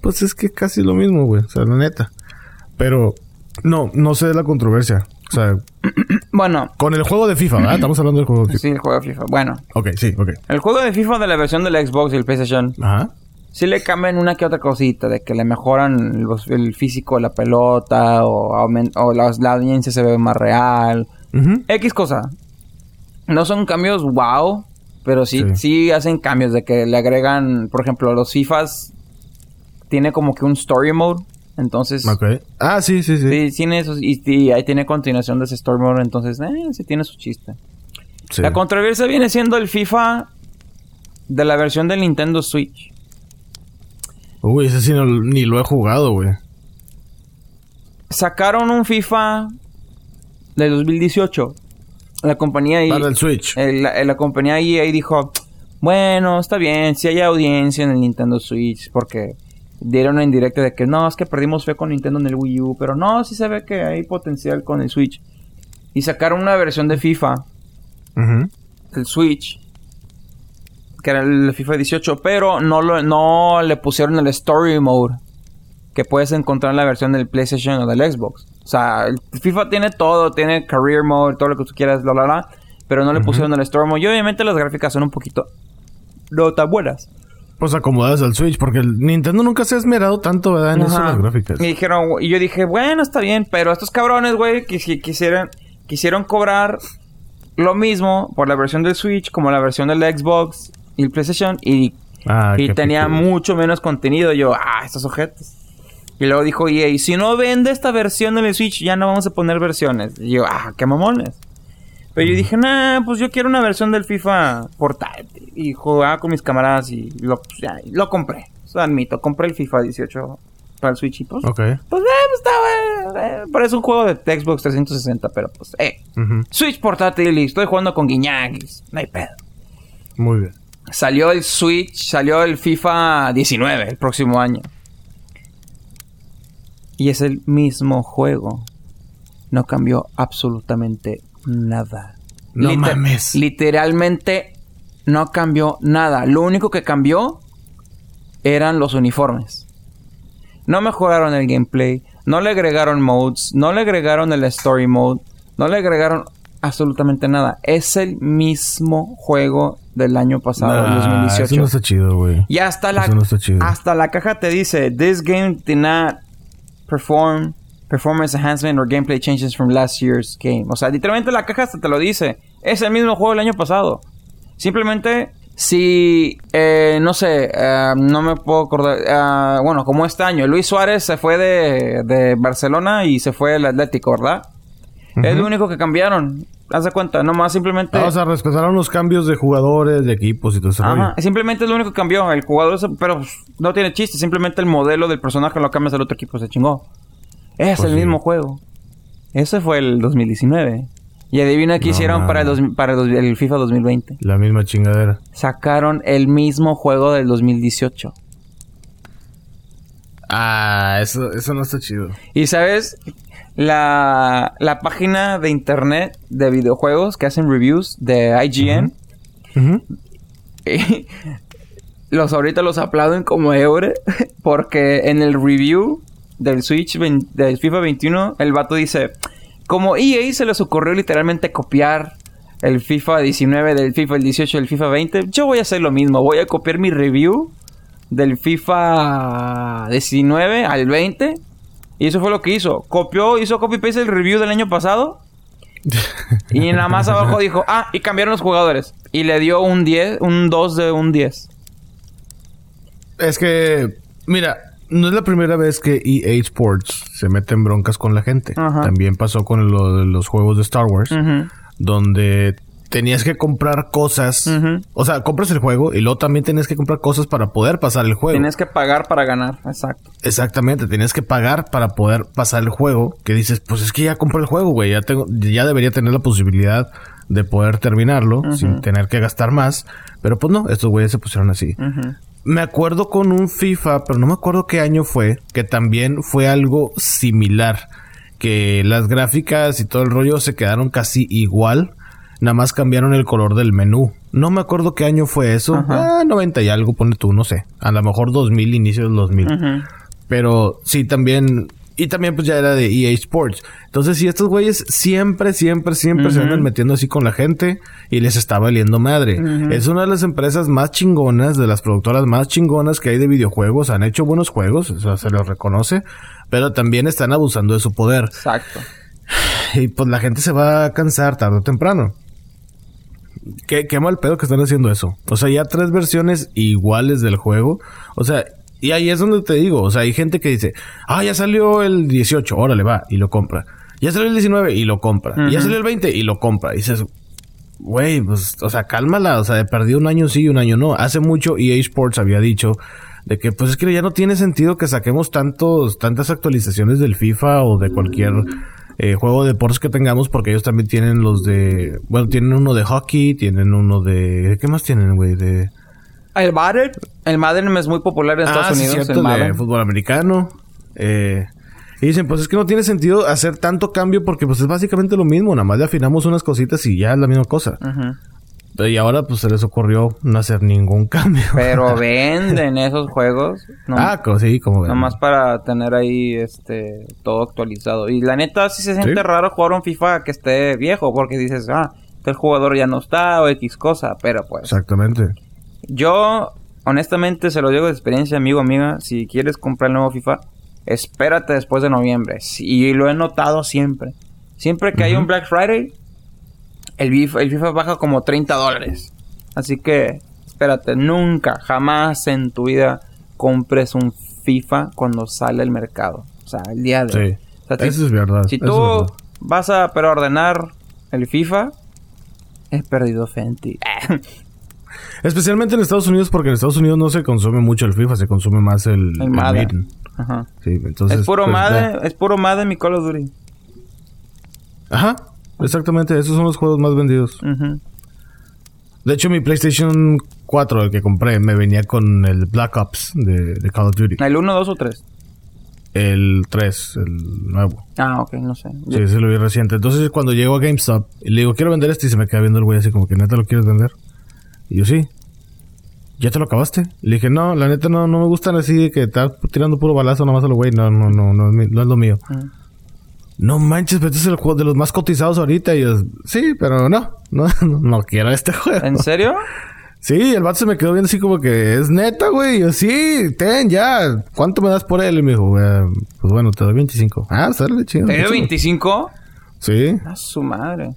[0.00, 1.44] pues es que casi lo mismo, güey.
[1.44, 2.10] O sea, la neta.
[2.78, 3.14] Pero
[3.62, 5.06] no, no sé de la controversia.
[5.30, 5.56] O sea,
[6.32, 7.74] Bueno, con el juego de FIFA, ¿verdad?
[7.74, 8.58] Estamos hablando del juego de FIFA.
[8.60, 9.24] sí, el juego de FIFA.
[9.28, 10.28] Bueno, Ok, sí, ok.
[10.48, 13.10] el juego de FIFA de la versión del Xbox y el PlayStation Ajá.
[13.50, 17.22] sí le cambian una que otra cosita, de que le mejoran los- el físico de
[17.22, 21.08] la pelota o, aumen- o la, la audiencia se ve más real.
[21.34, 21.62] Ujú.
[21.66, 22.22] X cosa.
[23.26, 24.64] No son cambios wow,
[25.04, 25.56] pero sí, Sí.
[25.56, 28.92] sí hacen cambios de que le agregan, por ejemplo, los FIFAs
[29.88, 31.24] tiene como que un story mode,
[31.56, 32.04] entonces.
[32.58, 33.28] Ah, sí, sí, sí.
[33.50, 36.84] sí, tiene eso y, y ahí tiene continuación de ese story mode, entonces eh, sí
[36.84, 37.54] tiene su chiste.
[38.30, 38.42] Sí.
[38.42, 40.28] La controversia viene siendo el FIFA
[41.28, 42.92] de la versión del Nintendo Switch.
[44.42, 46.30] Uy, ese sí no- ni lo he jugado, güey.
[48.08, 49.48] Sacaron un FIFA
[50.56, 51.54] de 2018.
[52.22, 53.56] La compañía ahí Para el Switch.
[53.56, 55.32] el- la, la compañía EA dijo,
[55.80, 59.36] bueno, está bien, si hay audiencia en el Nintendo Switch, porque
[59.80, 62.60] dieron en directo de que no, es que perdimos fe con Nintendo en el Wii
[62.60, 65.20] U, pero no, sí se ve que hay potencial con el Switch.
[65.94, 67.34] Y sacaron una versión de FIFA,
[68.94, 69.60] el Switch,
[71.02, 75.16] que era el FIFA 18, pero no, lo, no le pusieron el Story Mode
[75.94, 78.46] que puedes encontrar en la versión del PlayStation o del Xbox.
[78.62, 82.12] O sea, el FIFA tiene todo, tiene Career Mode, todo lo que tú quieras, bla,
[82.12, 82.48] bla, bla,
[82.86, 84.00] pero no le pusieron el Story Mode.
[84.00, 85.46] Y obviamente las gráficas son un poquito
[86.30, 87.08] no tan buenas.
[87.60, 90.74] Pues acomodadas al Switch, porque el Nintendo nunca se ha esmerado tanto, ¿verdad?
[90.74, 91.10] En eso Ajá.
[91.10, 91.60] las gráficas.
[91.60, 95.50] Y dijeron, y yo dije, bueno, está bien, pero estos cabrones, güey, que si quisieran,
[95.86, 96.78] quisieron cobrar
[97.56, 101.58] lo mismo por la versión del Switch como la versión del Xbox y el PlayStation
[101.60, 101.92] y,
[102.26, 104.32] Ah, y tenía mucho menos contenido.
[104.32, 105.52] Yo, ah, estos objetos.
[106.18, 109.30] Y luego dijo EA, si no vende esta versión del Switch, ya no vamos a
[109.30, 110.14] poner versiones.
[110.18, 111.30] Y yo, ah, qué mamones.
[112.20, 115.50] Pero yo dije, nah, pues yo quiero una versión del FIFA portátil.
[115.54, 118.44] Y jugaba con mis camaradas y lo, pues, ya, lo compré.
[118.62, 120.38] Eso admito, compré el FIFA 18
[120.80, 121.56] para el Switch y pues, Ok.
[121.56, 122.02] pues, eh, pues
[122.36, 126.02] está, eh, parece un juego de Xbox 360, pero pues, eh.
[126.50, 128.84] Switch portátil y estoy jugando con guiñaguis.
[128.92, 129.30] No hay pedo.
[130.18, 130.52] Muy bien.
[130.92, 134.60] Salió el Switch, salió el FIFA 19 el próximo año.
[136.98, 138.62] Y es el mismo juego.
[139.50, 142.14] No cambió absolutamente nada.
[142.54, 143.34] No mames.
[143.34, 144.52] Literalmente
[145.06, 146.26] no cambió nada.
[146.26, 147.40] Lo único que cambió
[148.42, 149.66] eran los uniformes.
[150.66, 155.20] No mejoraron el gameplay, no le agregaron modes, no le agregaron el story mode,
[155.56, 156.24] no le agregaron
[156.60, 157.58] absolutamente nada.
[157.62, 161.44] Es el mismo juego del año pasado, el Nah, 2018.
[161.44, 162.44] Eso no está chido, güey.
[162.48, 163.62] Y hasta la, Eso no está chido.
[163.62, 166.16] hasta la caja te dice, this game did not
[166.88, 167.54] perform
[167.90, 170.66] performance enhancement or gameplay changes from last year's game.
[170.70, 172.38] O sea, literalmente la caja hasta te lo dice.
[172.62, 174.00] Es el mismo juego del año pasado.
[174.56, 180.46] Simplemente, si, eh, no sé, eh, no me puedo acordar, eh, bueno, como este año,
[180.46, 184.42] Luis Suárez se fue de, de Barcelona y se fue al Atlético, ¿verdad?
[185.22, 186.46] Es lo único que cambiaron.
[186.72, 187.98] Haz de cuenta, nomás simplemente...
[187.98, 191.02] Ah, o sea, respetaron los cambios de jugadores, de equipos y todo rollo.
[191.02, 192.30] Ajá, simplemente es lo único que cambió.
[192.30, 193.20] El jugador, pero
[193.58, 194.18] no tiene chiste.
[194.18, 196.86] Simplemente el modelo del personaje lo cambias al otro equipo, se chingó.
[197.60, 197.96] Es Pues el sí.
[197.96, 198.60] mismo juego.
[199.32, 200.86] Ese fue el 2019.
[201.32, 204.16] Y adivina qué No hicieron para, el, dos- para el, dos- el FIFA 2020.
[204.20, 205.20] La misma chingadera.
[205.32, 208.12] Sacaron el mismo juego del 2018.
[210.28, 212.08] Ah, eso, eso no está chido.
[212.34, 212.96] Y sabes,
[213.56, 218.92] la, la página de internet de videojuegos que hacen reviews de IGN,
[219.56, 219.82] Ujú.
[222.10, 223.94] los ahorita los aplauden como eure
[224.42, 226.00] porque en el review
[226.40, 229.10] del Switch del FIFA 21 el vato dice
[229.68, 232.14] como EA se les ocurrió literalmente copiar
[232.62, 235.92] el FIFA 19 del FIFA el 18 del FIFA 20 yo voy a hacer lo
[235.92, 237.52] mismo voy a copiar mi review
[238.08, 241.34] del FIFA 19 al 20
[241.98, 245.18] y eso fue lo que hizo copió hizo copy paste el review del año pasado
[246.50, 250.18] y nada más abajo dijo ah y cambiaron los jugadores y le dio un 10
[250.20, 251.48] un 2 de un 10
[253.18, 253.88] Es que,
[254.26, 254.56] mira,
[254.90, 258.54] no es la primera vez que EA Sports se mete en broncas con la gente.
[258.56, 258.82] Ajá.
[258.82, 261.10] También pasó con lo de los juegos de Star Wars,
[261.78, 262.56] donde
[262.90, 264.50] tenías que comprar cosas.
[264.92, 268.04] O sea, compras el juego y luego también tenías que comprar cosas para poder pasar
[268.04, 268.36] el juego.
[268.36, 270.10] Tienes que pagar para ganar, exacto.
[270.22, 273.16] Exactamente, tienes que pagar para poder pasar el juego.
[273.24, 274.90] Que dices, pues es que ya compré el juego, güey.
[274.90, 276.90] Ya tengo, ya debería tener la posibilidad
[277.28, 279.86] de poder terminarlo sin tener que gastar más.
[280.20, 281.76] Pero pues no, estos güeyes se pusieron así.
[282.44, 286.48] Me acuerdo con un FIFA, pero no me acuerdo qué año fue, que también fue
[286.48, 287.88] algo similar.
[288.38, 291.92] Que las gráficas y todo el rollo se quedaron casi igual.
[292.40, 294.14] Nada más cambiaron el color del menú.
[294.32, 295.74] No me acuerdo qué año fue eso.
[295.74, 296.20] Ajá.
[296.20, 297.64] Ah, 90 y algo, pone tú, no sé.
[297.80, 299.46] A lo mejor 2000, inicio del 2000.
[299.46, 299.82] Ujú.
[300.26, 301.68] Pero sí, también.
[301.96, 303.62] Y también, pues ya era de EA Sports.
[303.86, 308.20] Entonces, sí, estos güeyes siempre, siempre, siempre se andan metiendo así con la gente y
[308.20, 309.38] les está valiendo madre.
[309.70, 313.26] Es una de las empresas más chingonas, de las productoras más chingonas que hay de
[313.26, 313.90] videojuegos.
[313.90, 316.02] Han hecho buenos juegos, o sea, se los reconoce.
[316.48, 318.24] Pero también están abusando de su poder.
[318.24, 318.80] Exacto.
[319.74, 322.14] Y pues la gente se va a cansar tarde o temprano.
[323.66, 325.16] Qué, qué mal pedo que están haciendo eso.
[325.28, 327.78] O sea, ya tres versiones iguales del juego.
[328.16, 328.44] O sea,
[328.80, 329.82] y ahí es donde te digo.
[329.82, 330.72] O sea, hay gente que dice,
[331.06, 333.64] ah, ya salió el 18, órale, va, y lo compra.
[334.00, 335.50] Ya salió el 19 y lo compra.
[335.50, 336.72] Ya salió el 20 y lo compra.
[336.72, 337.04] Y dices,
[337.78, 339.38] güey, pues, o sea, cálmala.
[339.38, 340.94] O sea, de perdido un año sí y un año no.
[340.94, 342.72] Hace mucho EA Sports había dicho
[343.26, 347.14] de que, pues es que ya no tiene sentido que saquemos tantos, tantas actualizaciones del
[347.14, 348.32] FIFA o de cualquier
[348.96, 352.72] eh, juego de deportes que tengamos, porque ellos también tienen los de, bueno, tienen uno
[352.72, 355.36] de hockey, tienen uno de, ¿qué más tienen, güey?
[355.36, 355.68] De,
[356.34, 356.92] El Madden,
[357.24, 359.06] el Madden es muy popular en Estados Ah, sí, Unidos.
[359.06, 360.48] cierto, el de fútbol americano.
[360.94, 361.46] Eh,
[362.00, 365.16] y dicen, pues es que no tiene sentido hacer tanto cambio porque pues es básicamente
[365.16, 367.78] lo mismo, nada más le afinamos unas cositas y ya es la misma cosa.
[368.78, 371.42] Y ahora pues se les ocurrió no hacer ningún cambio.
[371.54, 373.60] Pero venden esos juegos.
[373.86, 374.88] No, ah, sí, como ven.
[374.88, 378.08] Nomás para tener ahí este todo actualizado.
[378.08, 379.22] Y la neta sí se siente Sí.
[379.22, 381.12] raro jugar un FIFA que esté viejo.
[381.12, 381.90] Porque dices, ah,
[382.24, 384.16] el jugador ya no está o X cosa.
[384.22, 384.62] Pero pues.
[384.62, 385.34] Exactamente.
[385.88, 386.52] Yo,
[386.84, 388.98] honestamente, se lo digo de experiencia, amigo, amiga.
[389.00, 390.40] Si quieres comprar el nuevo FIFA,
[390.86, 392.38] espérate después de noviembre.
[392.58, 394.12] Y lo he notado siempre.
[394.56, 395.92] Siempre que hay un Black Friday,
[396.98, 399.12] el FIFA, el FIFA baja como 30 dólares.
[399.54, 403.00] Así que, espérate, nunca, jamás en tu vida
[403.38, 406.24] compres un FIFA cuando sale al mercado.
[406.44, 407.12] O sea, el día de...
[407.12, 407.36] Sí.
[407.64, 408.42] O sea, si- Eso es verdad.
[408.48, 409.06] si tú verdad.
[409.40, 410.68] vas a preordenar
[411.10, 411.70] el FIFA,
[412.70, 413.78] he perdido fe en ti.
[415.22, 418.26] Especialmente en Estados Unidos, porque en Estados Unidos no se consume mucho el FIFA, se
[418.26, 419.88] consume más el, El el Madden.
[420.16, 420.46] Ajá.
[420.62, 421.20] Sí, entonces.
[421.20, 422.06] es puro pues, Madden, ya.
[422.06, 423.30] es puro Madden mi Call of Duty.
[424.90, 425.16] Ajá,
[425.60, 427.38] exactamente, esos son los juegos más vendidos.
[429.04, 433.54] De hecho, mi PlayStation 4, el que compré, me venía con el Black Ops de,
[433.54, 434.16] de Call of Duty.
[434.18, 435.04] ¿El 1, 2 o 3?
[435.92, 437.84] El 3, el nuevo.
[437.96, 438.68] Ah, ok, no sé.
[438.90, 439.76] Sí, ese lo vi reciente.
[439.76, 442.40] Entonces, cuando llego a GameStop y le digo, quiero vender este, y se me queda
[442.40, 443.90] viendo el güey así como que, ¿neta lo quieres vender?
[444.70, 445.06] Y yo, sí.
[446.18, 446.84] ¿Ya te lo acabaste?
[447.02, 449.92] Le dije, no, la neta no, no me gustan así de que estás tirando puro
[449.94, 450.70] balazo nomás a lo güey.
[450.70, 452.18] No, no, no, no, no es lo mío.
[452.28, 452.50] Mm.
[453.38, 455.74] No manches, pero este es el juego de los más cotizados ahorita.
[455.74, 455.96] Y yo,
[456.26, 458.84] sí, pero no, no, no, quiero este juego.
[458.86, 459.34] ¿En serio?
[460.02, 462.56] Sí, el vato se me quedó viendo así como que es neta, güey.
[462.56, 464.24] Y Yo, sí, ten, ya.
[464.34, 465.18] ¿Cuánto me das por él?
[465.18, 465.82] Y me dijo, "Eh,
[466.22, 467.26] pues bueno, te doy 25.
[467.28, 468.06] Ah, sale chido.
[468.06, 468.30] ¿Te dio chido.
[468.32, 469.10] 25?
[469.58, 470.94] Sí, A su madre.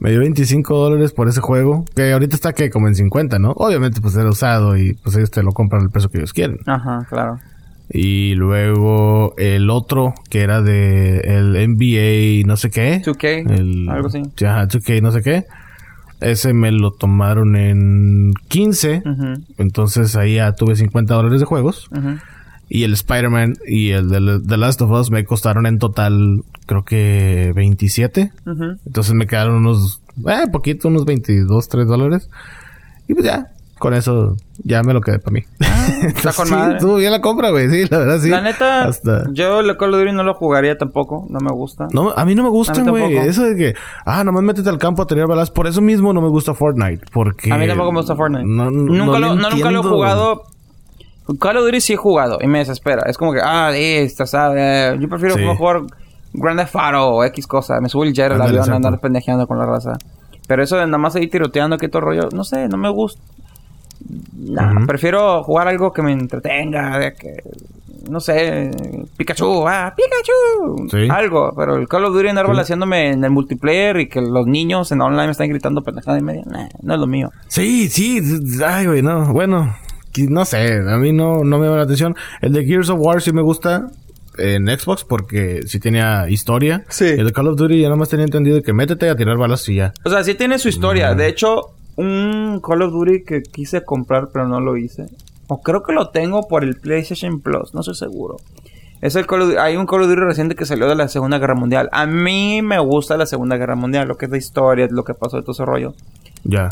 [0.00, 1.84] Me dio 25 dólares por ese juego.
[1.94, 3.52] Que ahorita está que como en 50, ¿no?
[3.52, 6.58] Obviamente, pues era usado y pues ellos te lo compran al precio que ellos quieren.
[6.66, 7.38] Ajá, claro.
[7.92, 13.02] Y luego el otro, que era de el NBA, no sé qué.
[13.02, 14.22] 2K, El, algo así.
[14.46, 15.44] Ajá, 2K, no sé qué.
[16.20, 19.02] Ese me lo tomaron en 15.
[19.04, 21.88] Ujú, Entonces ahí ya tuve 50 dólares de juegos.
[21.90, 22.16] ujú.
[22.72, 26.84] Y el Spider-Man y el de The Last of Us me costaron en total, creo
[26.84, 28.30] que 27.
[28.46, 28.64] Ujú.
[28.86, 32.30] Entonces me quedaron unos, eh, poquito, unos 22, 3 dólares.
[33.08, 33.48] Y pues ya,
[33.80, 35.40] con eso ya me lo quedé para mí.
[36.06, 36.76] está con sí, madre.
[36.76, 37.68] estuvo bien la compra, güey.
[37.70, 38.28] Sí, la verdad, sí.
[38.28, 39.24] La neta, Hasta...
[39.32, 41.26] yo el Call of Duty no lo jugaría tampoco.
[41.28, 41.88] No me gusta.
[41.92, 43.16] No, a mí no me gustan, A mí güey.
[43.16, 45.50] Eso de que, ah, nomás métete al campo a tener balas.
[45.50, 47.06] Por eso mismo no me gusta Fortnite.
[47.12, 47.52] Porque.
[47.52, 48.44] A mí tampoco me gusta Fortnite.
[48.44, 50.42] No, no- nunca, no lo, no, nunca lo he jugado.
[51.38, 53.02] Call of Duty sí he jugado y me desespera.
[53.06, 54.98] Es como que, ah, esta, ¿sabes?
[54.98, 55.44] Yo prefiero Sí.
[55.56, 55.82] jugar
[56.32, 57.80] Grand Theft Auto o X cosa.
[57.80, 58.74] Me subo el jet al avión a exacto.
[58.76, 59.92] andar pendejeando con la raza.
[60.46, 63.20] Pero eso de nada más ir tiroteando que todo rollo, no sé, no me gusta.
[64.36, 67.42] Nah, prefiero jugar algo que me entretenga, de que,
[68.08, 68.70] no sé,
[69.16, 71.08] Pikachu, ah, Pikachu, Sí.
[71.10, 71.52] algo.
[71.56, 72.60] Pero el Call of Duty andar Sí.
[72.60, 76.22] haciéndome en el multiplayer y que los niños en online me están gritando pendejada y
[76.22, 77.30] media, nah, no es lo mío.
[77.48, 78.20] Sí, sí.
[78.66, 79.32] Ay, güey, no.
[79.32, 79.74] Bueno,
[80.28, 80.78] no sé.
[80.88, 82.16] A mí no, no me llama la atención.
[82.40, 83.90] El de Gears of War sí me gusta
[84.38, 86.84] en Xbox porque sí tenía historia.
[86.88, 87.06] Sí.
[87.06, 89.76] El de Call of Duty ya nomás tenía entendido que métete a tirar balas y
[89.76, 89.92] ya.
[90.04, 91.14] O sea, sí tiene su historia.
[91.14, 95.06] De hecho, un Call of Duty que quise comprar pero no lo hice.
[95.48, 98.36] O creo que lo tengo por el PlayStation Plus, no estoy seguro.
[99.00, 101.08] Es el Call of Duty- hay un Call of Duty reciente que salió de la
[101.08, 101.88] Segunda Guerra Mundial.
[101.92, 105.14] A mí me gusta la Segunda Guerra Mundial, lo que es la historia, lo que
[105.14, 105.94] pasó de todo ese rollo.
[106.44, 106.68] Ya.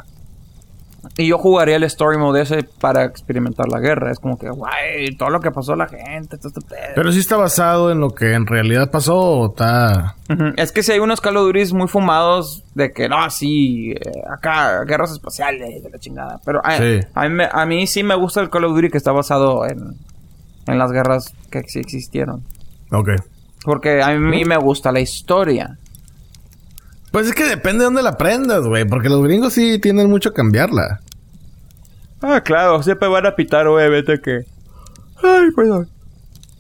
[1.21, 4.13] Y yo jugaría el story mode ese para experimentar la guerra.
[4.13, 6.93] Es como que, guay, todo lo que pasó a la gente, todo este pedo.
[6.95, 10.15] Pero sí está basado en lo que en realidad pasó o está...
[10.57, 14.23] Es que si hay unos Call of Duty muy fumados de que, no, sí, eh,
[14.31, 16.41] acá, guerras espaciales, de la chingada.
[16.45, 17.01] Pero a, Sí.
[17.13, 19.67] a mí, me- a mí sí me gusta el Call of Duty que está basado
[19.67, 19.97] en,
[20.69, 22.45] en las guerras que sí existieron.
[22.93, 23.09] Ok.
[23.65, 25.79] Porque a mí me gusta la historia.
[27.11, 28.85] Pues es que depende de dónde la aprendas, güey.
[28.85, 31.01] Porque los gringos sí tienen mucho a cambiarla.
[32.21, 34.41] Ah, claro, siempre van a pitar obviamente que...
[35.23, 35.89] Ay, perdón.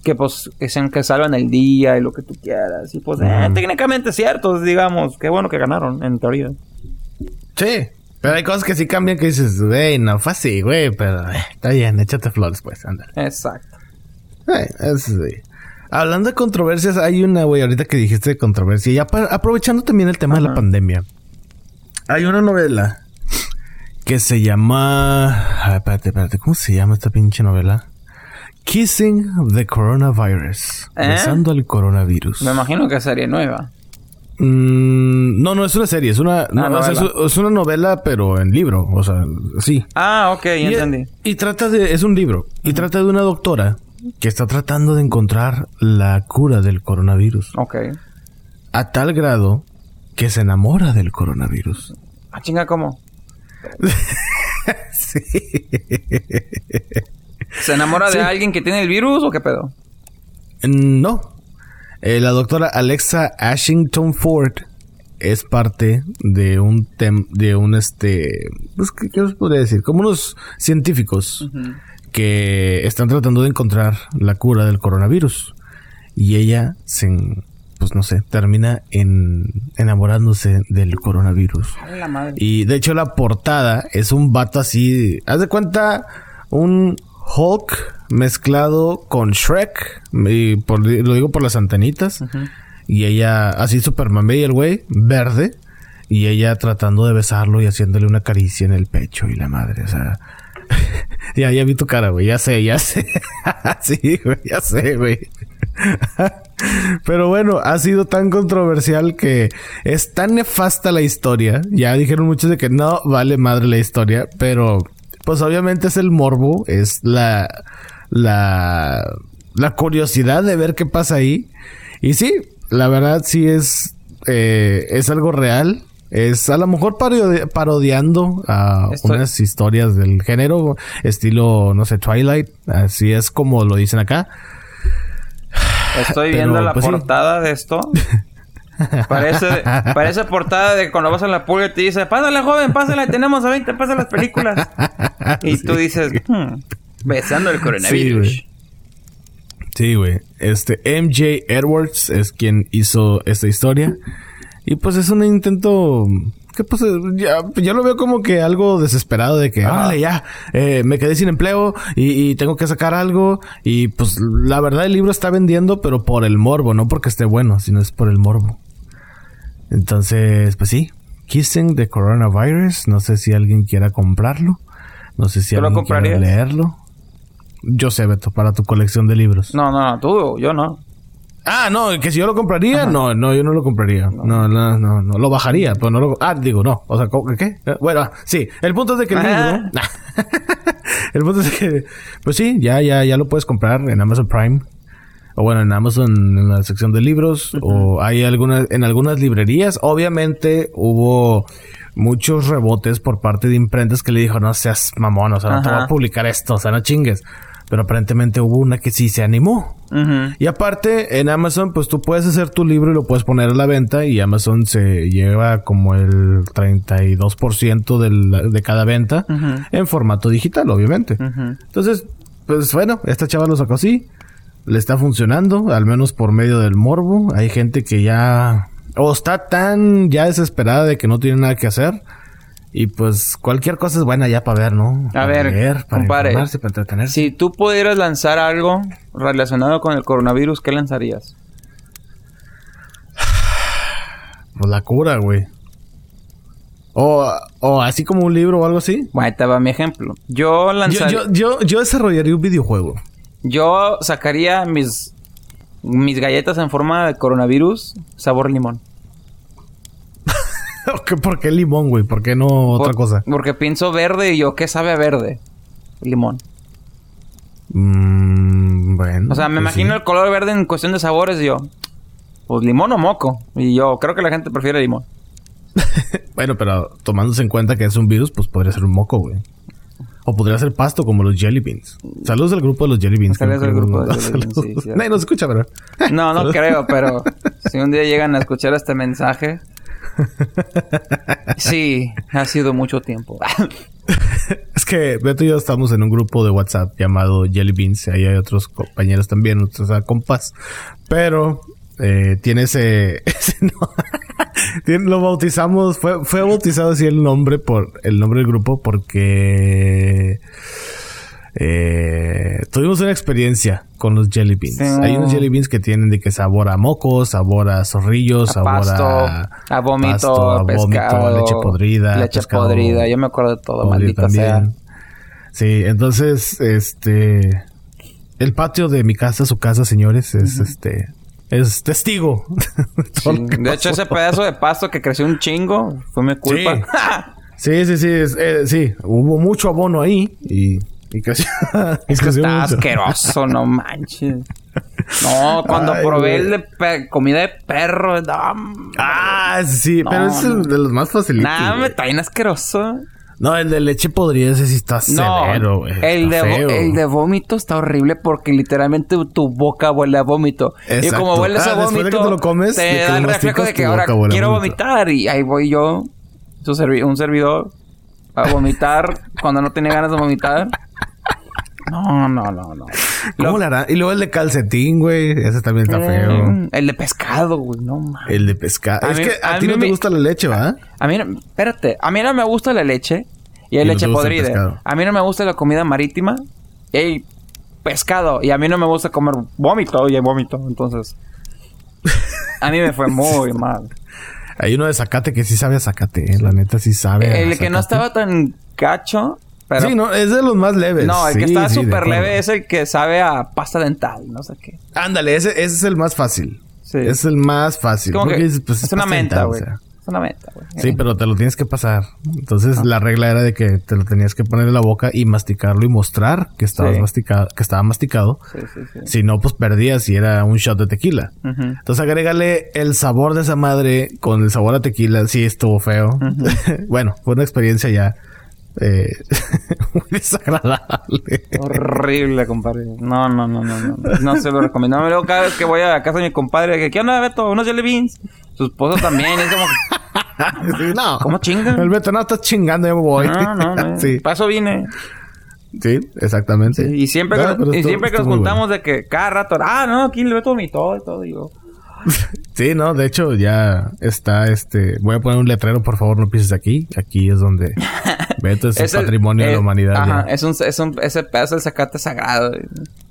[0.04, 2.94] Que pues, que sean que salvan el día y lo que tú quieras.
[2.94, 5.18] Y pues, eh, técnicamente cierto, digamos.
[5.18, 6.50] Qué bueno que ganaron, en teoría.
[7.56, 7.88] Sí.
[8.20, 10.90] Pero hay cosas que sí cambian que dices, güey, no fue así, güey.
[10.90, 13.12] Pero eh, está bien, échate flores, pues, ándale.
[13.16, 13.76] Exacto.
[14.48, 15.36] Eh, eso sí.
[15.90, 18.92] Hablando de controversias, hay una, güey, ahorita que dijiste de controversia.
[18.92, 21.04] Y aprovechando también el tema de la pandemia.
[22.08, 23.02] Hay una novela
[24.08, 25.26] que se llama...
[25.64, 26.38] ah, espérate, espérate.
[26.38, 27.88] ¿Cómo se llama esta pinche novela?
[28.64, 30.88] Kissing the Coronavirus.
[30.96, 31.08] ¿Eh?
[31.08, 32.40] Besando al coronavirus.
[32.40, 33.68] Me imagino que sería nueva.
[34.38, 36.94] Mm, no, no es una serie, es una, no, sea,
[37.26, 39.26] es, una novela, pero en libro, o sea,
[39.58, 39.84] sí.
[39.94, 41.04] Ah, ok, Y, entendí.
[41.22, 43.76] y trata de, es un libro, y trata de una doctora
[44.20, 47.52] que está tratando de encontrar la cura del coronavirus.
[47.56, 47.76] Ok.
[48.72, 49.64] A tal grado
[50.14, 51.94] que se enamora del coronavirus.
[52.32, 53.00] Ah, chinga, ¿cómo?
[54.92, 55.20] sí.
[57.60, 58.18] ¿Se enamora Sí.
[58.18, 59.72] de alguien que tiene el virus o qué pedo?
[60.62, 61.20] No.
[62.02, 64.52] Eh, la doctora Alexa Ashington Ford
[65.18, 69.82] es parte de un tem de un este pues, ¿qué, qué os podría decir?
[69.82, 71.50] Como unos científicos
[72.12, 75.54] que están tratando de encontrar la cura del coronavirus.
[76.14, 77.08] Y ella se
[77.78, 81.74] pues no sé, termina en enamorándose del coronavirus.
[81.98, 82.34] La madre.
[82.36, 86.06] Y de hecho la portada es un vato así, haz de cuenta
[86.50, 86.96] un
[87.36, 92.24] Hulk mezclado con Shrek, y por- lo digo por las antenitas,
[92.86, 95.54] y ella así super mamey el güey, verde,
[96.08, 99.82] y ella tratando de besarlo y haciéndole una caricia en el pecho y la madre,
[99.84, 100.18] o sea,
[101.36, 103.06] ya, ya vi tu cara, güey, ya sé, ya sé,
[103.82, 105.18] sí, güey, ya sé, güey.
[107.04, 109.48] Pero bueno, ha sido tan controversial que
[109.84, 111.60] es tan nefasta la historia.
[111.70, 114.78] Ya dijeron muchos de que no vale madre la historia, pero
[115.24, 117.48] pues obviamente es el morbo, es la
[118.10, 119.02] la
[119.54, 121.50] la curiosidad de ver qué pasa ahí.
[122.00, 122.32] Y sí,
[122.70, 123.94] la verdad sí es
[124.26, 125.82] eh, es algo real.
[126.10, 131.98] Es a lo mejor parodi- parodiando a Estoy- unas historias del género, estilo, no sé,
[131.98, 132.48] Twilight.
[132.66, 134.28] Así es como lo dicen acá.
[136.00, 136.90] Estoy Pero, viendo la pues, sí.
[136.90, 137.80] portada de esto.
[139.08, 143.06] Parece, parece portada de cuando vas a la pulga y te dice, pásale joven, pásale,
[143.08, 144.68] tenemos a 20 pasa las películas.
[145.42, 146.60] Y tú dices, "Hmm,
[147.04, 148.28] besando el coronavirus.
[148.28, 148.44] Sí,
[149.74, 150.18] Sí, güey.
[150.40, 153.94] Este MJ Edwards es quien hizo esta historia.
[154.64, 156.06] Y pues es un intento
[156.58, 159.76] que pues eh, ya, yo lo veo como que algo desesperado de que, Ajá.
[159.76, 163.38] vale, ya, eh, me quedé sin empleo y, y tengo que sacar algo.
[163.62, 167.24] Y pues la verdad el libro está vendiendo, pero por el morbo, no porque esté
[167.24, 168.58] bueno, sino es por el morbo.
[169.70, 170.90] Entonces, pues sí,
[171.26, 172.88] Kissing the Coronavirus.
[172.88, 174.58] No sé si alguien quiera comprarlo.
[175.16, 176.76] No sé si ¿Tú lo alguien quiera leerlo.
[177.62, 179.54] Yo sé, Beto, para tu colección de libros.
[179.54, 180.78] No, no, no, tú, yo no.
[181.50, 184.08] Ah, no, que si yo lo compraría, no, no, yo no lo compraría.
[184.10, 186.16] No, no, no, no, lo bajaría, pero no lo...
[186.20, 186.82] Ah, digo, no.
[186.86, 187.56] O sea, ¿cómo- ¿qué?
[187.80, 189.52] Bueno, sí, el punto es de que el Ajá.
[189.56, 189.70] libro...
[191.14, 191.84] el punto es de que...
[192.22, 194.60] Pues sí, ya, ya, ya lo puedes comprar en Amazon Prime.
[195.34, 197.56] O bueno, en Amazon, en la sección de libros.
[197.62, 199.78] O hay algunas, en algunas librerías.
[199.82, 201.46] Obviamente hubo
[201.94, 205.62] muchos rebotes por parte de imprentas que le dijo, no seas mamón, o sea, no
[205.62, 207.22] te voy a publicar esto, o sea, no chingues.
[207.68, 209.76] Pero aparentemente hubo una que sí se animó.
[210.38, 213.54] Y aparte, en Amazon, pues tú puedes hacer tu libro y lo puedes poner a
[213.54, 219.26] la venta y Amazon se lleva como el 32% del, de cada venta
[219.70, 221.16] en formato digital, obviamente.
[221.18, 222.04] Entonces,
[222.46, 224.08] pues bueno, esta chava lo sacó así.
[224.64, 227.32] Le está funcionando, al menos por medio del morbo.
[227.34, 228.68] Hay gente que ya...
[228.96, 232.02] O está tan ya desesperada de que no tiene nada que hacer.
[232.72, 235.08] Y pues cualquier cosa es buena ya para ver, ¿no?
[235.08, 237.14] A Para ver, leer, para compadre, informarse, para entretenerse.
[237.14, 238.82] Si tú pudieras lanzar algo
[239.14, 241.34] relacionado con el coronavirus, ¿qué lanzarías?
[244.58, 245.46] Pues la cura, güey.
[246.92, 249.08] O, o así como un libro o algo así.
[249.12, 250.14] Bueno, te va mi ejemplo.
[250.26, 251.24] Yo Yo, lanzaría...
[251.26, 252.94] yo, yo, yo desarrollaría un videojuego.
[253.44, 255.14] Yo sacaría mis,
[255.82, 258.80] mis galletas en forma de coronavirus sabor limón.
[261.22, 262.04] ¿Por qué limón, güey?
[262.04, 263.22] ¿Por qué no otra cosa?
[263.26, 265.40] Porque pienso verde y yo, ¿qué sabe a verde?
[266.00, 266.38] Limón.
[267.70, 269.32] Mm, bueno.
[269.32, 269.96] O sea, me pues imagino sí.
[269.98, 271.58] el color verde en cuestión de sabores y yo,
[272.46, 273.40] pues limón o moco.
[273.54, 275.04] Y yo creo que la gente prefiere limón.
[276.34, 279.38] Bueno, pero tomándose en cuenta que es un virus, pues podría ser un moco, güey.
[280.24, 281.98] O podría ser pasto como los jelly beans.
[282.22, 283.38] Saludos al grupo de los jelly beans.
[283.38, 284.88] Saludos no al grupo de nos- jelly beans, sí.
[284.90, 285.66] Nadie nos escucha, pero...
[286.12, 287.24] No, no creo, pero
[287.68, 289.58] si un día llegan a escuchar este mensaje,
[291.56, 293.38] sí, ha sido mucho tiempo.
[294.74, 298.08] Es que Beto y yo estamos en un grupo de WhatsApp llamado Jelly Beans.
[298.08, 300.54] Ahí hay otros compañeros también, otros compas.
[301.08, 301.60] Pero
[301.98, 303.22] eh, tiene ese...
[304.86, 305.98] lo bautizamos...
[305.98, 308.00] Fue, fue bautizado así el nombre por...
[308.02, 310.40] El nombre del grupo porque...
[311.60, 314.76] eh, tuvimos una experiencia con los jelly beans.
[314.76, 314.84] Sí.
[315.02, 318.52] Hay unos jelly beans que tienen de que sabor a moco, sabor a zorrillos, A
[318.54, 323.08] sabor pasto, a, a vómito, pasto, a pescado, leche podrida, leche podrida.
[323.08, 324.68] Yo me acuerdo de todo, maldita sea.
[325.52, 327.64] Sí, entonces, este,
[328.38, 331.08] el patio de mi casa, su casa, señores, es este,
[331.50, 332.44] es testigo.
[332.48, 333.72] de Sí.
[333.72, 337.34] hecho, ese pedazo de pasto que creció un chingo fue mi culpa.
[337.56, 340.78] Sí, sí, sí, es- eh, sí, hubo mucho abono ahí y,
[341.12, 341.46] y creció.
[342.08, 342.74] y Es que está mucho.
[342.76, 344.44] asqueroso, no manches.
[345.22, 346.52] No, cuando Ay, probé güey.
[346.54, 351.10] el de comida de perro, no, Ah, sí, No, pero es el de los más
[351.10, 351.48] facilitos.
[351.50, 352.96] nada, me está bien asqueroso.
[353.40, 355.92] No, el de leche podrida ese sí está severo, güey.
[356.02, 356.68] el de, Está vo- feo.
[356.70, 360.74] el de vómito está horrible porque literalmente tu boca huele a vómito.
[360.88, 361.20] Y Exacto.
[361.20, 363.72] como huele ese Ah, de vómito, que te lo comes, te da el reflejo de
[363.74, 365.08] que ahora a quiero vomitar.
[365.10, 366.02] Y ahí voy yo,
[366.64, 367.70] servi- un servidor,
[368.34, 370.66] a vomitar cuando no tenía ganas de vomitar.
[371.90, 372.86] No, no, no, no.
[373.36, 373.86] ¿Cómo Lo- le hará?
[373.88, 375.32] Y luego el de calcetín, güey.
[375.32, 376.46] Ese también está feo.
[376.50, 378.28] Mm, El de pescado, güey, no mames.
[378.34, 379.10] El de pescado.
[379.10, 380.76] Es mí- que a, a ti no te me- gusta la leche, ¿va?
[380.98, 383.26] A mí, no- espérate, a mí no me gusta la leche
[383.70, 384.80] y hay Y leche te podrida.
[384.84, 386.36] A mí no me gusta la comida marítima
[386.92, 387.24] y hay
[387.82, 388.40] pescado.
[388.42, 390.60] Y a mí no me gusta comer vómito y hay vómito.
[390.68, 391.16] Entonces,
[392.60, 393.88] a mí me fue muy mal.
[394.60, 396.38] Hay uno de zacate que sí sabe a zacate, ¿eh?
[396.40, 397.26] La neta sí sabe.
[397.30, 399.88] a El que no estaba tan gacho, pero...
[399.88, 401.06] Sí, no, es de los más leves.
[401.06, 404.54] No, el que está súper leve es el que sabe a pasta dental, no sé
[404.60, 404.78] qué.
[404.94, 406.60] Ándale, ese, ese es el más fácil.
[406.82, 406.98] Sí.
[406.98, 408.14] Es el más fácil.
[408.14, 409.60] Como que pues, es una menta, dental, güey.
[409.60, 409.74] o sea.
[410.00, 410.66] Es una menta, güey.
[410.78, 412.02] Sí, pero te lo tienes que pasar.
[412.38, 412.82] Entonces Ah.
[412.82, 415.84] la regla era de que te lo tenías que poner en la boca y masticarlo
[415.84, 418.38] y mostrar que estabas masticado, que estaba masticado.
[419.04, 421.32] Si no, pues perdías y era un shot de tequila.
[421.44, 425.26] Entonces agrégale el sabor de esa madre con el sabor a tequila.
[425.28, 426.18] Sí, estuvo feo.
[426.88, 428.14] bueno, fue una experiencia ya
[428.80, 429.10] eh,
[429.94, 431.44] muy desagradable.
[431.58, 432.84] Horrible, compadre.
[432.98, 433.96] No, no, no, no, no.
[434.20, 434.98] No se lo recomiendo.
[434.98, 437.50] No, luego cada vez que voy a casa de mi compadre, que ¿qué onda, Beto?
[437.50, 438.20] Unos jelly beans.
[438.54, 439.38] Su esposo también.
[439.38, 439.64] Es como,
[440.78, 441.18] Sí, no.
[441.20, 441.74] ¿cómo chinga?
[441.74, 443.26] El Beto, no, estás chingando, me voy.
[443.26, 444.00] no, no, no.
[444.00, 444.86] sí, Para eso vine.
[445.80, 446.88] sí, exactamente.
[446.96, 448.42] Y siempre, que, y siempre que nos bueno.
[448.42, 451.20] juntamos de que cada rato, ah, no, aquí el Beto vomitó y todo.
[451.22, 451.50] Digo,
[452.54, 454.98] Sí, no, de hecho ya está este.
[455.00, 456.88] Voy a poner un letrero, por favor, no pises aquí.
[456.96, 457.72] Aquí es donde
[458.42, 459.94] Beto es, el- patrimonio de eh, la humanidad.
[459.96, 460.34] Ajá, ya.
[460.34, 462.50] es un, es un, ese pedazo de zacate sagrado.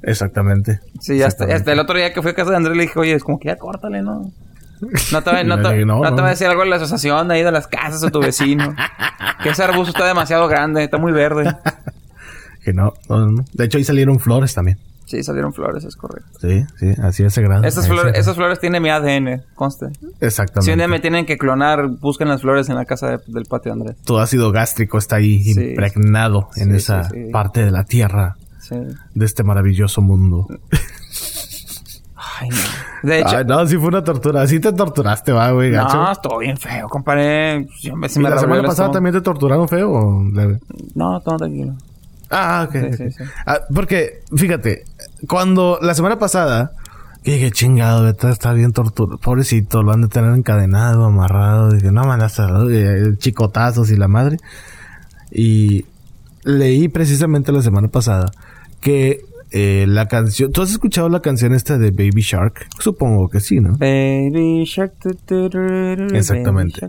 [0.01, 0.81] Exactamente.
[0.99, 1.55] Sí, hasta, Exactamente.
[1.55, 3.39] hasta el otro día que fui a casa de Andrés le dije, oye, es como
[3.39, 4.29] que ya córtale, ¿no?
[5.13, 6.21] No te, va- no, te, No, no te no.
[6.21, 8.75] va a decir algo de la asociación ahí de las casas o tu vecino.
[9.43, 11.55] que ese arbusto está demasiado grande, está muy verde.
[12.65, 13.45] Que no, no, no.
[13.53, 14.77] De hecho, ahí salieron flores también.
[15.07, 16.37] Sí, salieron flores, es correcto.
[16.41, 17.63] Sí, sí, así es grado.
[17.63, 19.87] Esas flores, esas flores tienen mi ADN, conste.
[20.19, 20.65] Exactamente.
[20.65, 23.45] Si un día me tienen que clonar, busquen las flores en la casa de- del
[23.45, 23.95] patio Andrés.
[24.03, 25.51] Tu ácido gástrico está ahí Sí.
[25.69, 27.31] impregnado en Sí, esa sí, sí.
[27.31, 28.75] parte de la tierra Sí.
[29.15, 30.45] de este maravilloso mundo.
[32.39, 32.55] Ay, no.
[33.09, 34.41] De hecho, Ay, no, sí fue una tortura.
[34.41, 35.97] Así te torturaste, va, güey, gacho.
[35.97, 37.67] no, estuvo bien feo, compadre.
[37.81, 40.59] Yo me, sí ¿Y me la semana pasada también te torturaron feo o leve?
[40.95, 41.75] No, todo tranquilo.
[42.29, 42.73] Ah, ok.
[42.73, 42.93] Sí, ok.
[42.97, 43.23] sí, sí.
[43.45, 44.83] Ah, porque, fíjate,
[45.27, 46.73] cuando la semana pasada,
[47.23, 49.17] que dije, chingado, está bien torturado.
[49.17, 51.71] Pobrecito, lo han de tener encadenado, amarrado.
[51.71, 52.43] Dije, no, mandaste
[53.17, 54.37] chicotazos y la madre.
[55.31, 55.85] Y
[56.43, 58.31] leí precisamente la semana pasada
[58.79, 60.51] que eh, la canción.
[60.51, 62.67] ¿Tú has escuchado la canción esta de Baby Shark?
[62.79, 63.77] Supongo que sí, ¿no?
[63.77, 64.93] Baby Shark.
[66.13, 66.81] Exactamente.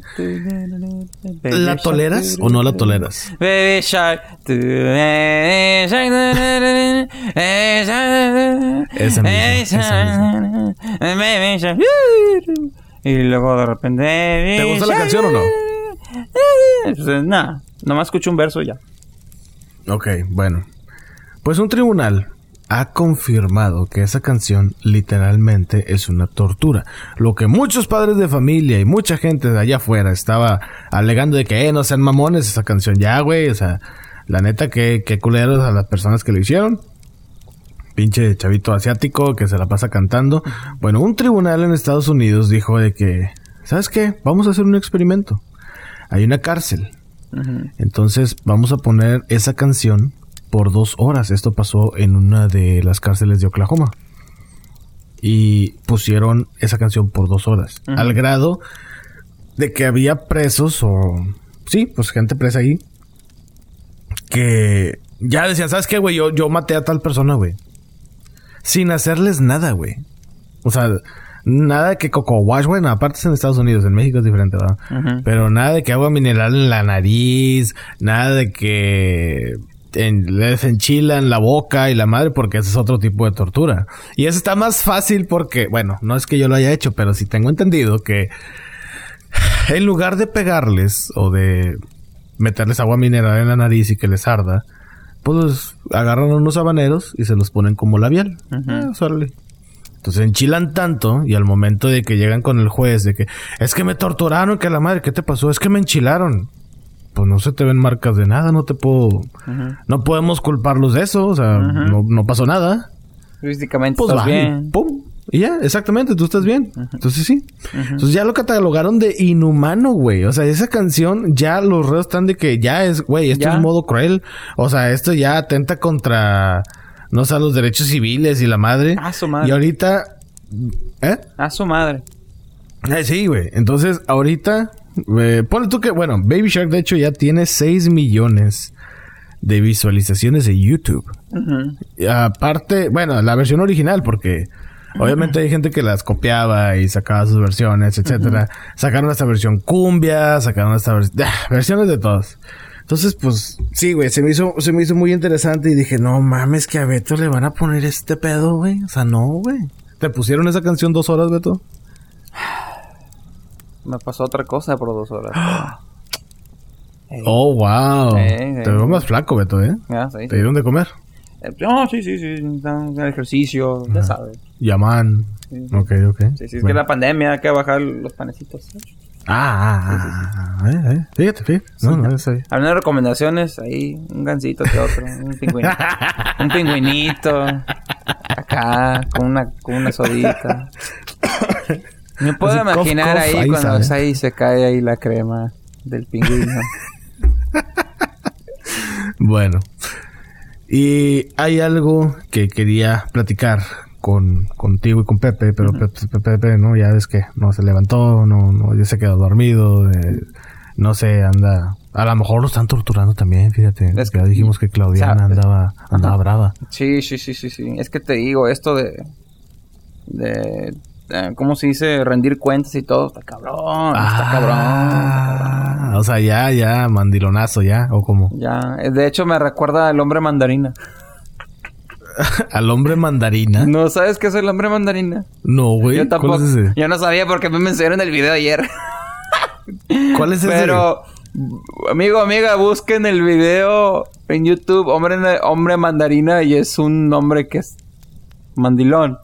[1.44, 3.32] ¿La toleras o no la toleras?
[3.38, 4.22] Baby Shark.
[4.48, 6.02] Esa
[9.22, 11.80] misma, Baby esa Shark.
[13.04, 14.02] Y luego de repente.
[14.02, 15.40] ¿Te gusta la canción o no?
[16.84, 18.78] Pues, nada, nomás escucho un verso y ya.
[19.86, 20.64] Ok, bueno.
[21.42, 22.28] Pues un tribunal
[22.68, 26.84] ha confirmado que esa canción literalmente es una tortura.
[27.16, 30.60] Lo que muchos padres de familia y mucha gente de allá afuera estaba
[30.90, 33.48] alegando de que eh, no sean mamones esa canción ya, güey.
[33.48, 33.80] O sea,
[34.26, 36.80] la neta que, que culeros a las personas que lo hicieron.
[37.94, 40.42] Pinche chavito asiático que se la pasa cantando.
[40.80, 43.30] Bueno, un tribunal en Estados Unidos dijo de que,
[43.64, 44.20] ¿sabes qué?
[44.24, 45.40] Vamos a hacer un experimento.
[46.10, 46.90] Hay una cárcel.
[47.76, 50.14] Entonces vamos a poner esa canción
[50.50, 51.30] por dos horas.
[51.30, 53.90] Esto pasó en una de las cárceles de Oklahoma.
[55.20, 57.82] Y pusieron esa canción por dos horas.
[57.86, 58.60] Al grado
[59.56, 61.14] de que había presos o...
[61.66, 62.78] Sí, pues gente presa ahí.
[64.30, 66.14] Que ya decían, ¿sabes qué, güey?
[66.16, 67.54] Yo, yo maté a tal persona, güey.
[68.62, 69.96] Sin hacerles nada, güey.
[70.62, 70.90] O sea,
[71.44, 74.56] nada de que Coco Wash, bueno, aparte es en Estados Unidos, en México es diferente,
[74.56, 75.22] ¿verdad?
[75.24, 79.54] Pero nada de que agua mineral en la nariz, nada de que
[79.98, 83.86] en, les enchilan la boca y la madre porque ese es otro tipo de tortura.
[84.16, 87.14] Y eso está más fácil porque, bueno, no es que yo lo haya hecho, pero
[87.14, 88.28] sí tengo entendido que
[89.68, 91.76] en lugar de pegarles o de
[92.38, 94.62] meterles agua mineral en la nariz y que les arda,
[95.24, 98.38] pues agarran unos habaneros y se los ponen como labial.
[98.52, 98.92] Ah,
[99.96, 103.26] Entonces enchilan tanto y al momento de que llegan con el juez de que
[103.58, 105.50] es que me torturaron, que la madre, ¿qué te pasó?
[105.50, 106.48] Es que me enchilaron
[107.18, 109.22] pues no se te ven marcas de nada, no te puedo,
[109.88, 112.90] no podemos culparlos de eso, o sea, no, no, pasó nada.
[113.40, 114.70] Físicamente pues estás bien.
[114.70, 115.02] Pum.
[115.32, 116.70] Y ya, exactamente, tú estás bien.
[116.92, 117.44] Entonces sí.
[117.74, 120.26] Entonces ya lo catalogaron de inhumano, güey.
[120.26, 123.60] O sea, esa canción ya los reos están de que ya es, güey, esto es
[123.60, 124.22] modo cruel.
[124.56, 126.62] O sea, esto ya atenta contra,
[127.10, 128.94] no sé, los derechos civiles y la madre.
[128.96, 129.48] A su madre.
[129.48, 130.04] Y ahorita,
[131.02, 131.18] ¿eh?
[131.36, 132.04] A su madre.
[132.88, 133.50] Eh, sí, güey.
[133.54, 134.70] Entonces, ahorita
[135.18, 138.72] eh, pone tú que, bueno, Baby Shark de hecho ya tiene 6 millones
[139.40, 141.04] de visualizaciones en YouTube.
[141.96, 144.48] y aparte, bueno, la versión original, porque
[144.98, 148.48] obviamente hay gente que las copiaba y sacaba sus versiones, etcétera.
[148.76, 152.38] Sacaron esta versión cumbia, sacaron esta versión, versiones de todos.
[152.80, 156.22] Entonces, pues, sí, güey, se me hizo, se me hizo muy interesante y dije, no
[156.22, 158.82] mames, que a Beto le van a poner este pedo, güey.
[158.82, 159.58] O sea, no, güey.
[159.98, 161.60] ¿Te pusieron esa canción dos horas, Beto?
[163.88, 165.32] Me pasó otra cosa por dos horas.
[167.24, 168.14] Oh, wow.
[168.14, 169.74] Te veo más flaco, Beto, ¿eh?
[170.28, 170.88] ¿Te dieron de comer?
[171.40, 172.34] Eh, no, sí, sí, sí.
[172.34, 174.38] El ejercicio, ya sabes.
[174.60, 175.24] Llaman.
[175.72, 176.20] Ok, ok.
[176.36, 178.68] Sí, sí, es que la pandemia hay que bajar los panecitos.
[179.26, 181.06] Ah, ah, ah, eh, eh.
[181.14, 181.66] Fíjate, fíjate.
[181.82, 182.42] No, no, eso ahí.
[182.50, 185.76] Algunas recomendaciones ahí, un gansito que otro, un pingüinito.
[186.40, 187.46] un pingüinito.
[188.36, 190.70] Acá, con una, con una sodita.
[192.20, 195.52] Me puedo imaginar ahí, cuando ahí se cae ahí la crema
[195.84, 196.52] del pingüino.
[199.18, 199.60] bueno.
[200.68, 203.60] Y hay algo que quería platicar
[204.00, 208.52] con contigo y con Pepe, pero Pepe, no, ya ves que no se levantó, no,
[208.52, 210.20] no, ya se quedó dormido, eh,
[210.76, 213.92] no sé, anda, a lo mejor lo están torturando también, fíjate.
[213.96, 216.54] Es que ya dijimos que Claudiana andaba, andaba brava.
[216.70, 217.74] Sí, sí, sí, sí, sí.
[217.78, 219.04] Es que te digo, esto de,
[220.06, 220.74] de
[221.34, 222.04] ¿cómo se dice?
[222.04, 223.08] Rendir cuentas y todo.
[223.08, 228.30] Está cabrón, está ah, cabrón, O sea, ya, ya, mandilonazo, ya, o como.
[228.34, 230.74] Ya, eh, de hecho me recuerda al hombre mandarina.
[232.52, 233.64] ¿Al hombre mandarina?
[233.66, 235.24] ¿No sabes qué es el hombre mandarina?
[235.44, 235.96] No, güey.
[235.96, 236.34] Yo tampoco.
[236.34, 236.72] ¿Cuál es ese?
[236.76, 238.68] Yo no sabía porque me mencionaron en el video ayer.
[240.16, 240.48] ¿Cuál es ese?
[240.48, 241.02] Pero,
[241.90, 247.58] amigo, amiga, busquen el video en YouTube, hombre, hombre mandarina, y es un hombre que
[247.58, 247.76] es
[248.56, 249.18] mandilón.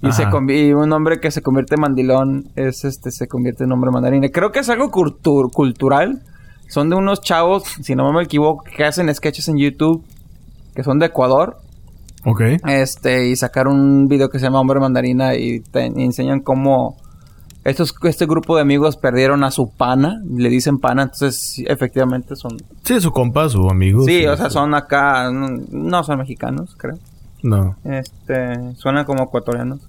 [0.00, 4.22] Y, un hombre que se convierte en mandilón es este, se convierte en hombre mandarín.
[4.32, 6.22] Creo que es algo cultural.
[6.68, 10.04] Son de unos chavos, si no me equivoco, que hacen sketches en YouTube
[10.78, 11.58] que son de Ecuador.
[12.24, 12.40] Ok.
[12.68, 16.96] Este, y sacaron un video que se llama Hombre Mandarina y, te, enseñan cómo
[17.64, 22.52] estos, este grupo de amigos perdieron a su pana, le dicen pana, entonces efectivamente son...
[22.84, 24.04] Sí, su compa, su amigo.
[24.04, 26.94] Sí, o sea, son acá, no son mexicanos, creo.
[27.42, 27.76] No.
[27.84, 29.80] Este, suena como ecuatorianos.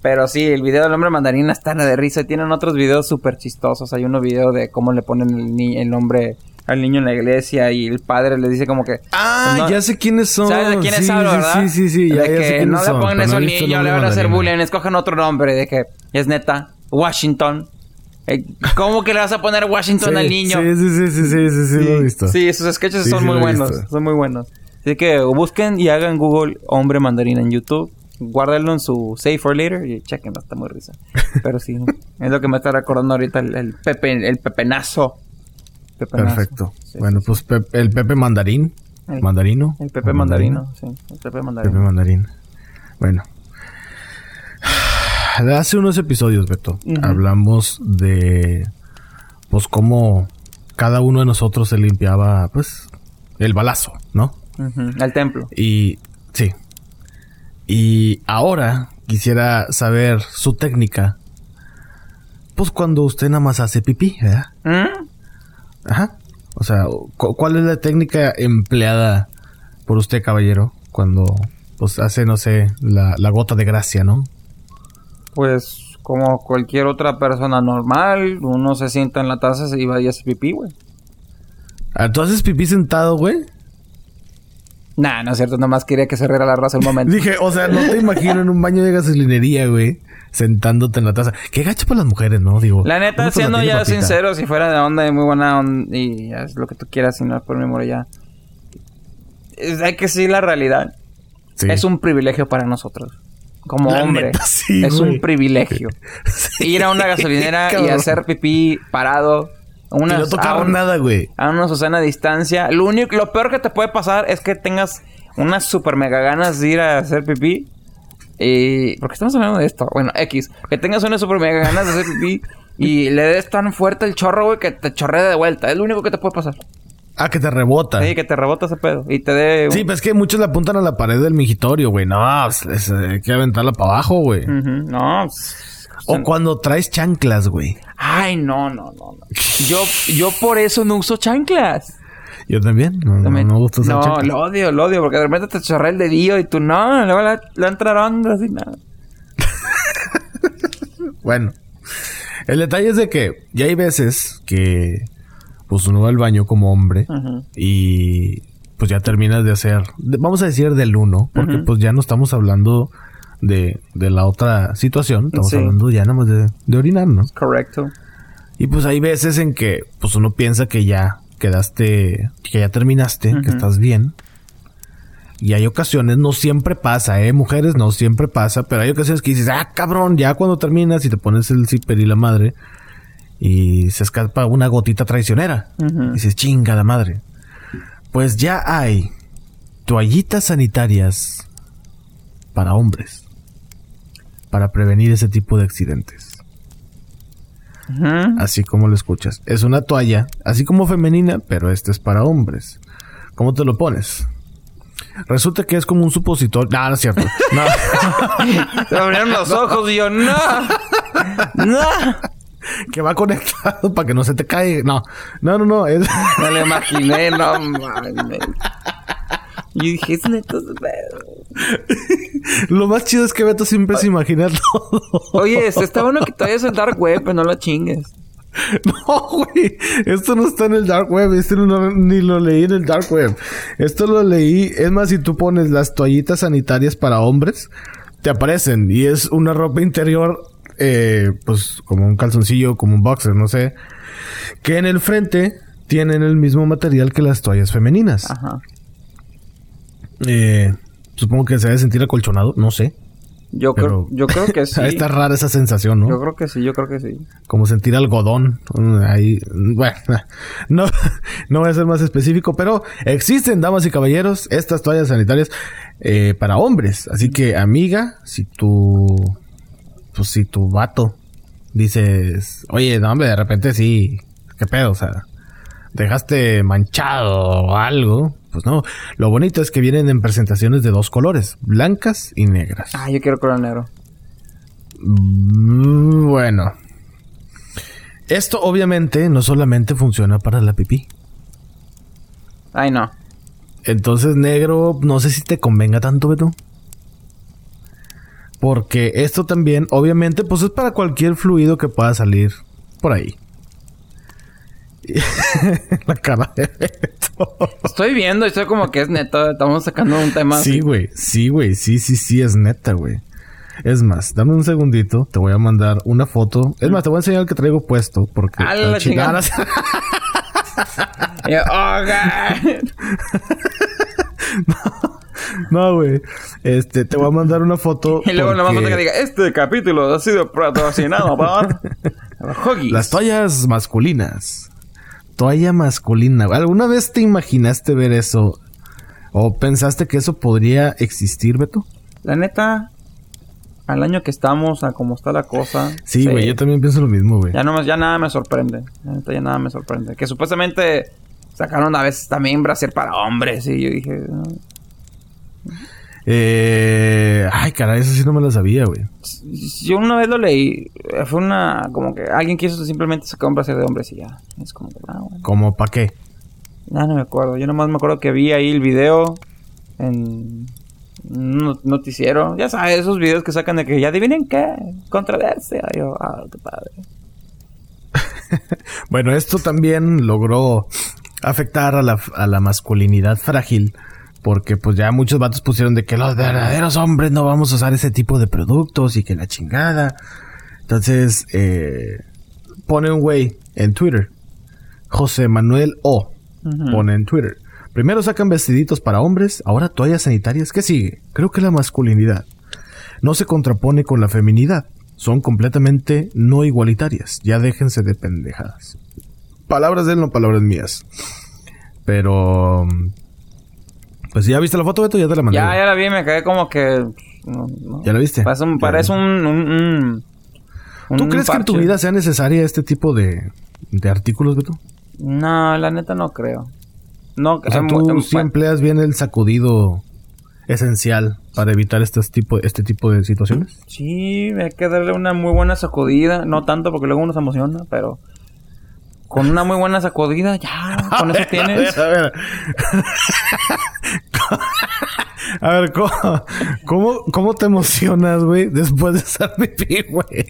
[0.00, 2.24] Pero sí, el video del hombre mandarina está de risa.
[2.24, 3.92] Tienen otros videos súper chistosos.
[3.92, 6.36] Hay uno video de cómo le ponen el, el nombre
[6.66, 9.00] al niño en la iglesia y el padre le dice como que...
[9.10, 10.48] Ah, ya sé quiénes son.
[10.48, 11.62] ¿Sabes de quiénes hablo, verdad?
[11.62, 12.08] Sí, sí, sí.
[12.10, 14.58] Ya, de que no le pongan eso al niño, le van a hacer bullying.
[14.60, 15.54] Escogen otro nombre.
[15.54, 16.74] De que es neta.
[16.90, 17.68] Washington.
[18.26, 18.44] Eh,
[18.76, 20.60] ¿Cómo que le vas a poner Washington al niño?
[20.60, 22.28] Sí, sí, sí, sí, sí, sí, sí, lo he visto.
[22.28, 23.70] Sí, esos sketches son muy buenos.
[23.88, 24.48] Son muy buenos.
[24.80, 27.92] Así que busquen y hagan Google Hombre Mandarín en YouTube.
[28.20, 30.92] Guárdenlo en su Save for Later y chequenlo, está muy risa.
[31.42, 31.78] Pero sí,
[32.20, 35.18] es lo que me está recordando ahorita el, Pepe, el pepenazo.
[35.98, 36.72] Perfecto.
[36.98, 38.72] bueno, pues el Pepe Mandarín.
[39.06, 39.76] mandarino.
[39.80, 40.86] El Pepe Mandarino, sí.
[41.10, 41.72] El Pepe Mandarino.
[41.72, 42.26] Pepe Mandarín.
[43.00, 43.22] Bueno.
[45.56, 48.66] Hace unos episodios, Beto, hablamos de
[49.50, 50.28] pues cómo
[50.76, 52.88] cada uno de nosotros se limpiaba, pues,
[53.38, 54.34] el balazo, ¿no?
[55.00, 55.48] Al templo.
[55.56, 55.98] Y
[56.32, 56.50] sí.
[57.66, 61.16] Y ahora quisiera saber su técnica.
[62.54, 64.46] Pues cuando usted nada más hace pipí, ¿verdad?
[64.64, 65.06] ¿Mm?
[65.84, 66.16] Ajá.
[66.54, 66.84] O sea,
[67.16, 69.28] cu- ¿cuál es la técnica empleada
[69.86, 71.24] por usted, caballero, cuando
[71.78, 74.24] pues hace, no sé, la, la gota de gracia, ¿no?
[75.34, 80.08] Pues como cualquier otra persona normal, uno se sienta en la taza y va y
[80.08, 80.72] hace pipí, güey.
[81.94, 83.36] Ah, ¿Tú haces pipí sentado, güey?
[85.00, 87.14] Nah, no es cierto, nomás quería que se riera la raza un momento.
[87.14, 90.00] Dije, o sea, no te imagino en un baño de gasolinería, güey,
[90.32, 91.32] sentándote en la taza.
[91.52, 92.58] Qué gacho para las mujeres, ¿no?
[92.60, 92.82] Digo.
[92.84, 93.84] La neta, siendo ya papita.
[93.94, 97.16] sincero, si fuera de onda y muy buena onda y haz lo que tú quieras,
[97.16, 98.06] si no es por mi amor ya.
[99.56, 100.94] Es- hay que decir la realidad.
[101.54, 101.68] Sí.
[101.70, 103.12] Es un privilegio para nosotros.
[103.60, 104.26] Como La hombre.
[104.26, 105.10] neta, sí, es güey.
[105.14, 105.88] un privilegio.
[106.26, 109.50] Sí, Ir a una gasolinera y hacer pipí parado.
[109.90, 111.28] Y no tocar a un- nada, güey.
[111.36, 112.70] a una Susana distancia.
[112.70, 115.02] Lo único, lo peor que te puede pasar es que tengas
[115.36, 117.66] unas super mega ganas de ir a hacer pipí.
[118.38, 118.96] Y.
[118.98, 119.88] ¿Por qué estamos hablando de esto?
[119.92, 120.50] Bueno, X.
[120.68, 122.42] Que tengas unas super mega ganas de hacer pipí.
[122.80, 125.68] Y le des tan fuerte el chorro, güey, que te chorree de vuelta.
[125.68, 126.54] Es lo único que te puede pasar.
[127.16, 128.00] Ah, que te rebota.
[128.00, 129.04] Sí, que te rebota ese pedo.
[129.08, 129.68] Y te dé.
[129.72, 132.06] Sí, pues es que muchos le apuntan a la pared del migitorio, güey.
[132.06, 134.44] No, pues, es- hay que aventarla para abajo, güey.
[134.44, 135.26] Ujú, No.
[136.08, 137.76] O cuando traes chanclas, güey.
[137.96, 139.12] Ay, no, no, no.
[139.12, 139.18] no.
[139.66, 139.78] Yo,
[140.08, 141.98] yo por eso no uso chanclas.
[142.48, 142.98] Yo también.
[143.04, 145.90] No, no, no gusta usar No, lo odio, lo odio, porque de repente te chorrea
[145.90, 148.72] el dedillo y tú no, luego le, le entran hongos y nada.
[151.22, 151.52] Bueno,
[152.46, 155.04] el detalle es de que ya hay veces que
[155.66, 157.06] pues uno va al baño como hombre
[157.54, 158.40] y
[158.78, 162.32] pues ya terminas de hacer, vamos a decir del uno, porque pues ya no estamos
[162.32, 162.90] hablando
[163.40, 165.56] de, de la otra situación, estamos Sí.
[165.56, 167.24] hablando ya nada más de, de orinar, ¿no?
[167.34, 167.88] Correcto.
[168.58, 173.32] Y pues hay veces en que pues uno piensa que ya quedaste, que ya terminaste,
[173.42, 174.14] que estás bien.
[175.40, 177.32] Y hay ocasiones, no siempre pasa, ¿eh?
[177.32, 181.10] Mujeres no siempre pasa, pero hay ocasiones que dices, ah, cabrón, ya cuando terminas y
[181.10, 182.54] te pones el zipper y la madre
[183.38, 185.68] y se escapa una gotita traicionera.
[185.78, 187.20] Y dices, chinga la madre.
[188.10, 189.10] Pues ya hay
[189.84, 191.46] toallitas sanitarias
[192.52, 193.24] para hombres.
[194.50, 196.38] Para prevenir ese tipo de accidentes.
[198.38, 199.40] Así como lo escuchas.
[199.46, 202.80] Es una toalla, así como femenina, pero este es para hombres.
[203.34, 204.26] ¿Cómo te lo pones?
[205.26, 206.68] Resulta que es como un supositorio.
[206.70, 207.22] No, no es cierto.
[207.52, 207.62] No.
[208.88, 210.36] Se abrieron los ojos y yo, no.
[211.54, 211.80] No.
[212.92, 214.82] que va conectado para que no se te caiga.
[214.84, 215.02] No,
[215.40, 215.86] no, no, no.
[215.86, 216.06] Es...
[216.38, 218.38] Me lo imaginé, no mames.
[219.80, 220.60] Y dije, es neto
[222.68, 225.02] lo más chido es que Beto siempre se imagina todo.
[225.32, 228.12] Oye, está bueno que te vayas al dark web, pero no lo chingues.
[228.84, 229.76] No, güey.
[230.06, 231.32] Esto no está en el dark web.
[231.34, 233.36] Esto no, ni lo leí en el dark web.
[233.78, 234.72] Esto lo leí.
[234.76, 237.70] Es más, si tú pones las toallitas sanitarias para hombres,
[238.22, 238.90] te aparecen.
[238.90, 240.42] Y es una ropa interior,
[240.78, 243.74] eh, pues como un calzoncillo, como un boxer, no sé.
[244.62, 248.30] Que en el frente tienen el mismo material que las toallas femeninas.
[248.30, 248.60] Ajá.
[250.26, 250.74] Eh,
[251.14, 252.94] supongo que se debe sentir acolchonado, no sé.
[253.50, 254.80] Yo creo, yo creo que sí.
[254.82, 256.08] Está rara esa sensación, ¿no?
[256.08, 257.18] Yo creo que sí, yo creo que sí.
[257.46, 258.60] como sentir algodón.
[258.74, 259.96] Mm, Ahí, mm, bueno,
[260.68, 260.86] no,
[261.48, 265.50] no voy a ser más específico, pero existen, damas y caballeros, estas toallas sanitarias
[266.00, 267.08] eh, para hombres.
[267.08, 269.16] Así que, amiga, si tu,
[270.14, 271.14] pues si tu vato
[271.72, 274.18] dices, oye, no, hombre, de repente sí,
[274.58, 275.24] qué pedo, o sea,
[275.92, 278.34] dejaste manchado o algo.
[278.52, 278.82] Pues no,
[279.16, 282.92] lo bonito es que vienen en presentaciones de dos colores, blancas y negras.
[282.94, 283.84] Ah, yo quiero color negro.
[285.00, 286.72] Mm, Bueno.
[288.28, 291.06] Esto obviamente no solamente funciona para la pipí.
[292.74, 293.10] Ay, no.
[293.84, 296.50] Entonces negro no sé si te convenga tanto, Beto.
[298.60, 302.52] Porque esto también, obviamente, pues es para cualquier fluido que pueda salir
[303.00, 303.36] por ahí.
[306.06, 307.56] la cara de Beto.
[307.84, 309.50] Estoy viendo y estoy como que es neto.
[309.50, 310.58] Estamos sacando un tema.
[310.58, 311.10] Sí, güey.
[311.14, 311.74] Sí, güey.
[311.74, 313.20] Sí, sí, sí, es neta, güey.
[313.84, 315.28] Es más, dame un segundito.
[315.30, 316.74] Te voy a mandar una foto.
[316.80, 318.26] Es más, te voy a enseñar el que traigo puesto.
[318.32, 318.62] Porque...
[318.62, 319.40] A la chingada.
[321.70, 322.88] Oh, God.
[325.70, 326.22] No, güey.
[326.62, 328.22] Este, te voy a mandar una foto.
[328.24, 331.80] Y luego porque falta que diga, este capítulo ha sido patrocinado por
[332.64, 332.92] Huggies.
[332.92, 334.70] Las toallas masculinas.
[335.38, 336.46] Toalla masculina.
[336.50, 338.58] ¿Alguna vez te imaginaste ver eso?
[339.30, 341.86] ¿O pensaste que eso podría existir, Beto?
[342.24, 342.90] La neta,
[343.86, 345.92] al año que estamos, a cómo está la cosa.
[346.04, 347.52] Sí, güey, yo también pienso lo mismo, güey.
[347.52, 348.82] Ya, no, ya nada me sorprende.
[349.04, 350.16] La neta, ya nada me sorprende.
[350.16, 351.12] Que supuestamente
[351.54, 353.64] sacaron a veces también brasier para hombres.
[353.68, 354.18] Y yo dije.
[354.28, 354.42] "No".
[356.30, 359.00] Eh, ay, caray, eso sí no me lo sabía, güey.
[359.82, 360.90] Yo una vez lo leí.
[361.24, 361.88] Fue una.
[361.90, 364.36] Como que alguien quiso simplemente sacar un brasier de hombres y ya.
[364.62, 364.96] Es como que.
[365.08, 365.38] Ah, bueno.
[365.42, 366.12] ¿Cómo pa' qué?
[366.86, 367.56] Ya no me acuerdo.
[367.56, 369.36] Yo nomás me acuerdo que vi ahí el video
[369.98, 370.66] en
[371.30, 372.56] un no- noticiero.
[372.58, 374.66] Ya sabes, esos videos que sacan de que ya adivinen qué,
[375.08, 375.82] controversia.
[375.96, 376.90] Yo, ah, qué padre.
[379.10, 380.86] Bueno, esto también logró
[381.42, 383.94] afectar a la, a la masculinidad frágil.
[384.48, 387.92] Porque pues ya muchos vatos pusieron de que los verdaderos hombres no vamos a usar
[387.92, 390.16] ese tipo de productos y que la chingada.
[390.80, 392.24] Entonces, eh,
[392.86, 394.30] pone un güey en Twitter.
[395.08, 396.32] José Manuel O.
[396.90, 397.58] Pone en Twitter.
[397.92, 400.72] Primero sacan vestiditos para hombres, ahora toallas sanitarias.
[400.72, 401.20] ¿Qué sigue?
[401.34, 402.46] Creo que la masculinidad
[403.20, 404.86] no se contrapone con la feminidad.
[405.16, 407.38] Son completamente no igualitarias.
[407.42, 408.96] Ya déjense de pendejadas.
[409.66, 411.04] Palabras de él, no palabras mías.
[412.06, 412.88] Pero...
[414.32, 415.56] Pues ya viste la foto, Beto, ya te la mandé.
[415.58, 417.04] Ya, ya la vi, me quedé como que.
[417.46, 418.02] no.
[418.04, 418.42] ¿Ya la viste?
[418.42, 418.78] Parece un.
[418.78, 420.24] Parece un, un-
[421.10, 423.50] un- ¿Tú crees que en tu vida sea necesaria este tipo de,
[423.90, 424.78] de artículos, Beto?
[425.18, 426.66] No, la neta no creo.
[427.36, 430.02] No, O sea, em- tú em- sí empleas bien el sacudido
[430.66, 433.78] esencial para evitar este tipo, este tipo de situaciones.
[433.86, 436.44] Sí, hay que darle una muy buena sacudida.
[436.44, 438.18] No tanto porque luego uno se emociona, pero
[439.28, 441.96] con una muy buena sacudida, ya, con eso tienes.
[441.98, 442.32] A ver,
[445.60, 445.92] a ver.
[445.92, 446.10] ¿cómo,
[446.86, 450.46] cómo, cómo te emocionas, güey, después de hacer pipí, güey?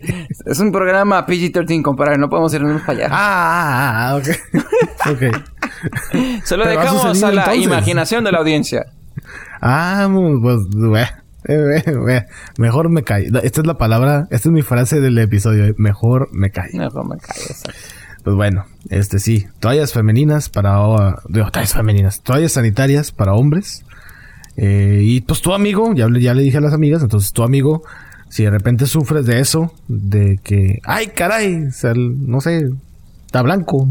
[0.47, 3.09] Es un programa PG-13, compadre, no podemos irnos para allá.
[3.11, 4.29] Ah, ah, ah, ok.
[5.11, 5.23] ok.
[6.45, 7.65] Se lo dejamos a la entonces.
[7.65, 8.87] imaginación de la audiencia.
[9.61, 10.09] Ah,
[10.41, 11.05] pues, güey.
[12.59, 13.41] Mejor me callo.
[13.43, 15.75] Esta es la palabra, esta es mi frase del episodio.
[15.79, 16.79] Mejor me callo.
[16.79, 17.79] Mejor me callo, exacto.
[18.25, 23.85] Pues bueno, este sí, toallas femeninas para digo, toallas femeninas, toallas sanitarias para hombres.
[24.57, 27.43] Eh, y pues tu amigo, ya, le- ya le dije a las amigas, entonces tu
[27.45, 27.83] amigo,
[28.29, 32.69] si de repente sufres de eso, de que, ay caray, o sea, no sé,
[33.27, 33.89] está blanco.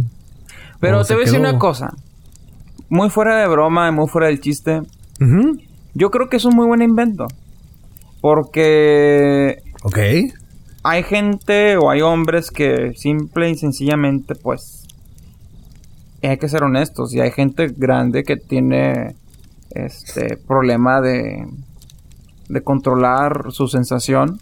[0.79, 1.93] Pero te voy a decir una cosa.
[2.89, 4.81] Muy fuera de broma, muy fuera del chiste.
[5.93, 7.27] Yo creo que es un muy buen invento.
[8.21, 9.97] Porque Ok.
[10.89, 14.85] Hay gente o hay hombres que simple y sencillamente, pues,
[16.23, 17.13] hay que ser honestos.
[17.13, 19.15] Y hay gente grande que tiene
[19.71, 21.45] este problema de,
[22.49, 24.39] de controlar su sensación.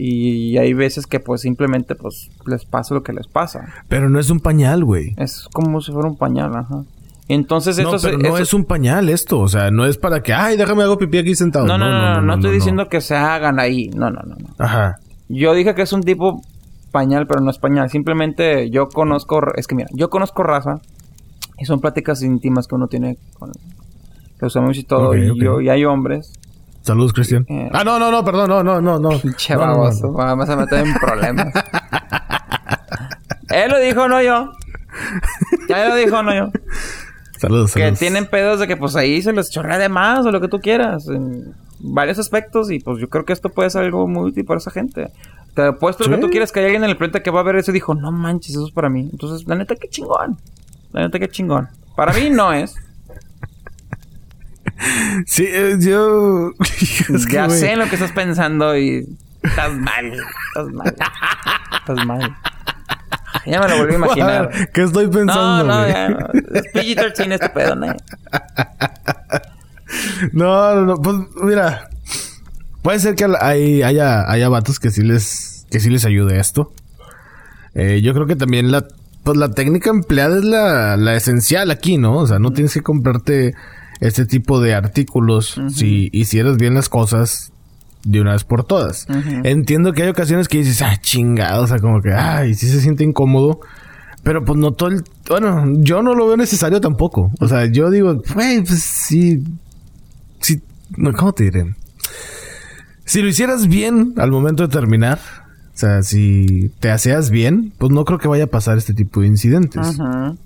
[0.00, 3.66] Y hay veces que, pues, simplemente, pues, les pasa lo que les pasa.
[3.88, 5.14] Pero no es un pañal, güey.
[5.16, 6.84] Es como si fuera un pañal, ajá.
[7.26, 10.22] Entonces, No, esto pero no esto- es un pañal esto, o sea, no es para
[10.22, 11.66] que, ay, déjame hago pipí aquí sentado.
[11.66, 13.88] No, no, no, no, no, estoy diciendo que se hagan ahí.
[13.94, 14.48] No, no, no, no.
[14.56, 14.98] Ajá.
[15.28, 16.42] Yo dije que es un tipo
[16.90, 17.90] pañal, pero no es pañal.
[17.90, 20.80] Simplemente yo conozco, es que mira, yo conozco raza
[21.58, 23.52] y son pláticas íntimas que uno tiene con
[24.40, 25.14] los amigos y todo.
[25.16, 25.36] Y, ok.
[25.40, 26.32] yo, y hay hombres.
[26.82, 27.44] Saludos, Cristian.
[27.48, 27.68] Eh.
[27.72, 29.10] Ah, no, no, no, perdón, no, no, no, no.
[29.20, 30.12] Pinche No, no, no, baboso, no.
[30.14, 31.52] Vamos a meter en problemas.
[33.50, 34.52] Él lo dijo, no yo.
[35.68, 36.50] Ya lo dijo, no yo.
[37.38, 37.98] Saludos, Que saludos.
[37.98, 40.60] tienen pedos de que pues ahí se les chorrea de más o lo que tú
[40.60, 41.06] quieras.
[41.08, 42.70] En varios aspectos.
[42.70, 45.10] Y pues yo creo que esto puede ser algo muy útil para esa gente.
[45.54, 46.20] Te apuesto lo que Sí.
[46.22, 47.94] tú quieres que hay alguien en el planeta que va a ver eso y dijo,
[47.94, 49.08] no manches, eso es para mí.
[49.10, 50.38] Entonces, la neta, qué chingón.
[50.92, 51.68] La neta, qué chingón.
[51.96, 52.74] Para mí no es.
[55.26, 56.52] Sí, eh, yo.
[56.60, 59.08] es que, ya sé lo que estás pensando y
[59.42, 60.12] estás mal.
[60.12, 60.94] Estás mal.
[61.80, 62.36] Estás mal.
[63.44, 64.50] Ya me lo volví a imaginar.
[64.74, 65.64] ¿Qué estoy No, pensando?
[65.64, 65.92] no, güey?
[65.92, 66.08] ya.
[66.10, 66.18] no.
[66.54, 67.86] Es PG-13 este pedo, ¿no?
[70.32, 71.90] No, no, no, pues mira.
[72.82, 76.72] Puede ser que hay, haya, haya vatos que sí les, que sí les ayude esto.
[77.74, 78.86] Eh, yo creo que también la,
[79.24, 82.16] pues la técnica empleada es la, la esencial aquí, ¿no?
[82.16, 83.54] O sea, no tienes que comprarte
[84.00, 87.52] este tipo de artículos si hicieras bien las cosas
[88.04, 89.06] de una vez por todas.
[89.44, 92.80] Entiendo que hay ocasiones que dices, ah, chingado, o sea, como que, ay, sí se
[92.80, 93.60] siente incómodo.
[94.22, 95.04] Pero pues no todo el...
[95.28, 97.30] Bueno, yo no lo veo necesario tampoco.
[97.40, 99.42] O sea, yo digo, güey, pues sí...
[100.96, 101.74] no, ¿Cómo te diré?
[103.04, 105.18] Si lo hicieras bien al momento de terminar,
[105.74, 109.20] o sea, si te aseas bien, pues no creo que vaya a pasar este tipo
[109.20, 109.98] de incidentes.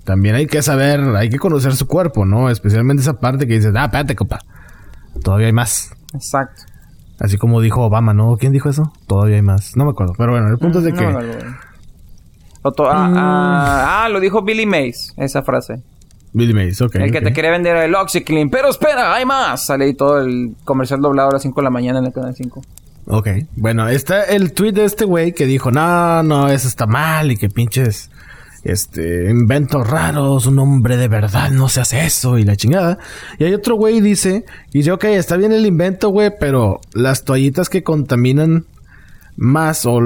[0.04, 2.50] También hay que saber, hay que conocer su cuerpo, ¿no?
[2.50, 4.40] Especialmente esa parte que dices, ah, espérate, compa.
[5.24, 5.90] Todavía hay más.
[6.14, 6.62] Exacto.
[7.18, 8.36] Así como dijo Obama, ¿no?
[8.36, 8.92] ¿Quién dijo eso?
[9.06, 9.76] Todavía hay más.
[9.76, 10.14] No me acuerdo.
[10.18, 11.04] Pero bueno, el punto es de No que...
[12.64, 15.82] ah, ah, ah, lo dijo Billy Mays, esa frase.
[16.32, 16.96] Billy Mays, ok.
[16.96, 18.48] El que te quería vender el OxyClean.
[18.48, 19.66] Pero espera, hay más.
[19.66, 22.34] Sale ahí todo el comercial doblado a las 5 de la mañana en el canal
[22.34, 22.62] 5.
[23.06, 23.28] Ok.
[23.56, 27.36] Bueno, está el tweet de este güey que dijo, no, no, eso está mal y
[27.36, 28.10] que pinches,
[28.64, 32.98] este, inventos raros, un hombre de verdad no se hace eso y la chingada.
[33.38, 37.24] Y hay otro güey dice, y dice, ok, está bien el invento, güey, pero las
[37.24, 38.66] toallitas que contaminan
[39.36, 40.00] más o...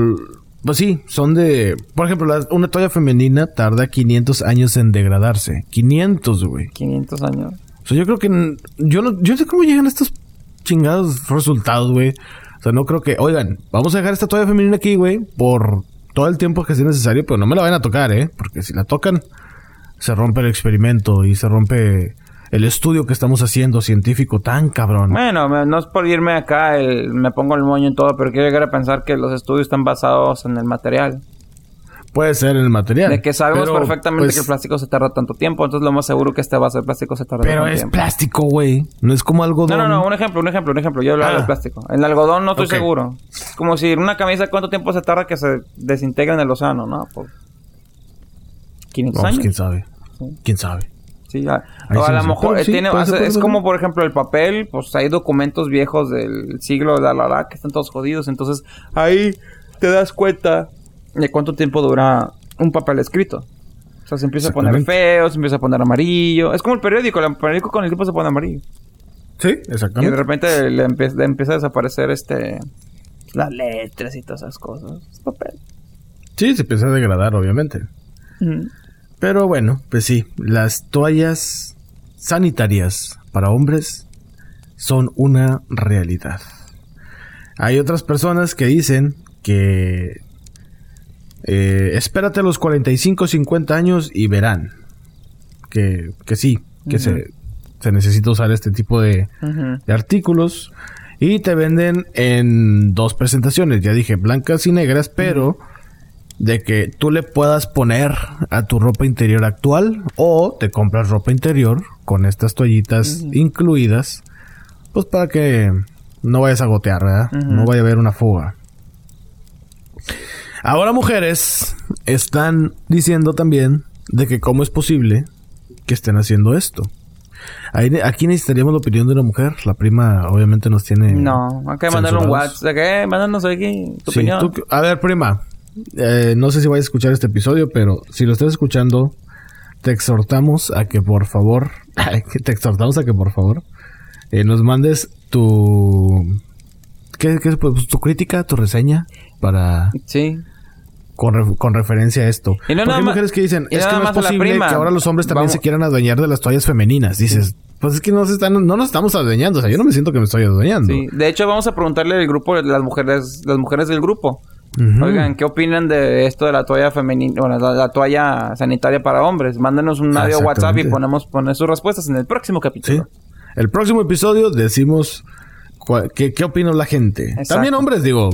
[0.64, 1.76] Pues sí, son de...
[1.94, 5.64] Por ejemplo, la- una toalla femenina tarda 500 años en degradarse.
[5.70, 6.68] 500, güey.
[6.68, 7.52] 500 años.
[7.84, 8.56] O sea, yo creo que...
[8.78, 10.12] Yo no, yo no sé cómo llegan estos
[10.64, 12.10] chingados resultados, güey.
[12.10, 13.16] O sea, no creo que...
[13.18, 15.20] Oigan, vamos a dejar esta toalla femenina aquí, güey.
[15.20, 15.84] Por
[16.14, 17.24] todo el tiempo que sea necesario.
[17.24, 18.28] Pero no me la vayan a tocar, ¿eh?
[18.36, 19.22] Porque si la tocan...
[19.98, 22.16] Se rompe el experimento y se rompe
[22.50, 25.10] el estudio que estamos haciendo científico tan cabrón.
[25.12, 28.46] Bueno, no es por irme acá, el- me pongo el moño en todo, pero quiero
[28.46, 31.20] llegar a pensar que los estudios están basados en el material.
[32.12, 33.10] Puede ser el material.
[33.10, 35.92] De que sabemos pero, perfectamente pues, que el plástico se tarda tanto tiempo, entonces lo
[35.92, 37.92] más seguro que este base de plástico se tarda Pero tanto es tiempo.
[37.92, 38.86] plástico, güey.
[39.02, 41.02] No es como algo No, no, no, un ejemplo, un ejemplo, un ejemplo.
[41.02, 41.32] Yo hablo Ah.
[41.34, 41.84] del plástico.
[41.90, 43.16] En el algodón no estoy seguro.
[43.28, 46.86] Es como si una camisa, ¿cuánto tiempo se tarda que se desintegre en el océano,
[46.86, 47.06] no?
[47.12, 47.26] Por
[48.94, 49.40] 500 Vamos, años.
[49.42, 49.84] quién sabe.
[50.18, 50.38] Sí.
[50.42, 50.88] ¿Quién sabe?
[51.28, 52.88] Sí, a, o a lo mejor eh, sí, tiene,
[53.22, 57.46] es como por ejemplo el papel, pues hay documentos viejos del siglo de la, la,
[57.48, 58.62] que están todos jodidos, entonces
[58.94, 59.32] ahí
[59.80, 60.68] te das cuenta
[61.14, 63.44] de cuánto tiempo dura un papel escrito.
[64.04, 64.92] O sea, se empieza a poner Exactamente.
[65.18, 66.54] feo, se empieza a poner amarillo.
[66.54, 68.60] Es como el periódico, el periódico con el tiempo se pone amarillo.
[69.38, 70.16] Sí, Y de exactamente.
[70.16, 72.60] repente le, empie- le empieza a desaparecer este
[73.34, 75.02] las letras y todas esas cosas.
[75.10, 75.54] Es papel.
[76.36, 77.80] Sí, se empieza a degradar, obviamente.
[79.18, 81.76] Pero bueno, pues sí, las toallas
[82.16, 84.06] sanitarias para hombres
[84.76, 86.40] son una realidad.
[87.58, 90.20] Hay otras personas que dicen que
[91.44, 94.72] eh, espérate a los 45, 50 años y verán
[95.70, 97.30] que, que sí, que se,
[97.80, 100.72] se necesita usar este tipo de, de artículos
[101.18, 105.58] y te venden en dos presentaciones, ya dije, blancas y negras, pero
[106.38, 108.14] de que tú le puedas poner
[108.50, 114.22] a tu ropa interior actual o te compras ropa interior con estas toallitas incluidas,
[114.92, 115.72] pues para que
[116.22, 117.30] no vayas a gotear, ¿verdad?
[117.32, 118.54] No vaya a haber una fuga.
[120.62, 121.76] Ahora mujeres
[122.06, 125.24] están diciendo también de que cómo es posible
[125.86, 126.82] que estén haciendo esto.
[127.72, 129.54] Ahí aquí necesitaríamos la opinión de una mujer.
[129.64, 131.12] La prima obviamente nos tiene...
[131.12, 132.28] No, hay que mandarle un.
[132.30, 132.62] WhatsApp.
[132.62, 133.06] ¿De qué?
[133.08, 134.40] Mándanos aquí tu Sí, opinión.
[134.52, 135.42] tú a ver, prima.
[135.96, 139.14] Eh, no sé si vayas a escuchar este episodio, pero si lo estás escuchando,
[139.82, 141.70] te exhortamos a que por favor,
[142.44, 143.62] te exhortamos a que por favor
[144.30, 146.38] eh, nos mandes tu,
[147.18, 147.56] ¿qué, qué es?
[147.56, 149.06] Pues, tu crítica, tu reseña
[149.40, 150.38] para Sí.
[151.14, 152.56] con, re- con referencia a esto.
[152.68, 154.90] Y no Porque hay mujeres que dicen, es no que no es posible que ahora
[154.90, 157.18] los hombres también Vamos- se quieran adueñar de las toallas femeninas.
[157.18, 159.58] Dices, pues es que no, se están, no nos estamos adueñando.
[159.58, 160.92] O sea, yo no me siento que me estoy adueñando.
[160.92, 161.06] Sí.
[161.12, 164.40] De hecho, vamos a preguntarle al grupo, las mujeres, las mujeres del grupo.
[165.02, 169.22] Oigan, ¿qué opinan de esto de la toalla femenina, bueno, la, la toalla sanitaria para
[169.22, 169.58] hombres?
[169.58, 172.62] Mándenos un audio WhatsApp y ponemos poner sus respuestas en el próximo Sí.
[172.62, 173.08] capítulo.
[173.54, 175.24] El próximo episodio decimos
[176.14, 177.30] qué, qué opina la gente.
[177.30, 177.54] Exacto.
[177.54, 178.30] También hombres, digo.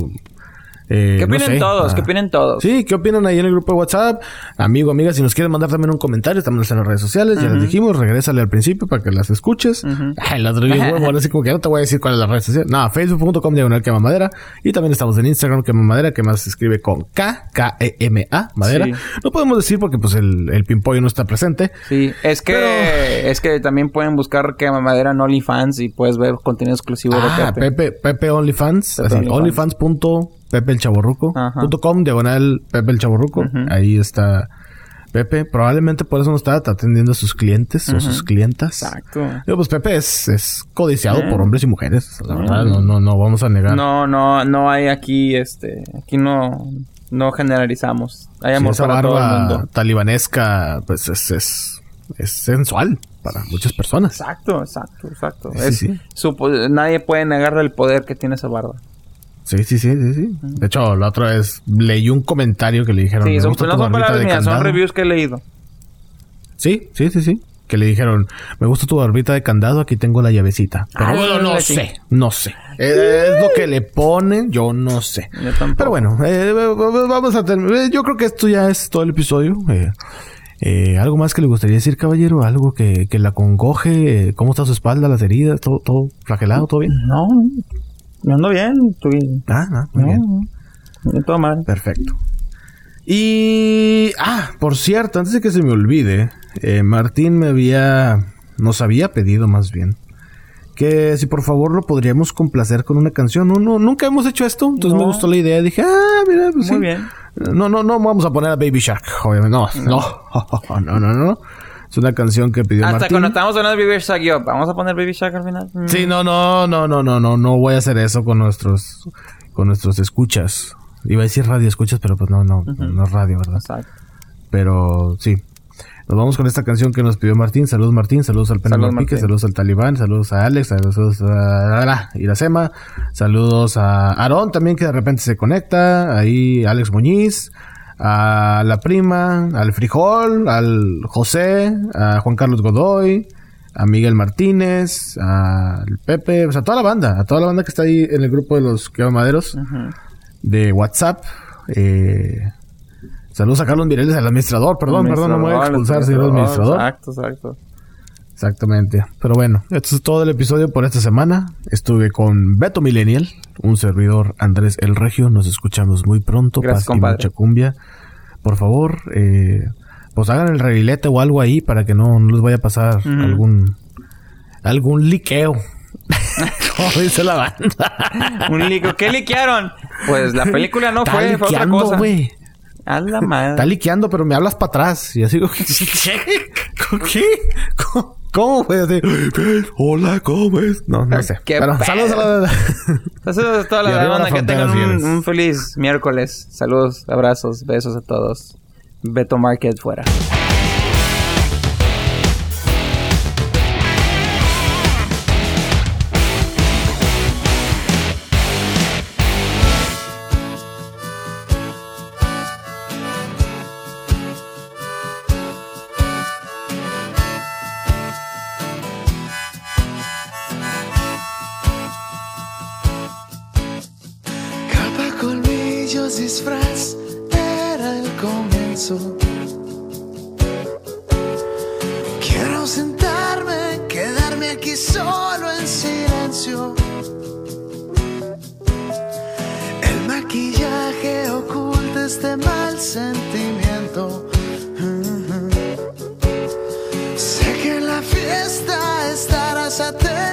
[0.89, 1.91] Eh, ¿Qué no opinan sé, todos?
[1.91, 2.61] ah, ¿Qué opinan todos?
[2.63, 4.21] Sí, ¿qué opinan ahí en el grupo de WhatsApp?
[4.57, 7.49] Amigo, amiga, si nos quieren mandar también un comentario, también en las redes sociales, ya
[7.49, 9.83] les dijimos, regrésale al principio para que las escuches.
[9.83, 10.13] Ujú.
[10.17, 12.13] Ay, el otro día, bueno, así como que ya no te voy a decir cuál
[12.15, 12.65] es la red social.
[12.67, 14.29] No, facebook.com diagonal quema madera.
[14.63, 18.85] Y también estamos en Instagram quema madera, que más se escribe con K, K-E-M-A, madera.
[18.85, 18.91] Sí.
[19.23, 21.71] No podemos decir porque pues el, el pimpollo no está presente.
[21.89, 26.17] Sí, es que Pero- es que también pueden buscar que Mamadera en OnlyFans y puedes
[26.17, 27.71] ver contenido exclusivo Ah, de Pepe.
[27.71, 29.75] Pepe, Pepe OnlyFans, Pepe así, OnlyFans.
[30.61, 33.43] OnlyFans.pepe el diagonal Pepe el chaborruco.
[33.69, 34.49] Ahí está
[35.11, 35.45] Pepe.
[35.45, 38.81] Probablemente por eso no está atendiendo a sus clientes o sus clientas.
[38.83, 39.21] Exacto.
[39.45, 41.27] Digo, pues Pepe es, es codiciado Eh.
[41.29, 42.19] por hombres y mujeres.
[42.25, 43.75] La verdad, no, no, no vamos a negar.
[43.75, 46.65] No, no, no hay aquí, este, aquí no,
[47.11, 48.27] no generalizamos.
[48.41, 49.69] Hay Sí, amor esa para todo el barba mundo.
[49.71, 51.81] talibanesca, pues es, es,
[52.17, 54.19] es sensual para muchas personas.
[54.19, 55.51] Exacto, exacto, exacto.
[55.53, 55.99] Sí, Es- sí.
[56.15, 58.73] su po- nadie puede negarle el poder que tiene esa barba.
[59.43, 60.37] Sí, sí, sí, sí, sí.
[60.41, 63.27] De hecho, la otra vez leí un comentario que le dijeron.
[63.27, 64.63] Sí, "Me son, no son palabras de mías, son candado".
[64.63, 65.41] reviews que he leído.
[66.55, 67.41] Sí, sí, sí, sí.
[67.67, 68.27] Que le dijeron,
[68.59, 70.87] me gusta tu barbita de candado, aquí tengo la llavecita.
[70.93, 71.75] Pero Ah, bueno, no sí.
[71.75, 72.51] sé, no sé.
[72.77, 75.29] Eh, es lo que le ponen, yo no sé.
[75.41, 75.49] Yo.
[75.75, 77.89] Pero bueno, eh, vamos a terminar.
[77.89, 79.55] Yo creo que esto ya es todo el episodio.
[79.69, 79.91] Eh,
[80.61, 82.43] eh, ¿Algo más que le gustaría decir, caballero?
[82.43, 84.29] ¿Algo que, que la congoje?
[84.29, 85.59] Eh, ¿Cómo está su espalda, las heridas?
[85.59, 86.67] ¿Todo, todo flagelado?
[86.67, 86.93] ¿Todo bien?
[87.07, 87.27] No,
[88.23, 89.43] yo ando bien, estoy...
[89.47, 90.21] Ah, ah, muy bien.
[91.03, 91.63] No, todo mal.
[91.65, 92.15] Perfecto.
[93.05, 94.11] Y...
[94.19, 96.29] Ah, por cierto, antes de que se me olvide,
[96.61, 98.25] eh, Martín me había,
[98.57, 99.95] nos había pedido más bien,
[100.75, 103.47] que si por favor lo podríamos complacer con una canción.
[103.49, 105.07] No, no, nunca hemos hecho esto, entonces me No.
[105.07, 105.61] gustó la idea.
[105.61, 106.77] Dije, ah, mira, pues Muy sí.
[106.79, 107.05] bien.
[107.35, 109.57] No, no, no vamos a poner a Baby Shark, obviamente.
[109.57, 110.01] No, no,
[110.81, 111.37] no, no, no.
[111.93, 113.09] Es una canción que pidió Hasta Martín.
[113.11, 115.69] cuando estábamos hablando de Baby Shark, yo, ¿vamos a poner Baby Shark al final?
[115.75, 115.85] Mm.
[115.85, 119.07] Sí, no, no, no, no, no, no, no voy a hacer eso con nuestros,
[119.53, 120.75] con nuestros escuchas.
[121.05, 123.57] Iba a decir radio escuchas, pero pues no, no, no es radio, ¿verdad?
[123.57, 123.91] Exacto.
[124.49, 125.35] Pero sí.
[126.09, 127.67] Nos vamos con esta canción que nos pidió Martín.
[127.67, 129.21] Saludos Martín, saludos al Pena Saludos, Marpique, Martín.
[129.27, 132.71] saludos al Talibán, saludos a Alex, saludos a Iracema,
[133.11, 137.51] saludos a Aarón también que de repente se conecta, ahí Alex Muñiz,
[138.05, 143.25] a la prima, al Frijol, al José, a Juan Carlos Godoy,
[143.73, 147.69] a Miguel Martínez, al Pepe, pues a toda la banda, a toda la banda que
[147.69, 149.89] está ahí en el grupo de los Maderos Ujú.
[150.41, 151.23] de WhatsApp.
[151.69, 152.41] Eh,
[153.31, 154.77] saludos a Carlos Mireles, al administrador.
[154.77, 156.75] Perdón, perdón, no me voy a expulsar, señor administrador.
[156.75, 157.57] Exacto, exacto.
[158.33, 159.05] Exactamente.
[159.21, 161.53] Pero bueno, esto es todo el episodio por esta semana.
[161.71, 163.29] Estuve con Beto Millennial,
[163.61, 165.29] un servidor Andrés El Regio.
[165.29, 166.61] Nos escuchamos muy pronto.
[166.61, 167.17] Gracias, compadre.
[167.17, 167.75] mucha cumbia.
[168.41, 169.65] Por favor, eh,
[170.13, 173.01] pues hagan el reguilete o algo ahí para que no, no les vaya a pasar
[173.05, 173.75] algún
[174.63, 175.53] algún liqueo.
[176.75, 178.49] Como dice la banda.
[178.49, 178.95] Un lico.
[178.95, 179.71] ¿Qué liquearon?
[180.07, 181.97] Pues la película no Está fue, fue otra liqueando, cosa.
[181.97, 182.31] güey.
[182.85, 183.51] A la madre.
[183.51, 185.15] Está liqueando, pero me hablas para atrás.
[185.15, 185.39] Y así,
[186.03, 186.19] ¿qué?
[186.89, 187.23] ¿Con qué?
[187.77, 188.79] ¿Cómo, cómo güey?
[188.79, 188.99] Así,
[189.77, 190.83] Hola, ¿cómo es?
[190.87, 191.39] No, no sé.
[191.45, 192.49] Pero saludos a la...
[193.33, 196.47] Saludos a toda la banda que tengan un feliz miércoles.
[196.49, 198.57] Saludos, abrazos, besos a todos.
[199.03, 200.03] Beto Market fuera.
[232.21, 236.73] Quiero ausentarme, quedarme aquí solo en silencio.
[239.81, 244.29] El maquillaje oculta este mal sentimiento.
[247.17, 250.32] Sé que en la fiesta estarás atenta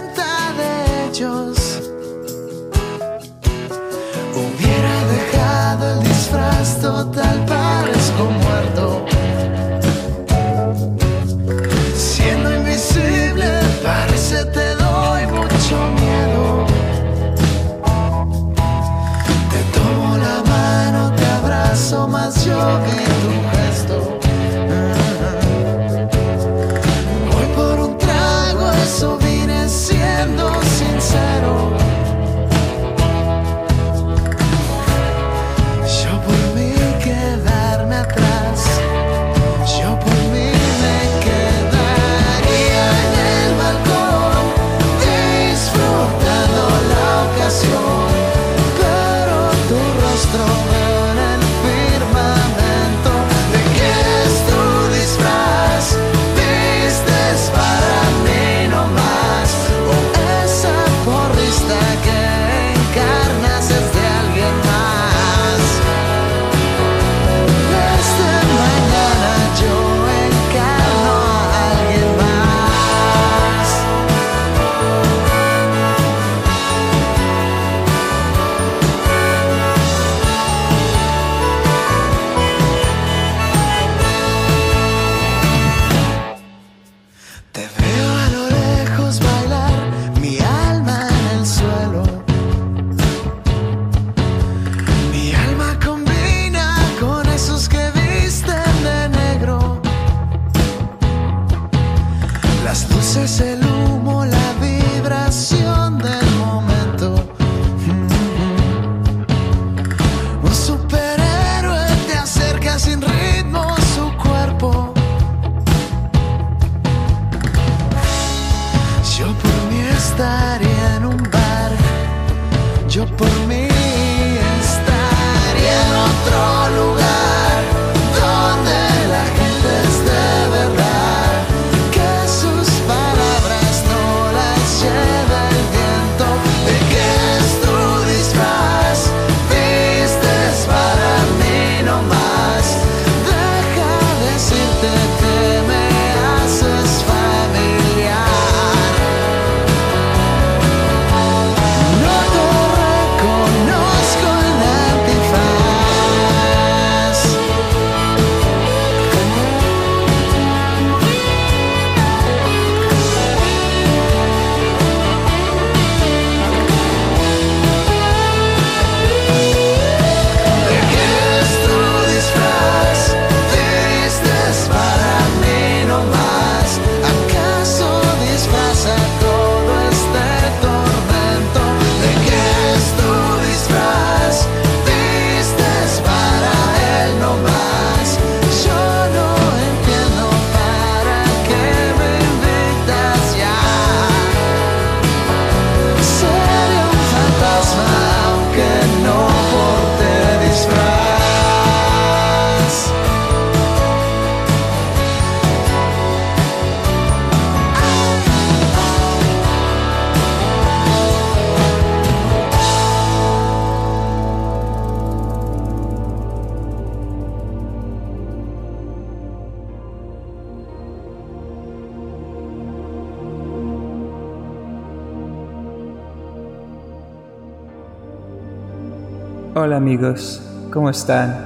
[230.91, 231.37] ¿cómo están?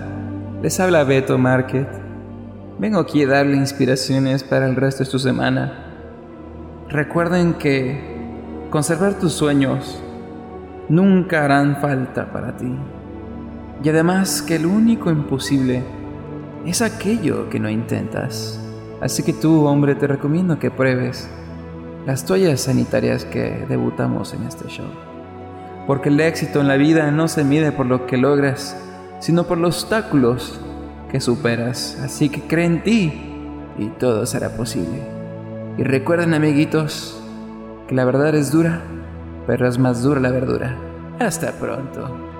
[0.62, 1.86] Les habla Beto Market.
[2.78, 5.84] Vengo aquí a darle inspiraciones para el resto de su semana.
[6.88, 8.00] Recuerden que
[8.70, 10.00] conservar tus sueños
[10.88, 12.74] nunca harán falta para ti.
[13.82, 15.82] Y además que el único imposible
[16.64, 18.58] es aquello que no intentas.
[19.02, 21.28] Así que tú, hombre, te recomiendo que pruebes
[22.06, 24.88] las toallas sanitarias que debutamos en este show.
[25.86, 28.80] Porque el éxito en la vida no se mide por lo que logras,
[29.24, 30.60] sino por los obstáculos
[31.10, 31.98] que superas.
[32.04, 33.10] Así que cree en ti
[33.78, 35.02] y todo será posible.
[35.78, 37.18] Y recuerden, amiguitos,
[37.88, 38.82] que la verdad es dura,
[39.46, 40.76] pero es más dura la verdura.
[41.18, 42.33] Hasta pronto.